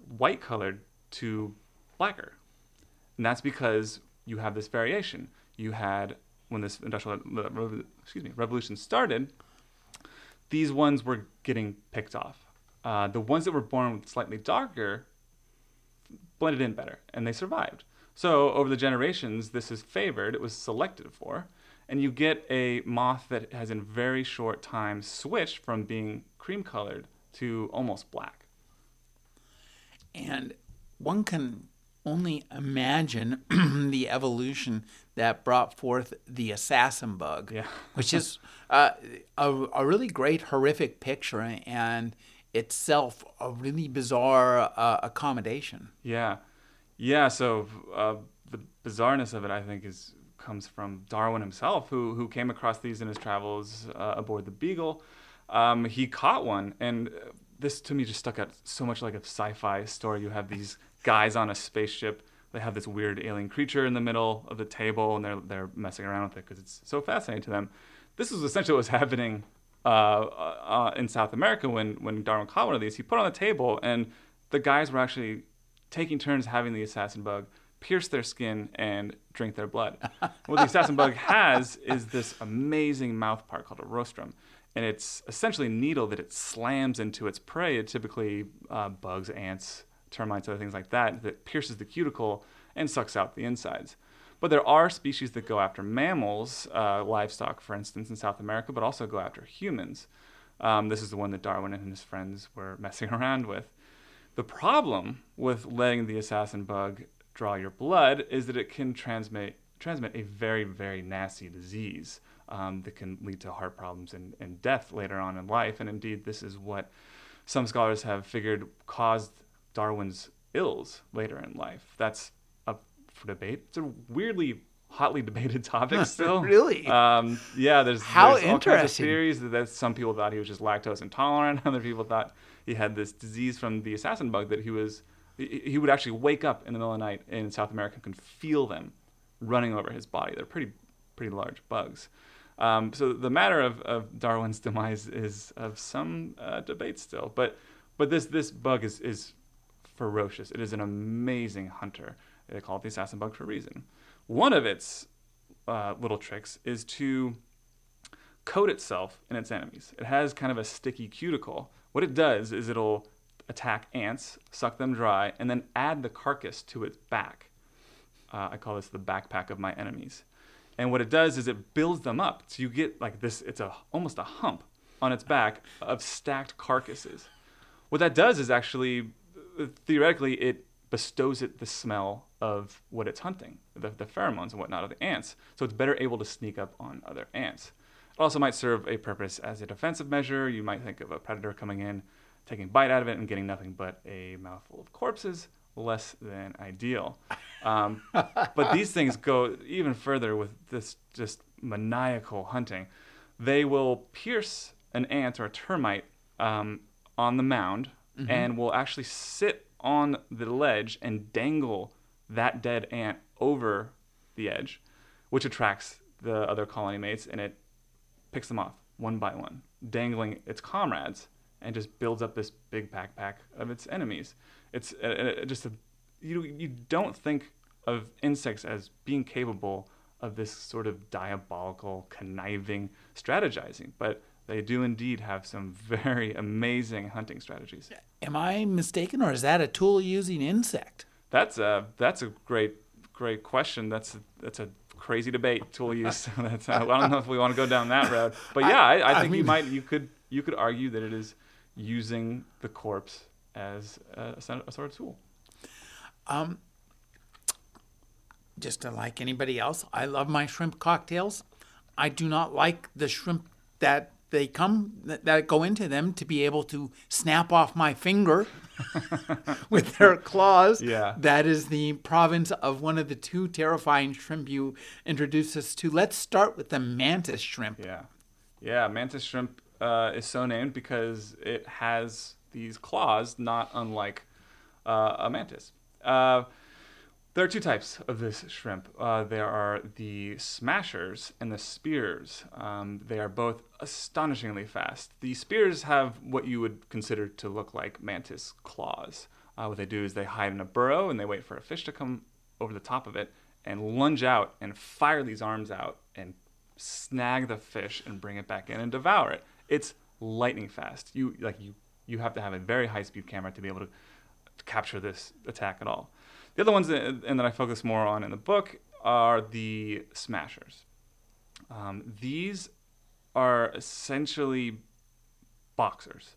white 0.07 0.39
colored 0.39 0.79
to 1.13 1.53
blacker. 1.97 2.33
And 3.17 3.25
that's 3.25 3.41
because 3.41 3.99
you 4.25 4.37
have 4.37 4.55
this 4.55 4.67
variation. 4.67 5.29
You 5.57 5.71
had, 5.71 6.15
when 6.49 6.61
this 6.61 6.79
industrial 6.79 7.19
excuse 8.01 8.23
me, 8.23 8.31
revolution 8.35 8.75
started, 8.75 9.31
these 10.49 10.71
ones 10.71 11.03
were 11.03 11.27
getting 11.43 11.77
picked 11.91 12.15
off. 12.15 12.45
Uh, 12.83 13.07
the 13.07 13.19
ones 13.19 13.45
that 13.45 13.51
were 13.51 13.61
born 13.61 14.03
slightly 14.05 14.37
darker 14.37 15.05
blended 16.39 16.61
in 16.61 16.73
better 16.73 16.99
and 17.13 17.25
they 17.25 17.31
survived. 17.31 17.83
So 18.15 18.51
over 18.51 18.69
the 18.69 18.77
generations, 18.77 19.49
this 19.49 19.71
is 19.71 19.81
favored, 19.81 20.35
it 20.35 20.41
was 20.41 20.53
selected 20.53 21.11
for, 21.11 21.47
and 21.89 22.01
you 22.01 22.11
get 22.11 22.45
a 22.49 22.81
moth 22.85 23.25
that 23.29 23.51
has 23.53 23.71
in 23.71 23.81
very 23.81 24.23
short 24.23 24.61
time 24.61 25.01
switched 25.01 25.59
from 25.59 25.83
being 25.83 26.23
cream 26.37 26.63
colored 26.63 27.07
to 27.33 27.69
almost 27.73 28.11
black. 28.11 28.45
And 30.13 30.53
one 31.03 31.23
can 31.23 31.67
only 32.05 32.43
imagine 32.51 33.43
the 33.49 34.09
evolution 34.09 34.83
that 35.15 35.43
brought 35.43 35.77
forth 35.77 36.13
the 36.27 36.51
assassin 36.51 37.17
bug, 37.17 37.51
Yeah. 37.51 37.67
which 37.93 38.13
is 38.13 38.39
uh, 38.69 38.91
a, 39.37 39.49
a 39.73 39.85
really 39.85 40.07
great, 40.07 40.41
horrific 40.43 40.99
picture 40.99 41.39
and 41.65 42.15
itself 42.53 43.23
a 43.39 43.51
really 43.51 43.87
bizarre 43.87 44.71
uh, 44.75 44.99
accommodation. 45.01 45.89
Yeah, 46.03 46.37
yeah. 46.97 47.27
So 47.29 47.67
uh, 47.95 48.15
the 48.51 48.59
bizarreness 48.83 49.33
of 49.33 49.45
it, 49.45 49.51
I 49.51 49.61
think, 49.61 49.85
is 49.85 50.13
comes 50.37 50.67
from 50.67 51.05
Darwin 51.09 51.41
himself, 51.41 51.89
who 51.89 52.15
who 52.15 52.27
came 52.27 52.49
across 52.49 52.79
these 52.79 53.01
in 53.01 53.07
his 53.07 53.17
travels 53.17 53.87
uh, 53.95 54.15
aboard 54.17 54.45
the 54.45 54.51
Beagle. 54.51 55.01
Um, 55.49 55.85
he 55.85 56.05
caught 56.07 56.45
one, 56.45 56.73
and 56.79 57.09
this 57.59 57.79
to 57.81 57.93
me 57.93 58.03
just 58.03 58.19
stuck 58.19 58.39
out 58.39 58.51
so 58.63 58.85
much 58.85 59.01
like 59.01 59.13
a 59.13 59.19
sci-fi 59.23 59.85
story. 59.85 60.21
You 60.21 60.29
have 60.31 60.49
these 60.49 60.77
guys 61.03 61.35
on 61.35 61.49
a 61.49 61.55
spaceship. 61.55 62.27
They 62.51 62.59
have 62.59 62.73
this 62.73 62.87
weird 62.87 63.21
alien 63.23 63.49
creature 63.49 63.85
in 63.85 63.93
the 63.93 64.01
middle 64.01 64.45
of 64.47 64.57
the 64.57 64.65
table, 64.65 65.15
and 65.15 65.23
they're 65.23 65.39
they're 65.45 65.69
messing 65.75 66.05
around 66.05 66.29
with 66.29 66.37
it 66.37 66.45
because 66.47 66.59
it's 66.59 66.81
so 66.83 67.01
fascinating 67.01 67.43
to 67.43 67.49
them. 67.49 67.69
This 68.15 68.31
is 68.31 68.43
essentially 68.43 68.73
what 68.73 68.77
was 68.77 68.87
happening 68.99 69.43
uh, 69.85 69.87
uh, 69.87 70.93
in 70.95 71.07
South 71.07 71.33
America 71.33 71.69
when 71.69 71.95
when 71.95 72.23
Darwin 72.23 72.47
caught 72.47 72.67
one 72.67 72.75
of 72.75 72.81
these. 72.81 72.95
He 72.95 73.03
put 73.03 73.17
it 73.17 73.19
on 73.19 73.25
the 73.25 73.31
table, 73.37 73.79
and 73.83 74.11
the 74.49 74.59
guys 74.59 74.91
were 74.91 74.99
actually 74.99 75.43
taking 75.89 76.17
turns 76.17 76.47
having 76.47 76.73
the 76.73 76.81
assassin 76.81 77.21
bug 77.21 77.45
pierce 77.79 78.07
their 78.07 78.23
skin 78.23 78.69
and 78.75 79.15
drink 79.33 79.55
their 79.55 79.67
blood. 79.67 79.97
what 80.45 80.57
the 80.57 80.63
assassin 80.63 80.95
bug 80.95 81.13
has 81.15 81.75
is 81.85 82.07
this 82.07 82.33
amazing 82.39 83.15
mouth 83.15 83.45
part 83.47 83.65
called 83.65 83.81
a 83.81 83.85
rostrum, 83.85 84.33
and 84.75 84.85
it's 84.85 85.21
essentially 85.27 85.67
a 85.67 85.69
needle 85.69 86.07
that 86.07 86.19
it 86.19 86.31
slams 86.31 86.99
into 86.99 87.27
its 87.27 87.39
prey. 87.39 87.77
It 87.77 87.87
typically 87.87 88.45
uh, 88.69 88.89
bugs, 88.89 89.29
ants, 89.29 89.83
termites, 90.13 90.47
other 90.47 90.57
things 90.57 90.73
like 90.73 90.89
that 90.91 91.23
that 91.23 91.45
pierces 91.45 91.77
the 91.77 91.85
cuticle 91.85 92.45
and 92.75 92.89
sucks 92.89 93.15
out 93.15 93.35
the 93.35 93.43
insides. 93.43 93.95
But 94.39 94.49
there 94.49 94.67
are 94.67 94.89
species 94.89 95.31
that 95.31 95.47
go 95.47 95.59
after 95.59 95.81
mammals, 95.81 96.67
uh, 96.73 97.03
livestock, 97.03 97.61
for 97.61 97.75
instance, 97.75 98.09
in 98.09 98.15
South 98.15 98.39
America, 98.39 98.73
but 98.73 98.83
also 98.83 99.07
go 99.07 99.19
after 99.19 99.43
humans. 99.43 100.07
Um, 100.59 100.89
this 100.89 101.01
is 101.01 101.09
the 101.09 101.17
one 101.17 101.31
that 101.31 101.41
Darwin 101.41 101.73
and 101.73 101.89
his 101.89 102.03
friends 102.03 102.49
were 102.55 102.77
messing 102.79 103.09
around 103.09 103.45
with. 103.45 103.71
The 104.35 104.43
problem 104.43 105.23
with 105.37 105.65
letting 105.65 106.07
the 106.07 106.17
assassin 106.17 106.63
bug 106.63 107.03
draw 107.33 107.55
your 107.55 107.69
blood 107.69 108.25
is 108.29 108.47
that 108.47 108.57
it 108.57 108.69
can 108.69 108.93
transmit 108.93 109.57
transmit 109.79 110.15
a 110.15 110.21
very 110.21 110.63
very 110.63 111.01
nasty 111.01 111.49
disease 111.49 112.21
um, 112.49 112.81
that 112.83 112.95
can 112.95 113.17
lead 113.21 113.39
to 113.41 113.51
heart 113.51 113.77
problems 113.77 114.13
and, 114.13 114.35
and 114.39 114.61
death 114.61 114.91
later 114.91 115.19
on 115.19 115.37
in 115.37 115.47
life. 115.47 115.79
And 115.79 115.89
indeed, 115.89 116.25
this 116.25 116.43
is 116.43 116.57
what 116.57 116.91
some 117.45 117.67
scholars 117.67 118.03
have 118.03 118.25
figured 118.25 118.67
caused 118.85 119.31
Darwin's 119.73 120.29
ills 120.53 121.01
later 121.13 121.39
in 121.39 121.53
life. 121.57 121.95
That's 121.97 122.31
up 122.67 122.83
for 123.11 123.27
debate. 123.27 123.63
It's 123.69 123.77
a 123.77 123.89
weirdly 124.09 124.61
hotly 124.89 125.21
debated 125.21 125.63
topic 125.63 126.05
still. 126.05 126.41
really? 126.41 126.85
Um, 126.87 127.39
yeah, 127.57 127.83
there's, 127.83 128.01
How 128.01 128.35
there's 128.35 128.45
all 128.45 128.59
kinds 128.59 128.91
of 128.91 128.91
theories 128.91 129.39
that, 129.39 129.49
that 129.49 129.69
some 129.69 129.93
people 129.93 130.13
thought 130.13 130.33
he 130.33 130.39
was 130.39 130.47
just 130.47 130.61
lactose 130.61 131.01
intolerant. 131.01 131.61
Other 131.65 131.79
people 131.79 132.03
thought 132.03 132.35
he 132.65 132.75
had 132.75 132.95
this 132.95 133.11
disease 133.11 133.57
from 133.57 133.81
the 133.81 133.93
assassin 133.93 134.29
bug 134.29 134.49
that 134.49 134.61
he 134.61 134.69
was 134.69 135.03
he 135.37 135.61
he 135.65 135.77
would 135.77 135.89
actually 135.89 136.13
wake 136.13 136.43
up 136.43 136.67
in 136.67 136.73
the 136.73 136.79
middle 136.79 136.93
of 136.93 136.99
the 136.99 137.05
night 137.05 137.21
in 137.27 137.49
South 137.49 137.71
America 137.71 137.95
and 137.95 138.03
can 138.03 138.13
feel 138.13 138.67
them 138.67 138.93
running 139.41 139.73
over 139.73 139.91
his 139.91 140.05
body. 140.05 140.33
They're 140.35 140.45
pretty 140.45 140.71
pretty 141.15 141.31
large 141.35 141.63
bugs. 141.69 142.09
Um, 142.59 142.93
so 142.93 143.13
the 143.13 143.31
matter 143.31 143.61
of, 143.61 143.81
of 143.81 144.19
Darwin's 144.19 144.59
demise 144.59 145.07
is 145.07 145.51
of 145.57 145.79
some 145.79 146.35
uh, 146.37 146.61
debate 146.61 146.99
still, 146.99 147.31
but 147.33 147.57
but 147.97 148.09
this 148.09 148.27
this 148.27 148.51
bug 148.51 148.83
is 148.83 148.99
is 148.99 149.33
ferocious. 149.95 150.51
It 150.51 150.59
is 150.59 150.73
an 150.73 150.81
amazing 150.81 151.67
hunter. 151.67 152.17
They 152.49 152.59
call 152.61 152.77
it 152.77 152.83
the 152.83 152.89
assassin 152.89 153.19
bug 153.19 153.35
for 153.35 153.43
a 153.43 153.47
reason. 153.47 153.83
One 154.27 154.53
of 154.53 154.65
its 154.65 155.07
uh, 155.67 155.95
little 155.99 156.17
tricks 156.17 156.59
is 156.63 156.83
to 156.85 157.35
coat 158.45 158.69
itself 158.69 159.19
in 159.29 159.35
its 159.35 159.51
enemies. 159.51 159.93
It 159.97 160.05
has 160.05 160.33
kind 160.33 160.51
of 160.51 160.57
a 160.57 160.63
sticky 160.63 161.07
cuticle. 161.07 161.71
What 161.93 162.03
it 162.03 162.13
does 162.13 162.51
is 162.51 162.69
it'll 162.69 163.07
attack 163.49 163.87
ants, 163.93 164.37
suck 164.51 164.77
them 164.77 164.93
dry, 164.93 165.33
and 165.39 165.49
then 165.49 165.63
add 165.75 166.03
the 166.03 166.09
carcass 166.09 166.61
to 166.63 166.83
its 166.83 166.97
back. 166.97 167.49
Uh, 168.31 168.49
I 168.51 168.57
call 168.57 168.75
this 168.75 168.87
the 168.87 168.99
backpack 168.99 169.49
of 169.49 169.59
my 169.59 169.73
enemies. 169.73 170.23
And 170.77 170.91
what 170.91 171.01
it 171.01 171.09
does 171.09 171.37
is 171.37 171.47
it 171.47 171.73
builds 171.73 172.01
them 172.01 172.19
up. 172.19 172.43
So 172.47 172.63
you 172.63 172.69
get 172.69 172.99
like 172.99 173.19
this, 173.19 173.41
it's 173.41 173.59
a 173.59 173.73
almost 173.91 174.17
a 174.17 174.23
hump 174.23 174.63
on 175.01 175.11
its 175.11 175.23
back 175.23 175.61
of 175.81 176.01
stacked 176.01 176.57
carcasses. 176.57 177.27
What 177.89 177.99
that 177.99 178.15
does 178.15 178.39
is 178.39 178.49
actually, 178.49 179.11
theoretically, 179.85 180.35
it 180.35 180.65
bestows 180.89 181.41
it 181.41 181.57
the 181.57 181.65
smell 181.65 182.27
of 182.39 182.83
what 182.91 183.07
it's 183.07 183.21
hunting, 183.21 183.57
the, 183.75 183.89
the 183.89 184.05
pheromones 184.05 184.51
and 184.51 184.59
whatnot 184.59 184.83
of 184.83 184.91
the 184.91 185.03
ants. 185.03 185.35
So 185.55 185.65
it's 185.65 185.73
better 185.73 185.97
able 185.99 186.19
to 186.19 186.25
sneak 186.25 186.59
up 186.59 186.75
on 186.79 187.01
other 187.05 187.27
ants. 187.33 187.71
It 188.11 188.21
also 188.21 188.37
might 188.37 188.53
serve 188.53 188.87
a 188.87 188.97
purpose 188.97 189.39
as 189.39 189.61
a 189.61 189.65
defensive 189.65 190.07
measure. 190.07 190.47
You 190.47 190.61
might 190.61 190.83
think 190.83 191.01
of 191.01 191.11
a 191.11 191.17
predator 191.17 191.51
coming 191.51 191.79
in, 191.79 192.03
taking 192.45 192.65
a 192.65 192.67
bite 192.67 192.91
out 192.91 193.01
of 193.01 193.07
it, 193.07 193.17
and 193.17 193.27
getting 193.27 193.47
nothing 193.47 193.71
but 193.71 194.01
a 194.05 194.35
mouthful 194.35 194.79
of 194.79 194.93
corpses. 194.93 195.47
Less 195.75 196.15
than 196.21 196.53
ideal. 196.59 197.17
Um, 197.63 198.03
but 198.13 198.71
these 198.71 198.91
things 198.91 199.17
go 199.17 199.57
even 199.65 199.95
further 199.95 200.35
with 200.35 200.51
this 200.69 200.97
just 201.15 201.41
maniacal 201.59 202.43
hunting. 202.43 202.85
They 203.39 203.65
will 203.65 204.05
pierce 204.11 204.73
an 204.93 205.05
ant 205.05 205.39
or 205.39 205.45
a 205.45 205.49
termite 205.49 206.05
um, 206.39 206.81
on 207.17 207.37
the 207.37 207.43
mound 207.43 207.89
and 208.17 208.57
will 208.57 208.73
actually 208.73 209.03
sit 209.03 209.67
on 209.79 210.17
the 210.31 210.45
ledge 210.45 210.97
and 211.01 211.31
dangle 211.33 211.93
that 212.29 212.61
dead 212.61 212.87
ant 212.91 213.17
over 213.39 213.91
the 214.35 214.49
edge, 214.49 214.81
which 215.29 215.45
attracts 215.45 215.99
the 216.21 216.49
other 216.49 216.65
colony 216.65 216.97
mates 216.97 217.27
and 217.27 217.41
it 217.41 217.57
picks 218.31 218.47
them 218.47 218.59
off 218.59 218.73
one 218.97 219.17
by 219.17 219.35
one, 219.35 219.61
dangling 219.89 220.39
its 220.45 220.61
comrades, 220.61 221.27
and 221.61 221.73
just 221.73 221.97
builds 221.99 222.21
up 222.21 222.35
this 222.35 222.51
big 222.71 222.91
backpack 222.91 223.35
of 223.57 223.69
its 223.69 223.87
enemies. 223.91 224.35
It's 224.71 224.93
uh, 225.03 225.07
uh, 225.41 225.45
just 225.45 225.65
a 225.65 225.71
you 226.21 226.43
you 226.43 226.69
don't 226.89 227.15
think 227.15 227.51
of 227.85 228.09
insects 228.21 228.63
as 228.65 228.89
being 229.05 229.23
capable 229.23 229.89
of 230.21 230.35
this 230.35 230.51
sort 230.51 230.87
of 230.87 231.09
diabolical, 231.09 232.07
conniving 232.09 232.89
strategizing, 233.13 233.91
but 233.97 234.21
they 234.47 234.61
do 234.61 234.83
indeed 234.83 235.19
have 235.21 235.45
some 235.45 235.73
very 235.87 236.33
amazing 236.33 237.09
hunting 237.09 237.39
strategies. 237.39 237.89
Am 238.21 238.35
I 238.35 238.65
mistaken, 238.65 239.21
or 239.21 239.31
is 239.31 239.41
that 239.41 239.61
a 239.61 239.67
tool 239.67 240.01
using 240.01 240.41
insect? 240.41 241.05
That's 241.29 241.57
a 241.57 241.87
that's 241.97 242.21
a 242.21 242.27
great 242.45 242.75
great 243.11 243.43
question. 243.43 243.89
That's 243.89 244.15
a, 244.15 244.19
that's 244.41 244.59
a 244.59 244.69
crazy 244.97 245.31
debate 245.31 245.71
tool 245.71 245.93
use. 245.93 246.27
that's, 246.37 246.69
I 246.69 246.85
don't 246.85 247.11
know 247.11 247.17
if 247.17 247.27
we 247.27 247.37
want 247.37 247.51
to 247.51 247.57
go 247.57 247.65
down 247.65 247.89
that 247.89 248.11
road, 248.11 248.33
but 248.53 248.63
yeah, 248.63 248.81
I, 248.81 248.97
I, 248.97 249.09
I 249.11 249.21
think 249.21 249.33
you 249.33 249.39
mean- 249.39 249.45
might 249.45 249.65
you 249.65 249.81
could 249.81 250.09
you 250.29 250.41
could 250.41 250.55
argue 250.55 250.89
that 250.91 251.03
it 251.03 251.13
is 251.13 251.35
using 251.75 252.45
the 252.61 252.69
corpse 252.69 253.25
as 253.55 253.99
a, 254.13 254.35
a 254.37 254.41
sort 254.71 254.89
of 254.89 254.95
tool. 254.95 255.17
Um, 256.27 256.59
just 258.57 258.83
like 258.83 259.19
anybody 259.19 259.59
else, 259.59 259.85
I 259.91 260.05
love 260.05 260.29
my 260.29 260.45
shrimp 260.45 260.79
cocktails. 260.79 261.43
I 261.97 262.09
do 262.09 262.27
not 262.27 262.53
like 262.53 262.89
the 262.95 263.07
shrimp 263.07 263.49
that 263.79 264.12
they 264.33 264.47
come 264.47 264.93
that, 265.05 265.47
go 265.47 265.63
into 265.63 265.87
them 265.87 266.11
to 266.13 266.25
be 266.25 266.43
able 266.43 266.63
to 266.63 266.91
snap 267.07 267.53
off 267.53 267.75
my 267.75 267.93
finger 267.93 268.47
with 269.69 269.97
their 269.97 270.17
claws. 270.17 270.81
Yeah. 270.81 271.13
That 271.17 271.45
is 271.45 271.67
the 271.67 271.93
province 271.93 272.49
of 272.51 272.81
one 272.81 272.97
of 272.97 273.07
the 273.07 273.15
two 273.15 273.47
terrifying 273.47 274.11
shrimp 274.11 274.49
you 274.49 274.73
introduced 275.05 275.55
us 275.55 275.75
to. 275.75 275.89
Let's 275.89 276.15
start 276.15 276.57
with 276.57 276.69
the 276.69 276.79
mantis 276.79 277.41
shrimp. 277.41 277.79
Yeah, 277.79 278.01
yeah. 278.59 278.87
Mantis 278.87 279.23
shrimp 279.23 279.61
uh, 279.79 280.11
is 280.15 280.25
so 280.25 280.47
named 280.47 280.73
because 280.73 281.35
it 281.41 281.67
has 281.67 282.33
these 282.51 282.79
claws, 282.79 283.37
not 283.37 283.69
unlike 283.73 284.23
uh, 284.85 285.15
a 285.19 285.29
mantis. 285.29 285.71
Uh, 286.03 286.43
there 287.33 287.43
are 287.43 287.47
two 287.47 287.59
types 287.59 287.99
of 288.07 288.19
this 288.19 288.45
shrimp. 288.47 288.87
Uh, 288.99 289.23
there 289.23 289.47
are 289.47 289.81
the 289.95 290.37
smashers 290.37 291.33
and 291.39 291.51
the 291.51 291.57
spears. 291.57 292.45
Um, 292.53 293.01
they 293.07 293.19
are 293.19 293.29
both 293.29 293.63
astonishingly 293.79 294.65
fast. 294.65 295.11
The 295.21 295.33
spears 295.33 295.83
have 295.83 296.21
what 296.23 296.45
you 296.45 296.61
would 296.61 296.89
consider 296.89 297.27
to 297.27 297.49
look 297.49 297.73
like 297.73 298.03
mantis 298.03 298.53
claws. 298.63 299.27
Uh, 299.57 299.65
what 299.65 299.77
they 299.77 299.85
do 299.85 300.03
is 300.03 300.13
they 300.13 300.25
hide 300.25 300.51
in 300.51 300.61
a 300.61 300.65
burrow 300.65 301.09
and 301.09 301.19
they 301.19 301.25
wait 301.25 301.43
for 301.43 301.57
a 301.57 301.61
fish 301.61 301.83
to 301.85 301.91
come 301.91 302.23
over 302.61 302.73
the 302.73 302.79
top 302.79 303.07
of 303.07 303.15
it 303.15 303.31
and 303.65 303.97
lunge 303.97 304.23
out 304.23 304.55
and 304.61 304.77
fire 304.77 305.23
these 305.23 305.41
arms 305.41 305.71
out 305.71 305.97
and 306.15 306.33
snag 306.77 307.47
the 307.47 307.57
fish 307.57 308.03
and 308.05 308.21
bring 308.21 308.37
it 308.37 308.47
back 308.47 308.69
in 308.69 308.79
and 308.79 308.91
devour 308.91 309.31
it. 309.31 309.43
It's 309.67 309.95
lightning 310.19 310.69
fast. 310.69 311.11
You 311.15 311.35
like 311.39 311.59
you 311.59 311.73
you 312.05 312.19
have 312.19 312.33
to 312.35 312.41
have 312.41 312.53
a 312.53 312.59
very 312.59 312.87
high 312.87 313.03
speed 313.03 313.27
camera 313.27 313.51
to 313.51 313.61
be 313.61 313.67
able 313.67 313.79
to 313.79 313.87
capture 314.65 314.99
this 314.99 315.33
attack 315.47 315.77
at 315.81 315.87
all. 315.87 316.11
The 316.55 316.61
other 316.61 316.71
ones 316.71 316.87
that, 316.87 317.23
and 317.25 317.39
that 317.39 317.45
I 317.45 317.51
focus 317.51 317.83
more 317.83 318.05
on 318.05 318.23
in 318.23 318.31
the 318.31 318.37
book 318.37 318.79
are 319.03 319.41
the 319.41 320.05
smashers. 320.13 320.85
Um, 321.69 322.13
these 322.21 322.69
are 323.35 323.71
essentially 323.75 324.77
boxers. 325.75 326.35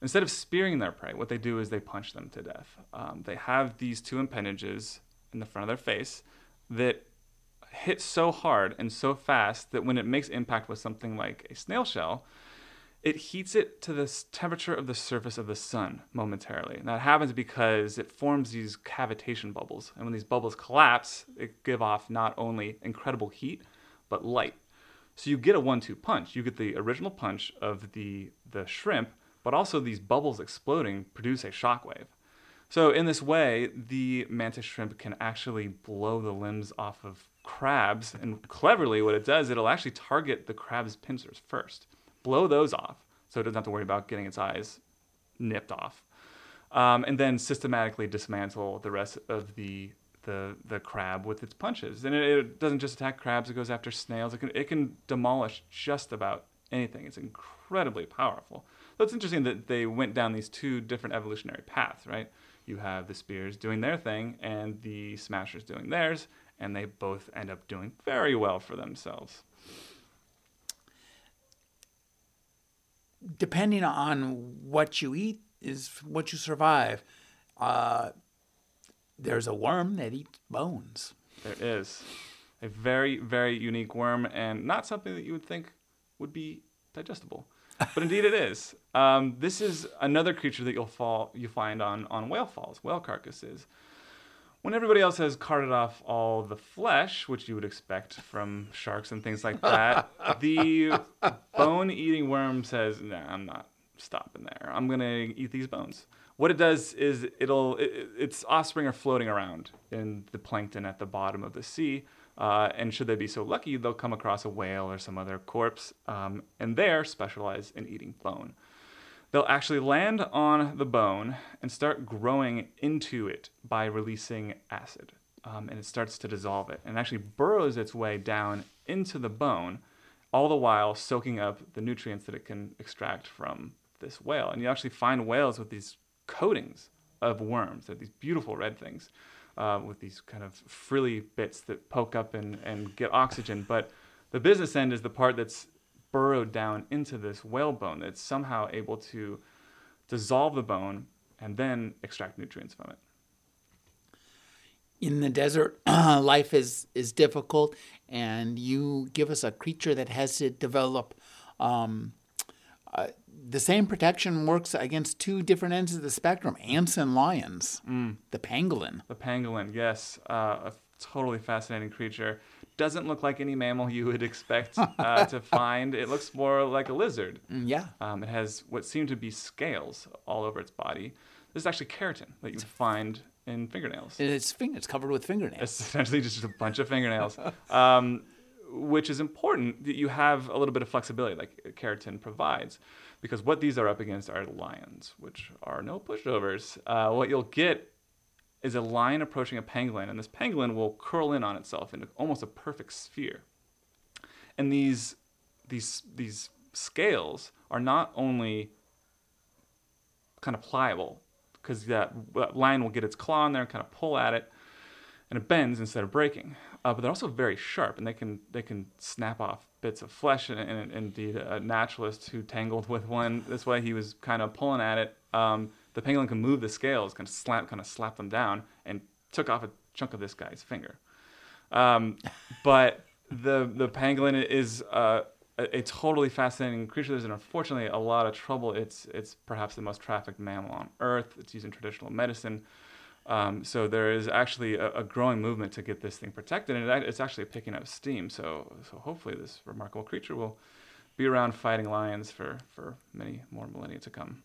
Instead 0.00 0.22
of 0.22 0.30
spearing 0.30 0.78
their 0.78 0.92
prey, 0.92 1.12
what 1.12 1.28
they 1.28 1.38
do 1.38 1.58
is 1.58 1.70
they 1.70 1.80
punch 1.80 2.12
them 2.12 2.30
to 2.30 2.42
death. 2.42 2.78
Um, 2.92 3.22
they 3.24 3.34
have 3.34 3.78
these 3.78 4.00
two 4.00 4.20
appendages 4.20 5.00
in 5.32 5.40
the 5.40 5.46
front 5.46 5.64
of 5.64 5.68
their 5.68 5.76
face 5.76 6.22
that 6.70 7.04
hit 7.70 8.00
so 8.00 8.32
hard 8.32 8.74
and 8.78 8.92
so 8.92 9.14
fast 9.14 9.72
that 9.72 9.84
when 9.84 9.98
it 9.98 10.06
makes 10.06 10.28
impact 10.28 10.68
with 10.68 10.78
something 10.78 11.16
like 11.16 11.46
a 11.50 11.54
snail 11.54 11.84
shell, 11.84 12.24
it 13.02 13.16
heats 13.16 13.54
it 13.54 13.80
to 13.82 13.92
the 13.92 14.12
temperature 14.32 14.74
of 14.74 14.86
the 14.86 14.94
surface 14.94 15.38
of 15.38 15.46
the 15.46 15.54
sun 15.54 16.02
momentarily. 16.12 16.76
And 16.76 16.88
that 16.88 17.00
happens 17.00 17.32
because 17.32 17.98
it 17.98 18.10
forms 18.10 18.50
these 18.50 18.76
cavitation 18.76 19.52
bubbles. 19.52 19.92
And 19.96 20.04
when 20.04 20.12
these 20.12 20.24
bubbles 20.24 20.54
collapse, 20.54 21.24
it 21.36 21.62
give 21.62 21.80
off 21.80 22.10
not 22.10 22.34
only 22.36 22.78
incredible 22.82 23.28
heat, 23.28 23.62
but 24.08 24.24
light. 24.24 24.54
So 25.14 25.30
you 25.30 25.38
get 25.38 25.56
a 25.56 25.60
one-two 25.60 25.96
punch. 25.96 26.36
You 26.36 26.42
get 26.42 26.56
the 26.56 26.76
original 26.76 27.10
punch 27.10 27.52
of 27.60 27.92
the 27.92 28.30
the 28.50 28.66
shrimp, 28.66 29.10
but 29.42 29.54
also 29.54 29.80
these 29.80 30.00
bubbles 30.00 30.40
exploding 30.40 31.06
produce 31.14 31.44
a 31.44 31.50
shockwave. 31.50 32.06
So 32.68 32.90
in 32.90 33.06
this 33.06 33.22
way, 33.22 33.70
the 33.74 34.26
mantis 34.28 34.64
shrimp 34.64 34.98
can 34.98 35.16
actually 35.20 35.68
blow 35.68 36.20
the 36.20 36.32
limbs 36.32 36.72
off 36.78 37.02
of 37.02 37.26
crabs, 37.42 38.14
and 38.20 38.46
cleverly, 38.46 39.00
what 39.00 39.14
it 39.14 39.24
does, 39.24 39.48
it'll 39.48 39.68
actually 39.68 39.92
target 39.92 40.46
the 40.46 40.54
crab's 40.54 40.96
pincers 40.96 41.40
first, 41.48 41.86
blow 42.28 42.46
those 42.46 42.74
off, 42.74 42.98
so 43.30 43.40
it 43.40 43.44
doesn't 43.44 43.54
have 43.54 43.64
to 43.64 43.70
worry 43.70 43.82
about 43.82 44.06
getting 44.06 44.26
its 44.26 44.36
eyes 44.36 44.80
nipped 45.38 45.72
off, 45.72 46.04
um, 46.72 47.02
and 47.08 47.18
then 47.18 47.38
systematically 47.38 48.06
dismantle 48.06 48.80
the 48.80 48.90
rest 48.90 49.16
of 49.30 49.54
the 49.54 49.92
the 50.24 50.56
the 50.72 50.78
crab 50.78 51.24
with 51.24 51.42
its 51.42 51.54
punches. 51.54 52.04
And 52.04 52.14
it, 52.14 52.38
it 52.38 52.60
doesn't 52.60 52.80
just 52.80 52.94
attack 52.96 53.16
crabs; 53.18 53.48
it 53.48 53.54
goes 53.54 53.70
after 53.70 53.90
snails. 53.90 54.34
It 54.34 54.38
can 54.38 54.50
it 54.54 54.68
can 54.68 54.98
demolish 55.06 55.64
just 55.70 56.12
about 56.12 56.44
anything. 56.70 57.06
It's 57.06 57.16
incredibly 57.16 58.04
powerful. 58.04 58.66
So 58.98 59.04
it's 59.04 59.14
interesting 59.14 59.44
that 59.44 59.66
they 59.66 59.86
went 59.86 60.12
down 60.12 60.34
these 60.34 60.50
two 60.50 60.82
different 60.82 61.14
evolutionary 61.14 61.62
paths, 61.64 62.06
right? 62.06 62.30
You 62.66 62.76
have 62.76 63.08
the 63.08 63.14
spears 63.14 63.56
doing 63.56 63.80
their 63.80 63.96
thing 63.96 64.36
and 64.42 64.82
the 64.82 65.16
smashers 65.16 65.64
doing 65.64 65.88
theirs, 65.88 66.28
and 66.60 66.76
they 66.76 66.84
both 66.84 67.30
end 67.34 67.50
up 67.50 67.66
doing 67.68 67.92
very 68.04 68.34
well 68.34 68.60
for 68.60 68.76
themselves. 68.76 69.44
Depending 73.38 73.84
on 73.84 74.56
what 74.62 75.02
you 75.02 75.14
eat 75.14 75.40
is 75.60 75.90
what 76.04 76.32
you 76.32 76.38
survive. 76.38 77.02
Uh, 77.56 78.10
there's 79.18 79.46
a 79.46 79.54
worm 79.54 79.96
that 79.96 80.12
eats 80.12 80.38
bones. 80.48 81.14
There 81.44 81.56
is 81.60 82.02
a 82.62 82.68
very, 82.68 83.18
very 83.18 83.56
unique 83.56 83.94
worm, 83.94 84.26
and 84.32 84.64
not 84.64 84.86
something 84.86 85.14
that 85.14 85.24
you 85.24 85.32
would 85.32 85.46
think 85.46 85.72
would 86.18 86.32
be 86.32 86.62
digestible, 86.92 87.46
but 87.78 88.02
indeed 88.02 88.24
it 88.24 88.34
is. 88.34 88.74
Um, 88.94 89.36
this 89.38 89.60
is 89.60 89.86
another 90.00 90.34
creature 90.34 90.64
that 90.64 90.72
you'll 90.72 90.86
fall 90.86 91.30
you 91.34 91.48
find 91.48 91.80
on 91.82 92.06
on 92.10 92.28
whale 92.28 92.46
falls, 92.46 92.82
whale 92.82 93.00
carcasses. 93.00 93.66
When 94.62 94.74
everybody 94.74 95.00
else 95.00 95.18
has 95.18 95.36
carted 95.36 95.70
off 95.70 96.02
all 96.04 96.42
the 96.42 96.56
flesh, 96.56 97.28
which 97.28 97.48
you 97.48 97.54
would 97.54 97.64
expect 97.64 98.14
from 98.14 98.68
sharks 98.72 99.12
and 99.12 99.22
things 99.22 99.44
like 99.44 99.60
that, 99.60 100.10
the 100.40 101.00
bone-eating 101.56 102.28
worm 102.28 102.64
says, 102.64 103.00
"Nah, 103.00 103.32
I'm 103.32 103.46
not 103.46 103.68
stopping 103.96 104.44
there. 104.44 104.70
I'm 104.72 104.88
gonna 104.88 105.28
eat 105.36 105.52
these 105.52 105.68
bones." 105.68 106.06
What 106.36 106.50
it 106.50 106.56
does 106.56 106.92
is 106.94 107.26
it'll 107.40 107.76
it, 107.76 108.08
its 108.18 108.44
offspring 108.48 108.86
are 108.86 108.92
floating 108.92 109.28
around 109.28 109.70
in 109.90 110.24
the 110.32 110.38
plankton 110.38 110.84
at 110.84 110.98
the 110.98 111.06
bottom 111.06 111.44
of 111.44 111.52
the 111.52 111.62
sea, 111.62 112.04
uh, 112.36 112.70
and 112.76 112.92
should 112.94 113.06
they 113.06 113.16
be 113.16 113.26
so 113.26 113.42
lucky, 113.42 113.76
they'll 113.76 113.94
come 113.94 114.12
across 114.12 114.44
a 114.44 114.48
whale 114.48 114.90
or 114.90 114.98
some 114.98 115.18
other 115.18 115.38
corpse, 115.38 115.92
um, 116.06 116.42
and 116.60 116.76
they're 116.76 117.04
specialized 117.04 117.76
in 117.76 117.88
eating 117.88 118.14
bone. 118.22 118.54
They'll 119.30 119.46
actually 119.48 119.80
land 119.80 120.22
on 120.32 120.78
the 120.78 120.86
bone 120.86 121.36
and 121.60 121.70
start 121.70 122.06
growing 122.06 122.68
into 122.78 123.28
it 123.28 123.50
by 123.66 123.84
releasing 123.84 124.54
acid. 124.70 125.12
Um, 125.44 125.68
and 125.68 125.78
it 125.78 125.84
starts 125.84 126.18
to 126.18 126.28
dissolve 126.28 126.70
it 126.70 126.80
and 126.84 126.98
actually 126.98 127.18
burrows 127.18 127.76
its 127.76 127.94
way 127.94 128.18
down 128.18 128.64
into 128.86 129.18
the 129.18 129.28
bone, 129.28 129.78
all 130.32 130.48
the 130.48 130.56
while 130.56 130.94
soaking 130.94 131.38
up 131.38 131.60
the 131.74 131.80
nutrients 131.80 132.24
that 132.24 132.34
it 132.34 132.44
can 132.44 132.74
extract 132.78 133.26
from 133.26 133.72
this 134.00 134.20
whale. 134.20 134.50
And 134.50 134.60
you 134.60 134.68
actually 134.68 134.90
find 134.90 135.26
whales 135.26 135.58
with 135.58 135.70
these 135.70 135.96
coatings 136.26 136.90
of 137.22 137.40
worms. 137.40 137.86
They're 137.86 137.96
these 137.96 138.10
beautiful 138.10 138.56
red 138.56 138.78
things 138.78 139.10
uh, 139.56 139.80
with 139.84 140.00
these 140.00 140.20
kind 140.20 140.42
of 140.42 140.54
frilly 140.66 141.20
bits 141.20 141.60
that 141.62 141.88
poke 141.88 142.14
up 142.14 142.34
and, 142.34 142.58
and 142.64 142.94
get 142.96 143.12
oxygen. 143.12 143.64
But 143.66 143.90
the 144.30 144.40
business 144.40 144.76
end 144.76 144.92
is 144.92 145.02
the 145.02 145.10
part 145.10 145.36
that's 145.36 145.66
burrowed 146.12 146.52
down 146.52 146.84
into 146.90 147.18
this 147.18 147.44
whale 147.44 147.72
bone 147.72 148.00
that's 148.00 148.20
somehow 148.20 148.68
able 148.72 148.96
to 148.96 149.38
dissolve 150.08 150.54
the 150.54 150.62
bone 150.62 151.06
and 151.38 151.56
then 151.56 151.94
extract 152.02 152.38
nutrients 152.38 152.74
from 152.74 152.90
it. 152.90 152.98
In 155.00 155.20
the 155.20 155.28
desert, 155.28 155.80
life 155.86 156.52
is, 156.52 156.88
is 156.94 157.12
difficult, 157.12 157.76
and 158.08 158.58
you 158.58 159.08
give 159.12 159.30
us 159.30 159.44
a 159.44 159.52
creature 159.52 159.94
that 159.94 160.08
has 160.08 160.38
to 160.38 160.50
develop 160.50 161.14
um, 161.60 162.14
uh, 162.94 163.08
the 163.48 163.60
same 163.60 163.86
protection 163.86 164.46
works 164.46 164.74
against 164.74 165.18
two 165.18 165.42
different 165.42 165.74
ends 165.74 165.94
of 165.94 166.02
the 166.02 166.10
spectrum 166.10 166.56
ants 166.60 166.96
and 166.96 167.14
lions. 167.14 167.80
Mm. 167.88 168.16
The 168.30 168.38
pangolin. 168.38 169.02
The 169.06 169.14
pangolin, 169.14 169.74
yes. 169.74 170.18
Uh, 170.28 170.70
a 170.70 170.72
totally 170.98 171.38
fascinating 171.38 171.90
creature. 171.90 172.40
Doesn't 172.78 173.06
look 173.06 173.22
like 173.22 173.40
any 173.40 173.54
mammal 173.54 173.90
you 173.90 174.06
would 174.06 174.22
expect 174.22 174.78
uh, 174.98 175.26
to 175.26 175.40
find. 175.40 175.94
It 175.94 176.08
looks 176.08 176.32
more 176.32 176.64
like 176.64 176.88
a 176.88 176.94
lizard. 176.94 177.40
Mm, 177.52 177.68
yeah. 177.68 177.86
Um, 178.00 178.22
it 178.22 178.30
has 178.30 178.64
what 178.70 178.86
seem 178.86 179.06
to 179.08 179.16
be 179.16 179.30
scales 179.30 180.08
all 180.26 180.44
over 180.44 180.60
its 180.60 180.70
body. 180.70 181.12
This 181.52 181.62
is 181.62 181.66
actually 181.66 181.86
keratin 181.86 182.28
that 182.42 182.54
you 182.54 182.60
find 182.60 183.20
in 183.46 183.68
fingernails. 183.68 184.18
It's, 184.18 184.54
it's 184.60 184.86
covered 184.86 185.10
with 185.10 185.24
fingernails. 185.24 185.62
It's 185.62 185.80
essentially 185.88 186.22
just 186.22 186.42
a 186.44 186.50
bunch 186.58 186.78
of 186.78 186.88
fingernails. 186.88 187.38
Um, 187.68 188.22
which 188.70 189.10
is 189.10 189.20
important 189.20 189.84
that 189.84 189.96
you 189.96 190.08
have 190.08 190.48
a 190.48 190.56
little 190.56 190.72
bit 190.72 190.82
of 190.82 190.88
flexibility 190.88 191.34
like 191.34 191.74
keratin 191.76 192.20
provides 192.20 192.78
because 193.20 193.42
what 193.42 193.60
these 193.60 193.78
are 193.78 193.88
up 193.88 194.00
against 194.00 194.30
are 194.30 194.44
lions, 194.44 195.14
which 195.18 195.50
are 195.62 195.82
no 195.82 195.98
pushovers. 195.98 196.78
Uh, 196.86 197.12
what 197.12 197.28
you'll 197.28 197.42
get 197.42 197.90
is 198.62 198.74
a 198.74 198.80
lion 198.80 199.22
approaching 199.22 199.58
a 199.58 199.62
pangolin, 199.62 200.10
and 200.10 200.18
this 200.18 200.28
pangolin 200.28 200.74
will 200.74 200.96
curl 200.98 201.32
in 201.32 201.44
on 201.44 201.56
itself 201.56 201.94
into 201.94 202.08
almost 202.16 202.42
a 202.42 202.46
perfect 202.46 202.92
sphere. 202.92 203.42
And 204.56 204.72
these 204.72 205.16
these 205.68 206.02
these 206.14 206.50
scales 206.72 207.52
are 207.70 207.80
not 207.80 208.12
only 208.14 208.70
kind 210.40 210.54
of 210.54 210.62
pliable 210.62 211.20
because 211.60 211.84
that 211.86 212.12
lion 212.56 212.82
will 212.82 212.90
get 212.90 213.04
its 213.04 213.14
claw 213.14 213.46
in 213.46 213.52
there 213.52 213.62
and 213.62 213.70
kind 213.70 213.84
of 213.84 213.90
pull 213.90 214.16
at 214.16 214.34
it, 214.34 214.50
and 215.30 215.36
it 215.36 215.48
bends 215.48 215.80
instead 215.80 216.02
of 216.02 216.10
breaking. 216.10 216.56
Uh, 216.84 216.94
but 216.94 217.02
they're 217.02 217.10
also 217.10 217.28
very 217.28 217.56
sharp, 217.56 217.98
and 217.98 218.06
they 218.06 218.12
can 218.12 218.40
they 218.50 218.62
can 218.62 218.86
snap 218.98 219.40
off 219.40 219.66
bits 219.80 220.02
of 220.02 220.10
flesh. 220.10 220.48
And, 220.50 220.58
and, 220.58 220.92
indeed, 220.92 221.36
a 221.36 221.60
naturalist 221.60 222.30
who 222.30 222.42
tangled 222.42 222.88
with 222.88 223.06
one 223.06 223.44
this 223.48 223.66
way, 223.66 223.80
he 223.80 223.92
was 223.92 224.14
kind 224.20 224.42
of 224.42 224.54
pulling 224.54 224.80
at 224.80 224.98
it. 224.98 225.16
Um, 225.34 225.70
the 225.98 226.02
pangolin 226.02 226.28
can 226.28 226.40
move 226.40 226.60
the 226.60 226.68
scales, 226.68 227.12
kind 227.12 227.28
of 227.28 227.34
slap, 227.34 227.68
kind 227.68 227.80
of 227.80 227.86
slap 227.86 228.16
them 228.16 228.28
down, 228.28 228.62
and 228.86 229.00
took 229.32 229.50
off 229.50 229.64
a 229.64 229.70
chunk 229.94 230.14
of 230.14 230.20
this 230.20 230.32
guy's 230.32 230.62
finger. 230.62 230.98
Um, 231.72 232.18
but 232.64 233.04
the 233.30 233.68
the 233.74 233.88
pangolin 233.88 234.44
is 234.44 234.82
uh, 234.92 235.22
a, 235.58 235.78
a, 235.78 235.82
totally 235.82 236.28
fascinating 236.28 236.86
creature. 236.86 237.10
There's 237.10 237.24
unfortunately 237.24 237.88
a 237.88 237.98
lot 237.98 238.26
of 238.26 238.32
trouble. 238.32 238.74
It's 238.74 239.06
it's 239.06 239.34
perhaps 239.34 239.74
the 239.74 239.82
most 239.82 240.00
trafficked 240.00 240.38
mammal 240.38 240.70
on 240.70 240.88
Earth. 241.00 241.34
It's 241.36 241.52
used 241.52 241.66
in 241.66 241.72
traditional 241.72 242.12
medicine. 242.12 242.62
Um, 243.26 243.64
so 243.64 243.88
there 243.88 244.12
is 244.12 244.26
actually 244.28 244.76
a, 244.76 244.90
a, 244.92 245.04
growing 245.04 245.42
movement 245.42 245.72
to 245.72 245.82
get 245.82 246.00
this 246.00 246.16
thing 246.16 246.30
protected, 246.30 246.76
and 246.76 246.88
it, 246.88 247.06
it's 247.06 247.20
actually 247.20 247.44
picking 247.44 247.74
up 247.74 247.86
steam. 247.86 248.30
So, 248.30 248.74
so 248.90 248.96
hopefully, 248.96 249.34
this 249.38 249.60
remarkable 249.66 250.02
creature 250.02 250.34
will 250.34 250.56
be 251.18 251.26
around 251.26 251.54
fighting 251.54 251.90
lions 251.90 252.30
for, 252.30 252.56
for 252.74 252.94
many 253.12 253.42
more 253.50 253.66
millennia 253.66 253.98
to 253.98 254.08
come. 254.08 254.42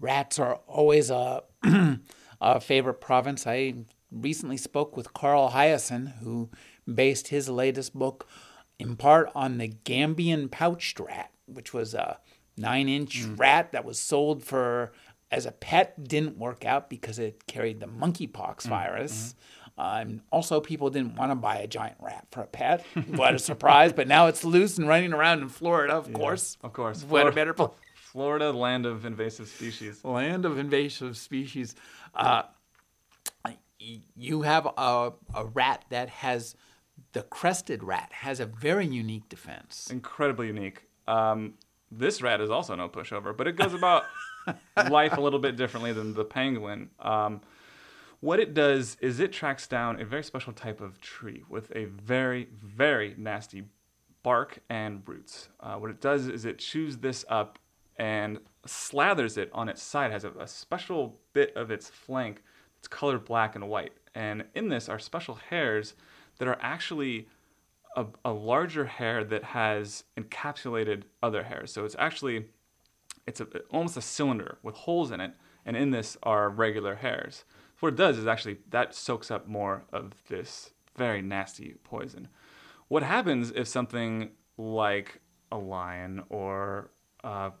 Rats 0.00 0.38
are 0.38 0.60
always 0.66 1.10
a, 1.10 1.42
a 2.40 2.60
favorite 2.60 3.00
province. 3.00 3.46
I 3.46 3.74
recently 4.10 4.56
spoke 4.56 4.96
with 4.96 5.12
Carl 5.12 5.50
Hiaasen, 5.50 6.18
who 6.18 6.50
based 6.92 7.28
his 7.28 7.48
latest 7.48 7.94
book 7.94 8.28
in 8.78 8.96
part 8.96 9.30
on 9.34 9.58
the 9.58 9.68
Gambian 9.68 10.50
pouched 10.50 11.00
rat, 11.00 11.32
which 11.46 11.74
was 11.74 11.94
a 11.94 12.18
nine 12.56 12.88
inch 12.88 13.24
mm. 13.24 13.38
rat 13.38 13.72
that 13.72 13.84
was 13.84 13.98
sold 13.98 14.44
for 14.44 14.92
as 15.30 15.46
a 15.46 15.52
pet 15.52 16.02
didn't 16.04 16.38
work 16.38 16.64
out 16.64 16.88
because 16.88 17.18
it 17.18 17.46
carried 17.46 17.80
the 17.80 17.86
monkeypox 17.86 18.32
mm-hmm. 18.32 18.70
virus. 18.70 19.34
Mm-hmm. 19.34 19.40
Um, 19.80 20.22
also, 20.32 20.60
people 20.60 20.90
didn't 20.90 21.14
want 21.16 21.30
to 21.30 21.36
buy 21.36 21.58
a 21.58 21.68
giant 21.68 21.98
rat 22.00 22.26
for 22.32 22.40
a 22.42 22.46
pet. 22.46 22.84
what 23.14 23.34
a 23.34 23.38
surprise! 23.38 23.92
But 23.92 24.08
now 24.08 24.26
it's 24.26 24.44
loose 24.44 24.76
and 24.76 24.88
running 24.88 25.12
around 25.12 25.40
in 25.40 25.48
Florida, 25.48 25.94
of 25.94 26.08
yeah, 26.08 26.14
course. 26.14 26.56
Of 26.62 26.72
course. 26.72 27.02
What 27.02 27.08
Florida, 27.08 27.30
a 27.30 27.34
better 27.34 27.54
place. 27.54 27.70
Florida, 28.18 28.50
land 28.50 28.84
of 28.84 29.04
invasive 29.04 29.46
species. 29.46 30.04
Land 30.04 30.44
of 30.44 30.58
invasive 30.58 31.16
species. 31.16 31.76
Uh, 32.12 32.42
you 34.16 34.42
have 34.42 34.66
a, 34.76 35.12
a 35.36 35.44
rat 35.44 35.84
that 35.90 36.08
has 36.08 36.56
the 37.12 37.22
crested 37.22 37.84
rat 37.84 38.10
has 38.10 38.40
a 38.40 38.46
very 38.46 38.88
unique 38.88 39.28
defense. 39.28 39.86
Incredibly 39.88 40.48
unique. 40.48 40.82
Um, 41.06 41.54
this 41.92 42.20
rat 42.20 42.40
is 42.40 42.50
also 42.50 42.74
no 42.74 42.88
pushover, 42.88 43.36
but 43.36 43.46
it 43.46 43.54
goes 43.54 43.72
about 43.72 44.02
life 44.90 45.16
a 45.16 45.20
little 45.20 45.38
bit 45.38 45.54
differently 45.54 45.92
than 45.92 46.12
the 46.12 46.24
pangolin. 46.24 46.88
Um, 46.98 47.40
what 48.18 48.40
it 48.40 48.52
does 48.52 48.96
is 49.00 49.20
it 49.20 49.32
tracks 49.32 49.68
down 49.68 50.00
a 50.00 50.04
very 50.04 50.24
special 50.24 50.52
type 50.52 50.80
of 50.80 51.00
tree 51.00 51.44
with 51.48 51.70
a 51.76 51.84
very, 51.84 52.48
very 52.52 53.14
nasty 53.16 53.62
bark 54.24 54.58
and 54.68 55.04
roots. 55.06 55.50
Uh, 55.60 55.76
what 55.76 55.88
it 55.88 56.00
does 56.00 56.26
is 56.26 56.44
it 56.44 56.58
chews 56.58 56.96
this 56.96 57.24
up 57.28 57.60
and 57.98 58.38
slathers 58.66 59.36
it 59.36 59.50
on 59.52 59.68
its 59.68 59.82
side. 59.82 60.10
Has 60.10 60.24
a, 60.24 60.30
a 60.38 60.46
special 60.46 61.18
bit 61.32 61.56
of 61.56 61.70
its 61.70 61.88
flank 61.88 62.42
that's 62.76 62.88
colored 62.88 63.24
black 63.24 63.54
and 63.54 63.68
white. 63.68 63.92
And 64.14 64.44
in 64.54 64.68
this 64.68 64.88
are 64.88 64.98
special 64.98 65.36
hairs 65.50 65.94
that 66.38 66.48
are 66.48 66.58
actually 66.60 67.28
a, 67.96 68.06
a 68.24 68.32
larger 68.32 68.84
hair 68.84 69.24
that 69.24 69.44
has 69.44 70.04
encapsulated 70.16 71.02
other 71.22 71.44
hairs. 71.44 71.72
So 71.72 71.84
it's 71.84 71.96
actually 71.98 72.46
it's 73.26 73.40
a, 73.40 73.46
almost 73.70 73.96
a 73.96 74.02
cylinder 74.02 74.58
with 74.62 74.74
holes 74.74 75.10
in 75.10 75.20
it, 75.20 75.32
and 75.66 75.76
in 75.76 75.90
this 75.90 76.16
are 76.22 76.48
regular 76.48 76.96
hairs. 76.96 77.44
What 77.80 77.90
it 77.90 77.96
does 77.96 78.18
is 78.18 78.26
actually 78.26 78.58
that 78.70 78.94
soaks 78.94 79.30
up 79.30 79.46
more 79.46 79.84
of 79.92 80.12
this 80.28 80.70
very 80.96 81.22
nasty 81.22 81.74
poison. 81.84 82.28
What 82.88 83.02
happens 83.02 83.52
if 83.54 83.68
something 83.68 84.30
like 84.56 85.20
a 85.52 85.58
lion 85.58 86.22
or 86.30 86.90
uh, 87.22 87.50
a 87.50 87.52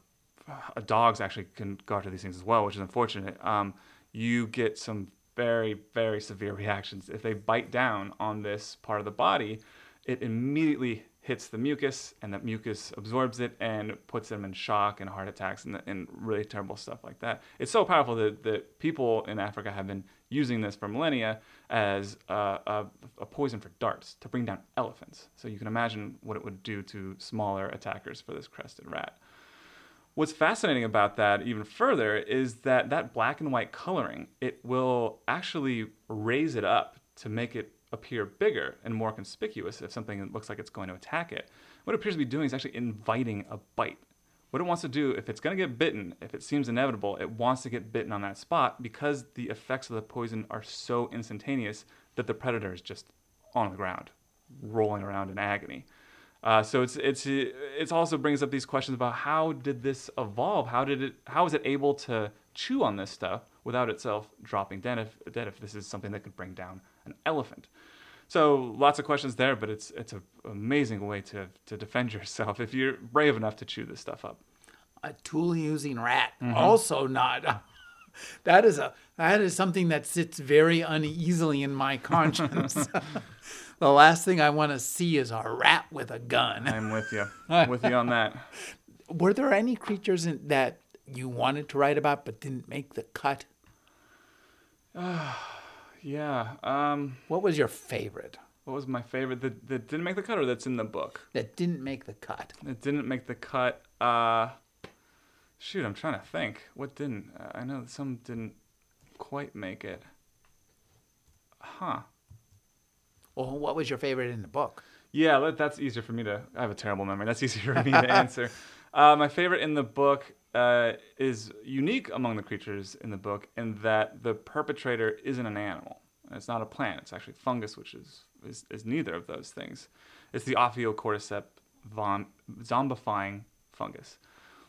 dog's 0.86 1.20
actually 1.20 1.46
can 1.56 1.78
go 1.86 1.96
after 1.96 2.10
these 2.10 2.22
things 2.22 2.36
as 2.36 2.44
well, 2.44 2.64
which 2.64 2.76
is 2.76 2.80
unfortunate. 2.80 3.36
Um, 3.44 3.74
you 4.12 4.46
get 4.46 4.78
some 4.78 5.08
very, 5.36 5.80
very 5.94 6.20
severe 6.20 6.52
reactions. 6.64 7.08
If 7.08 7.22
they 7.22 7.34
bite 7.34 7.70
down 7.70 8.12
on 8.18 8.42
this 8.42 8.76
part 8.82 9.00
of 9.00 9.04
the 9.04 9.10
body, 9.10 9.60
it 10.04 10.22
immediately 10.22 11.04
hits 11.20 11.48
the 11.48 11.58
mucus, 11.58 12.14
and 12.22 12.32
that 12.32 12.42
mucus 12.42 12.90
absorbs 12.96 13.38
it 13.38 13.54
and 13.60 13.98
puts 14.06 14.30
them 14.30 14.46
in 14.46 14.52
shock 14.54 15.02
and 15.02 15.10
heart 15.10 15.28
attacks 15.28 15.66
and, 15.66 15.82
and 15.86 16.08
really 16.10 16.42
terrible 16.42 16.74
stuff 16.74 17.04
like 17.04 17.18
that. 17.18 17.42
It's 17.58 17.70
so 17.70 17.84
powerful 17.84 18.14
that, 18.16 18.42
that 18.44 18.78
people 18.78 19.24
in 19.26 19.38
Africa 19.38 19.70
have 19.70 19.86
been 19.86 20.02
using 20.30 20.62
this 20.62 20.74
for 20.74 20.88
millennia 20.88 21.40
as 21.68 22.16
a, 22.30 22.58
a, 22.66 22.86
a, 23.18 23.26
poison 23.26 23.60
for 23.60 23.70
darts 23.78 24.16
to 24.20 24.28
bring 24.28 24.46
down 24.46 24.58
elephants. 24.78 25.28
So 25.36 25.48
you 25.48 25.58
can 25.58 25.66
imagine 25.66 26.16
what 26.22 26.36
it 26.38 26.44
would 26.44 26.62
do 26.62 26.82
to 26.84 27.14
smaller 27.18 27.68
attackers 27.68 28.22
for 28.22 28.32
this 28.32 28.48
crested 28.48 28.90
rat. 28.90 29.18
What's 30.18 30.32
fascinating 30.32 30.82
about 30.82 31.14
that, 31.18 31.42
even 31.42 31.62
further, 31.62 32.16
is 32.16 32.54
that 32.62 32.90
that 32.90 33.14
black 33.14 33.40
and 33.40 33.52
white 33.52 33.70
coloring 33.70 34.26
it 34.40 34.58
will 34.64 35.20
actually 35.28 35.90
raise 36.08 36.56
it 36.56 36.64
up 36.64 36.96
to 37.18 37.28
make 37.28 37.54
it 37.54 37.70
appear 37.92 38.24
bigger 38.24 38.78
and 38.82 38.92
more 38.92 39.12
conspicuous 39.12 39.80
if 39.80 39.92
something 39.92 40.28
looks 40.32 40.48
like 40.48 40.58
it's 40.58 40.70
going 40.70 40.88
to 40.88 40.94
attack 40.96 41.30
it. 41.30 41.48
What 41.84 41.92
it 41.94 42.00
appears 42.00 42.16
to 42.16 42.18
be 42.18 42.24
doing 42.24 42.46
is 42.46 42.52
actually 42.52 42.74
inviting 42.74 43.44
a 43.48 43.58
bite. 43.76 43.98
What 44.50 44.60
it 44.60 44.64
wants 44.64 44.82
to 44.82 44.88
do, 44.88 45.12
if 45.12 45.28
it's 45.28 45.38
going 45.38 45.56
to 45.56 45.62
get 45.62 45.78
bitten, 45.78 46.16
if 46.20 46.34
it 46.34 46.42
seems 46.42 46.68
inevitable, 46.68 47.16
it 47.20 47.30
wants 47.30 47.62
to 47.62 47.70
get 47.70 47.92
bitten 47.92 48.10
on 48.10 48.22
that 48.22 48.38
spot 48.38 48.82
because 48.82 49.24
the 49.34 49.48
effects 49.48 49.88
of 49.88 49.94
the 49.94 50.02
poison 50.02 50.46
are 50.50 50.64
so 50.64 51.08
instantaneous 51.12 51.84
that 52.16 52.26
the 52.26 52.34
predator 52.34 52.72
is 52.72 52.80
just 52.80 53.06
on 53.54 53.70
the 53.70 53.76
ground, 53.76 54.10
rolling 54.62 55.04
around 55.04 55.30
in 55.30 55.38
agony. 55.38 55.84
Uh, 56.42 56.62
so 56.62 56.82
it's 56.82 56.96
it's 56.96 57.26
it 57.26 57.90
also 57.90 58.16
brings 58.16 58.42
up 58.42 58.50
these 58.50 58.64
questions 58.64 58.94
about 58.94 59.14
how 59.14 59.52
did 59.52 59.82
this 59.82 60.08
evolve? 60.16 60.68
How 60.68 60.84
did 60.84 61.02
it? 61.02 61.14
How 61.26 61.46
is 61.46 61.54
it 61.54 61.62
able 61.64 61.94
to 61.94 62.30
chew 62.54 62.84
on 62.84 62.96
this 62.96 63.10
stuff 63.10 63.42
without 63.64 63.90
itself 63.90 64.28
dropping 64.42 64.80
dead? 64.80 64.98
If 64.98 65.32
dead, 65.32 65.48
if 65.48 65.58
this 65.58 65.74
is 65.74 65.86
something 65.86 66.12
that 66.12 66.22
could 66.22 66.36
bring 66.36 66.54
down 66.54 66.80
an 67.06 67.14
elephant. 67.26 67.68
So 68.28 68.56
lots 68.76 68.98
of 68.98 69.04
questions 69.04 69.34
there, 69.34 69.56
but 69.56 69.68
it's 69.68 69.90
it's 69.92 70.12
an 70.12 70.22
amazing 70.44 71.06
way 71.06 71.22
to 71.22 71.48
to 71.66 71.76
defend 71.76 72.12
yourself 72.12 72.60
if 72.60 72.72
you're 72.72 72.94
brave 72.94 73.36
enough 73.36 73.56
to 73.56 73.64
chew 73.64 73.84
this 73.84 74.00
stuff 74.00 74.24
up. 74.24 74.38
A 75.02 75.14
tool 75.24 75.56
using 75.56 75.98
rat, 75.98 76.32
mm-hmm. 76.40 76.54
also 76.54 77.06
not. 77.06 77.64
that 78.44 78.64
is 78.64 78.78
a 78.78 78.94
that 79.16 79.40
is 79.40 79.56
something 79.56 79.88
that 79.88 80.06
sits 80.06 80.38
very 80.38 80.82
uneasily 80.82 81.62
in 81.62 81.74
my 81.74 81.96
conscience. 81.96 82.76
the 83.78 83.90
last 83.90 84.24
thing 84.24 84.40
I 84.40 84.50
want 84.50 84.72
to 84.72 84.78
see 84.78 85.16
is 85.16 85.30
a 85.30 85.42
rat 85.46 85.86
with 85.90 86.10
a 86.10 86.18
gun. 86.18 86.66
I'm 86.66 86.90
with 86.90 87.12
you. 87.12 87.26
I'm 87.48 87.68
with 87.68 87.84
you 87.84 87.94
on 87.94 88.08
that. 88.08 88.36
Were 89.08 89.32
there 89.32 89.52
any 89.52 89.76
creatures 89.76 90.26
in, 90.26 90.40
that 90.48 90.80
you 91.06 91.28
wanted 91.28 91.68
to 91.70 91.78
write 91.78 91.96
about 91.96 92.24
but 92.24 92.40
didn't 92.40 92.68
make 92.68 92.94
the 92.94 93.04
cut? 93.04 93.44
Yeah. 96.00 96.52
Um, 96.62 97.16
what 97.26 97.42
was 97.42 97.58
your 97.58 97.68
favorite? 97.68 98.38
What 98.64 98.74
was 98.74 98.86
my 98.86 99.02
favorite 99.02 99.40
that, 99.40 99.66
that 99.68 99.88
didn't 99.88 100.04
make 100.04 100.16
the 100.16 100.22
cut 100.22 100.38
or 100.38 100.46
that's 100.46 100.66
in 100.66 100.76
the 100.76 100.84
book? 100.84 101.28
That 101.32 101.56
didn't 101.56 101.82
make 101.82 102.04
the 102.04 102.12
cut. 102.12 102.52
That 102.62 102.80
didn't 102.80 103.08
make 103.08 103.26
the 103.26 103.34
cut. 103.34 103.82
Uh, 104.00 104.50
shoot, 105.58 105.84
I'm 105.84 105.94
trying 105.94 106.20
to 106.20 106.24
think. 106.24 106.68
What 106.74 106.94
didn't? 106.94 107.32
I 107.52 107.64
know 107.64 107.84
some 107.86 108.20
didn't 108.24 108.54
quite 109.18 109.54
make 109.54 109.84
it. 109.84 110.02
Huh. 111.60 112.00
Well, 113.38 113.56
what 113.56 113.76
was 113.76 113.88
your 113.88 114.00
favorite 114.00 114.32
in 114.32 114.42
the 114.42 114.48
book? 114.48 114.82
Yeah, 115.12 115.52
that's 115.56 115.78
easier 115.78 116.02
for 116.02 116.12
me 116.12 116.24
to. 116.24 116.42
I 116.56 116.60
have 116.60 116.72
a 116.72 116.74
terrible 116.74 117.04
memory. 117.04 117.24
That's 117.24 117.42
easier 117.44 117.72
for 117.72 117.84
me 117.84 117.92
to 117.92 118.10
answer. 118.10 118.50
Uh, 118.92 119.14
my 119.14 119.28
favorite 119.28 119.62
in 119.62 119.74
the 119.74 119.84
book 119.84 120.34
uh, 120.54 120.94
is 121.18 121.52
unique 121.64 122.10
among 122.12 122.34
the 122.34 122.42
creatures 122.42 122.96
in 123.00 123.10
the 123.10 123.16
book 123.16 123.46
in 123.56 123.78
that 123.82 124.24
the 124.24 124.34
perpetrator 124.34 125.10
isn't 125.22 125.46
an 125.46 125.56
animal. 125.56 126.00
It's 126.32 126.48
not 126.48 126.62
a 126.62 126.66
plant. 126.66 127.02
It's 127.02 127.12
actually 127.12 127.34
fungus, 127.34 127.76
which 127.76 127.94
is, 127.94 128.24
is, 128.44 128.66
is 128.70 128.84
neither 128.84 129.14
of 129.14 129.28
those 129.28 129.50
things. 129.50 129.88
It's 130.32 130.44
the 130.44 130.56
Ophiocordyceps 130.56 131.44
vom- 131.94 132.26
zombifying 132.62 133.42
fungus. 133.72 134.18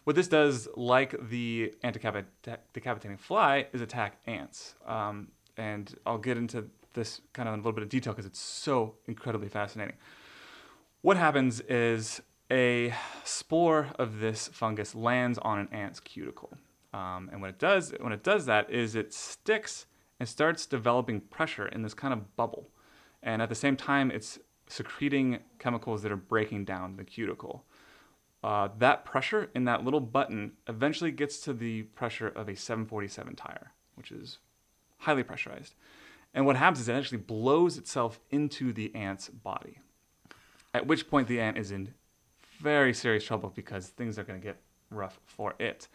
What 0.03 0.15
this 0.15 0.27
does, 0.27 0.67
like 0.75 1.15
the 1.29 1.73
ant-decapitating 1.81 3.17
fly, 3.17 3.65
is 3.73 3.81
attack 3.81 4.19
ants. 4.27 4.75
Um, 4.85 5.29
and 5.57 5.93
I'll 6.05 6.19
get 6.19 6.37
into 6.37 6.65
this 6.93 7.21
kind 7.33 7.47
of 7.47 7.53
in 7.53 7.59
a 7.59 7.61
little 7.61 7.73
bit 7.73 7.83
of 7.83 7.89
detail 7.89 8.13
because 8.13 8.25
it's 8.25 8.39
so 8.39 8.95
incredibly 9.07 9.49
fascinating. 9.49 9.95
What 11.01 11.17
happens 11.17 11.61
is 11.61 12.21
a 12.51 12.93
spore 13.23 13.89
of 13.97 14.19
this 14.19 14.47
fungus 14.49 14.95
lands 14.95 15.37
on 15.39 15.59
an 15.59 15.69
ant's 15.71 15.99
cuticle. 15.99 16.57
Um, 16.93 17.29
and 17.31 17.41
what 17.41 17.51
it 17.51 17.59
does, 17.59 17.93
when 17.99 18.11
it 18.11 18.23
does 18.23 18.45
that, 18.47 18.69
is 18.69 18.95
it 18.95 19.13
sticks 19.13 19.85
and 20.19 20.27
starts 20.27 20.65
developing 20.65 21.21
pressure 21.21 21.67
in 21.67 21.83
this 21.83 21.93
kind 21.93 22.13
of 22.13 22.35
bubble. 22.35 22.69
And 23.21 23.41
at 23.41 23.49
the 23.49 23.55
same 23.55 23.75
time, 23.75 24.11
it's 24.11 24.39
secreting 24.67 25.39
chemicals 25.59 26.01
that 26.03 26.11
are 26.11 26.17
breaking 26.17 26.65
down 26.65 26.95
the 26.97 27.03
cuticle. 27.03 27.65
Uh, 28.43 28.69
that 28.77 29.05
pressure 29.05 29.49
in 29.53 29.65
that 29.65 29.83
little 29.83 29.99
button 29.99 30.53
eventually 30.67 31.11
gets 31.11 31.39
to 31.41 31.53
the 31.53 31.83
pressure 31.83 32.29
of 32.29 32.47
a 32.47 32.55
747 32.55 33.35
tire, 33.35 33.71
which 33.95 34.11
is 34.11 34.39
highly 34.99 35.23
pressurized. 35.23 35.75
And 36.33 36.45
what 36.45 36.55
happens 36.55 36.81
is 36.81 36.89
it 36.89 36.93
actually 36.93 37.19
blows 37.19 37.77
itself 37.77 38.19
into 38.29 38.71
the 38.71 38.93
ant's 38.95 39.29
body. 39.29 39.79
At 40.73 40.85
which 40.85 41.09
point 41.09 41.27
the 41.27 41.39
ant 41.39 41.57
is 41.57 41.71
in 41.71 41.93
very 42.59 42.93
serious 42.93 43.23
trouble 43.23 43.51
because 43.55 43.87
things 43.87 44.19
are 44.19 44.23
going 44.23 44.39
to 44.39 44.45
get 44.45 44.57
rough 44.91 45.19
for 45.25 45.55
it. 45.59 45.87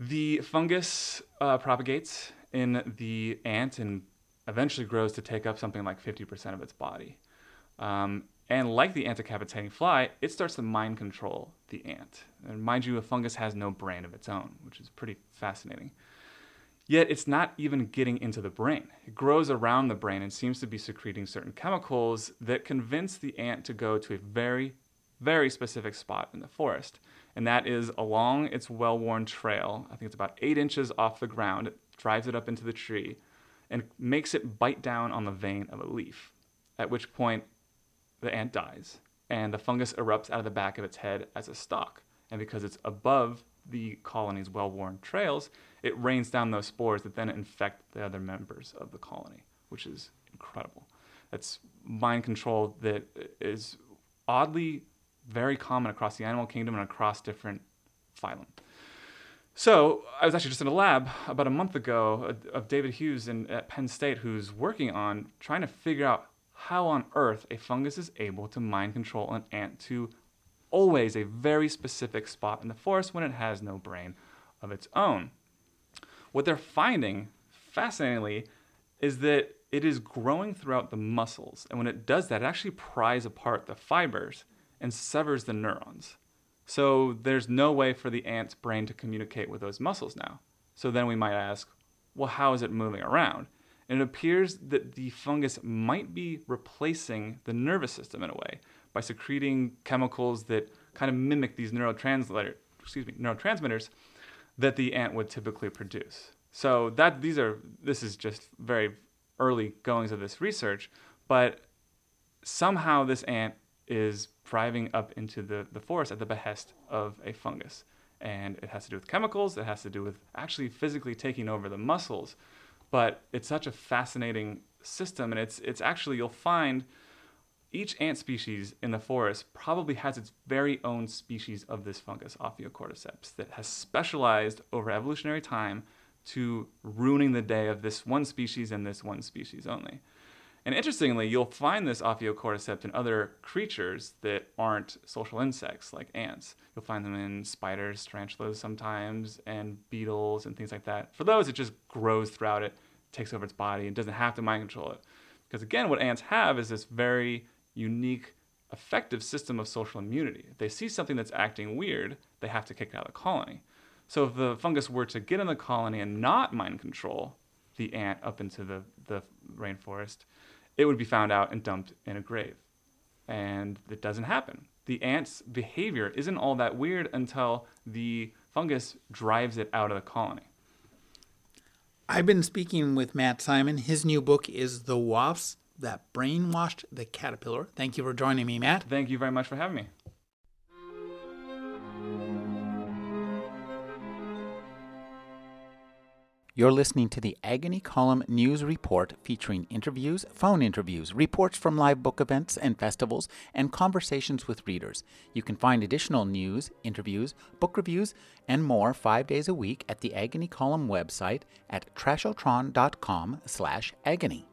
The 0.00 0.38
fungus 0.38 1.22
uh, 1.40 1.58
propagates 1.58 2.32
in 2.52 2.94
the 2.98 3.38
ant 3.44 3.78
and 3.78 4.02
eventually 4.46 4.86
grows 4.86 5.12
to 5.12 5.22
take 5.22 5.46
up 5.46 5.58
something 5.58 5.84
like 5.84 6.02
50% 6.02 6.54
of 6.54 6.62
its 6.62 6.72
body. 6.72 7.18
Um, 7.78 8.24
and 8.50 8.74
like 8.74 8.94
the 8.94 9.06
ant-decapitating 9.06 9.70
fly, 9.70 10.10
it 10.22 10.32
starts 10.32 10.54
to 10.54 10.62
mind 10.62 10.96
control 10.96 11.52
the 11.68 11.84
ant. 11.84 12.24
And 12.48 12.62
mind 12.62 12.86
you, 12.86 12.96
a 12.96 13.02
fungus 13.02 13.34
has 13.34 13.54
no 13.54 13.70
brain 13.70 14.04
of 14.04 14.14
its 14.14 14.28
own, 14.28 14.52
which 14.64 14.80
is 14.80 14.88
pretty 14.88 15.16
fascinating. 15.32 15.90
Yet 16.88 17.10
it's 17.10 17.28
not 17.28 17.52
even 17.58 17.86
getting 17.86 18.18
into 18.20 18.40
the 18.40 18.50
brain. 18.50 18.88
It 19.06 19.14
grows 19.14 19.50
around 19.50 19.88
the 19.88 19.94
brain 19.94 20.22
and 20.22 20.32
seems 20.32 20.58
to 20.60 20.66
be 20.66 20.78
secreting 20.78 21.26
certain 21.26 21.52
chemicals 21.52 22.32
that 22.40 22.64
convince 22.64 23.18
the 23.18 23.38
ant 23.38 23.64
to 23.66 23.74
go 23.74 23.98
to 23.98 24.14
a 24.14 24.18
very 24.18 24.74
very 25.20 25.50
specific 25.50 25.94
spot 25.94 26.28
in 26.32 26.40
the 26.40 26.48
forest, 26.48 27.00
and 27.34 27.46
that 27.46 27.66
is 27.66 27.90
along 27.98 28.46
its 28.46 28.70
well 28.70 28.98
worn 28.98 29.24
trail. 29.24 29.86
I 29.90 29.96
think 29.96 30.06
it's 30.06 30.14
about 30.14 30.38
eight 30.42 30.58
inches 30.58 30.92
off 30.96 31.20
the 31.20 31.26
ground. 31.26 31.66
It 31.66 31.78
drives 31.96 32.26
it 32.26 32.34
up 32.34 32.48
into 32.48 32.64
the 32.64 32.72
tree 32.72 33.16
and 33.70 33.82
makes 33.98 34.34
it 34.34 34.58
bite 34.58 34.80
down 34.80 35.12
on 35.12 35.24
the 35.24 35.30
vein 35.30 35.66
of 35.70 35.80
a 35.80 35.86
leaf, 35.86 36.32
at 36.78 36.90
which 36.90 37.12
point 37.12 37.44
the 38.20 38.34
ant 38.34 38.52
dies, 38.52 39.00
and 39.28 39.52
the 39.52 39.58
fungus 39.58 39.92
erupts 39.94 40.30
out 40.30 40.38
of 40.38 40.44
the 40.44 40.50
back 40.50 40.78
of 40.78 40.84
its 40.84 40.96
head 40.96 41.26
as 41.36 41.48
a 41.48 41.54
stalk. 41.54 42.02
And 42.30 42.38
because 42.38 42.64
it's 42.64 42.78
above 42.84 43.44
the 43.68 43.98
colony's 44.02 44.50
well 44.50 44.70
worn 44.70 44.98
trails, 45.02 45.50
it 45.82 45.98
rains 46.02 46.30
down 46.30 46.50
those 46.50 46.66
spores 46.66 47.02
that 47.02 47.14
then 47.14 47.28
infect 47.28 47.82
the 47.92 48.04
other 48.04 48.20
members 48.20 48.74
of 48.78 48.90
the 48.90 48.98
colony, 48.98 49.44
which 49.68 49.86
is 49.86 50.10
incredible. 50.32 50.86
That's 51.30 51.58
mind 51.84 52.24
control 52.24 52.76
that 52.80 53.04
is 53.40 53.76
oddly 54.26 54.82
very 55.26 55.56
common 55.56 55.90
across 55.90 56.16
the 56.16 56.24
animal 56.24 56.46
kingdom 56.46 56.74
and 56.74 56.82
across 56.82 57.20
different 57.20 57.60
phylum. 58.20 58.46
So 59.54 60.02
I 60.20 60.24
was 60.24 60.34
actually 60.34 60.50
just 60.50 60.60
in 60.60 60.68
a 60.68 60.72
lab 60.72 61.08
about 61.26 61.48
a 61.48 61.50
month 61.50 61.74
ago 61.74 62.36
of 62.52 62.68
David 62.68 62.94
Hughes 62.94 63.26
in, 63.26 63.50
at 63.50 63.68
Penn 63.68 63.88
State, 63.88 64.18
who's 64.18 64.52
working 64.52 64.90
on 64.90 65.30
trying 65.40 65.62
to 65.62 65.66
figure 65.66 66.06
out 66.06 66.26
how 66.52 66.86
on 66.86 67.04
earth 67.14 67.46
a 67.50 67.56
fungus 67.56 67.98
is 67.98 68.12
able 68.18 68.48
to 68.48 68.60
mind 68.60 68.92
control 68.92 69.32
an 69.32 69.44
ant 69.52 69.78
to 69.80 70.10
always 70.70 71.16
a 71.16 71.22
very 71.24 71.68
specific 71.68 72.28
spot 72.28 72.62
in 72.62 72.68
the 72.68 72.74
forest 72.74 73.14
when 73.14 73.24
it 73.24 73.32
has 73.32 73.62
no 73.62 73.78
brain 73.78 74.14
of 74.62 74.70
its 74.70 74.86
own. 74.94 75.30
What 76.32 76.44
they're 76.44 76.56
finding, 76.56 77.28
fascinatingly, 77.48 78.46
is 79.00 79.18
that 79.18 79.54
it 79.70 79.84
is 79.84 79.98
growing 79.98 80.54
throughout 80.54 80.90
the 80.90 80.96
muscles. 80.96 81.66
And 81.70 81.78
when 81.78 81.86
it 81.86 82.06
does 82.06 82.28
that, 82.28 82.42
it 82.42 82.44
actually 82.44 82.72
pries 82.72 83.26
apart 83.26 83.66
the 83.66 83.74
fibers 83.74 84.44
and 84.80 84.92
severs 84.92 85.44
the 85.44 85.52
neurons. 85.52 86.16
So 86.64 87.16
there's 87.22 87.48
no 87.48 87.72
way 87.72 87.92
for 87.92 88.10
the 88.10 88.24
ant's 88.26 88.54
brain 88.54 88.86
to 88.86 88.94
communicate 88.94 89.48
with 89.48 89.60
those 89.60 89.80
muscles 89.80 90.16
now. 90.16 90.40
So 90.74 90.90
then 90.90 91.06
we 91.06 91.16
might 91.16 91.34
ask, 91.34 91.68
well, 92.14 92.28
how 92.28 92.52
is 92.52 92.62
it 92.62 92.70
moving 92.70 93.02
around? 93.02 93.46
And 93.88 94.00
it 94.00 94.04
appears 94.04 94.58
that 94.58 94.94
the 94.94 95.10
fungus 95.10 95.58
might 95.62 96.14
be 96.14 96.40
replacing 96.46 97.40
the 97.44 97.54
nervous 97.54 97.92
system 97.92 98.22
in 98.22 98.30
a 98.30 98.34
way 98.34 98.60
by 98.92 99.00
secreting 99.00 99.72
chemicals 99.84 100.44
that 100.44 100.70
kind 100.94 101.08
of 101.08 101.16
mimic 101.16 101.56
these 101.56 101.72
neurotransmitter, 101.72 102.54
excuse 102.80 103.06
me, 103.06 103.14
neurotransmitters 103.14 103.88
that 104.58 104.76
the 104.76 104.94
ant 104.94 105.14
would 105.14 105.30
typically 105.30 105.70
produce. 105.70 106.32
So 106.50 106.90
that 106.90 107.22
these 107.22 107.38
are 107.38 107.58
this 107.82 108.02
is 108.02 108.16
just 108.16 108.48
very 108.58 108.96
early 109.38 109.74
goings 109.82 110.12
of 110.12 110.20
this 110.20 110.40
research, 110.40 110.90
but 111.28 111.60
somehow 112.42 113.04
this 113.04 113.22
ant 113.24 113.54
is 113.86 114.28
driving 114.44 114.90
up 114.92 115.12
into 115.16 115.42
the, 115.42 115.66
the 115.72 115.80
forest 115.80 116.12
at 116.12 116.18
the 116.18 116.26
behest 116.26 116.72
of 116.88 117.14
a 117.24 117.32
fungus. 117.32 117.84
And 118.20 118.56
it 118.62 118.70
has 118.70 118.84
to 118.84 118.90
do 118.90 118.96
with 118.96 119.06
chemicals, 119.06 119.56
it 119.56 119.64
has 119.64 119.82
to 119.82 119.90
do 119.90 120.02
with 120.02 120.18
actually 120.34 120.68
physically 120.68 121.14
taking 121.14 121.48
over 121.48 121.68
the 121.68 121.78
muscles. 121.78 122.36
But 122.90 123.22
it's 123.32 123.46
such 123.46 123.66
a 123.66 123.72
fascinating 123.72 124.60
system, 124.82 125.30
and 125.32 125.38
it's, 125.38 125.58
it's 125.60 125.80
actually, 125.80 126.16
you'll 126.16 126.28
find 126.28 126.84
each 127.72 128.00
ant 128.00 128.16
species 128.16 128.74
in 128.82 128.92
the 128.92 128.98
forest 128.98 129.52
probably 129.52 129.94
has 129.94 130.16
its 130.16 130.32
very 130.46 130.80
own 130.84 131.06
species 131.06 131.64
of 131.64 131.84
this 131.84 132.00
fungus, 132.00 132.36
Ophiocordyceps, 132.40 133.36
that 133.36 133.50
has 133.52 133.66
specialized 133.66 134.62
over 134.72 134.90
evolutionary 134.90 135.42
time 135.42 135.82
to 136.26 136.68
ruining 136.82 137.32
the 137.32 137.42
day 137.42 137.68
of 137.68 137.82
this 137.82 138.06
one 138.06 138.24
species 138.24 138.72
and 138.72 138.86
this 138.86 139.04
one 139.04 139.20
species 139.20 139.66
only. 139.66 140.00
And 140.64 140.74
interestingly, 140.74 141.26
you'll 141.26 141.46
find 141.46 141.86
this 141.86 142.02
Ophiocordyceps 142.02 142.84
in 142.84 142.94
other 142.94 143.32
creatures 143.42 144.14
that 144.22 144.48
aren't 144.58 144.96
social 145.06 145.40
insects, 145.40 145.92
like 145.92 146.08
ants. 146.14 146.56
You'll 146.74 146.84
find 146.84 147.04
them 147.04 147.14
in 147.14 147.44
spiders, 147.44 148.04
tarantulas 148.04 148.58
sometimes, 148.58 149.40
and 149.46 149.78
beetles 149.88 150.46
and 150.46 150.56
things 150.56 150.72
like 150.72 150.84
that. 150.84 151.14
For 151.14 151.24
those, 151.24 151.48
it 151.48 151.54
just 151.54 151.72
grows 151.88 152.30
throughout 152.30 152.62
it, 152.62 152.74
takes 153.12 153.32
over 153.32 153.44
its 153.44 153.52
body, 153.52 153.86
and 153.86 153.96
doesn't 153.96 154.12
have 154.12 154.34
to 154.34 154.42
mind 154.42 154.62
control 154.62 154.92
it. 154.92 155.00
Because 155.48 155.62
again, 155.62 155.88
what 155.88 156.02
ants 156.02 156.22
have 156.22 156.58
is 156.58 156.68
this 156.68 156.84
very 156.84 157.46
unique, 157.78 158.34
effective 158.72 159.22
system 159.22 159.58
of 159.58 159.68
social 159.68 160.00
immunity. 160.00 160.44
If 160.50 160.58
they 160.58 160.68
see 160.68 160.88
something 160.88 161.16
that's 161.16 161.32
acting 161.34 161.76
weird, 161.76 162.16
they 162.40 162.48
have 162.48 162.66
to 162.66 162.74
kick 162.74 162.90
it 162.92 162.96
out 162.96 163.06
of 163.06 163.14
the 163.14 163.18
colony. 163.18 163.62
So 164.08 164.24
if 164.24 164.34
the 164.34 164.56
fungus 164.56 164.90
were 164.90 165.06
to 165.06 165.20
get 165.20 165.40
in 165.40 165.46
the 165.46 165.54
colony 165.54 166.00
and 166.00 166.20
not 166.20 166.52
mind 166.52 166.80
control 166.80 167.36
the 167.76 167.92
ant 167.94 168.18
up 168.22 168.40
into 168.40 168.64
the, 168.64 168.82
the 169.06 169.22
rainforest, 169.54 170.18
it 170.76 170.84
would 170.86 170.98
be 170.98 171.04
found 171.04 171.30
out 171.30 171.52
and 171.52 171.62
dumped 171.62 171.92
in 172.04 172.16
a 172.16 172.20
grave. 172.20 172.56
And 173.28 173.78
it 173.90 174.02
doesn't 174.02 174.24
happen. 174.24 174.66
The 174.86 175.02
ant's 175.02 175.42
behavior 175.42 176.08
isn't 176.08 176.38
all 176.38 176.54
that 176.56 176.76
weird 176.76 177.10
until 177.12 177.66
the 177.86 178.32
fungus 178.50 178.96
drives 179.12 179.58
it 179.58 179.68
out 179.72 179.90
of 179.90 179.96
the 179.96 180.00
colony. 180.00 180.48
I've 182.08 182.24
been 182.24 182.42
speaking 182.42 182.94
with 182.94 183.14
Matt 183.14 183.42
Simon. 183.42 183.76
His 183.76 184.02
new 184.02 184.22
book 184.22 184.48
is 184.48 184.84
The 184.84 184.96
Wasps 184.96 185.57
That 185.78 186.12
Brainwashed 186.12 186.84
the 186.90 187.04
Caterpillar. 187.04 187.68
Thank 187.76 187.96
you 187.96 188.04
for 188.04 188.12
joining 188.12 188.46
me, 188.46 188.58
Matt. 188.58 188.84
Thank 188.88 189.10
you 189.10 189.18
very 189.18 189.30
much 189.30 189.46
for 189.46 189.56
having 189.56 189.76
me. 189.76 189.86
You're 196.58 196.72
listening 196.72 197.08
to 197.10 197.20
the 197.20 197.36
Agony 197.44 197.78
Column 197.78 198.24
News 198.26 198.64
Report 198.64 199.12
featuring 199.22 199.68
interviews, 199.70 200.24
phone 200.32 200.60
interviews, 200.60 201.14
reports 201.14 201.56
from 201.56 201.76
live 201.76 202.02
book 202.02 202.20
events 202.20 202.56
and 202.56 202.76
festivals, 202.76 203.28
and 203.54 203.70
conversations 203.70 204.48
with 204.48 204.66
readers. 204.66 205.04
You 205.32 205.42
can 205.44 205.54
find 205.54 205.84
additional 205.84 206.24
news, 206.24 206.72
interviews, 206.82 207.36
book 207.60 207.76
reviews, 207.76 208.12
and 208.48 208.64
more 208.64 208.92
five 208.92 209.28
days 209.28 209.46
a 209.46 209.54
week 209.54 209.84
at 209.88 210.00
the 210.00 210.12
Agony 210.16 210.48
Column 210.48 210.88
website 210.88 211.42
at 211.70 211.94
trashotron.com 211.94 213.40
slash 213.46 213.92
agony. 214.04 214.47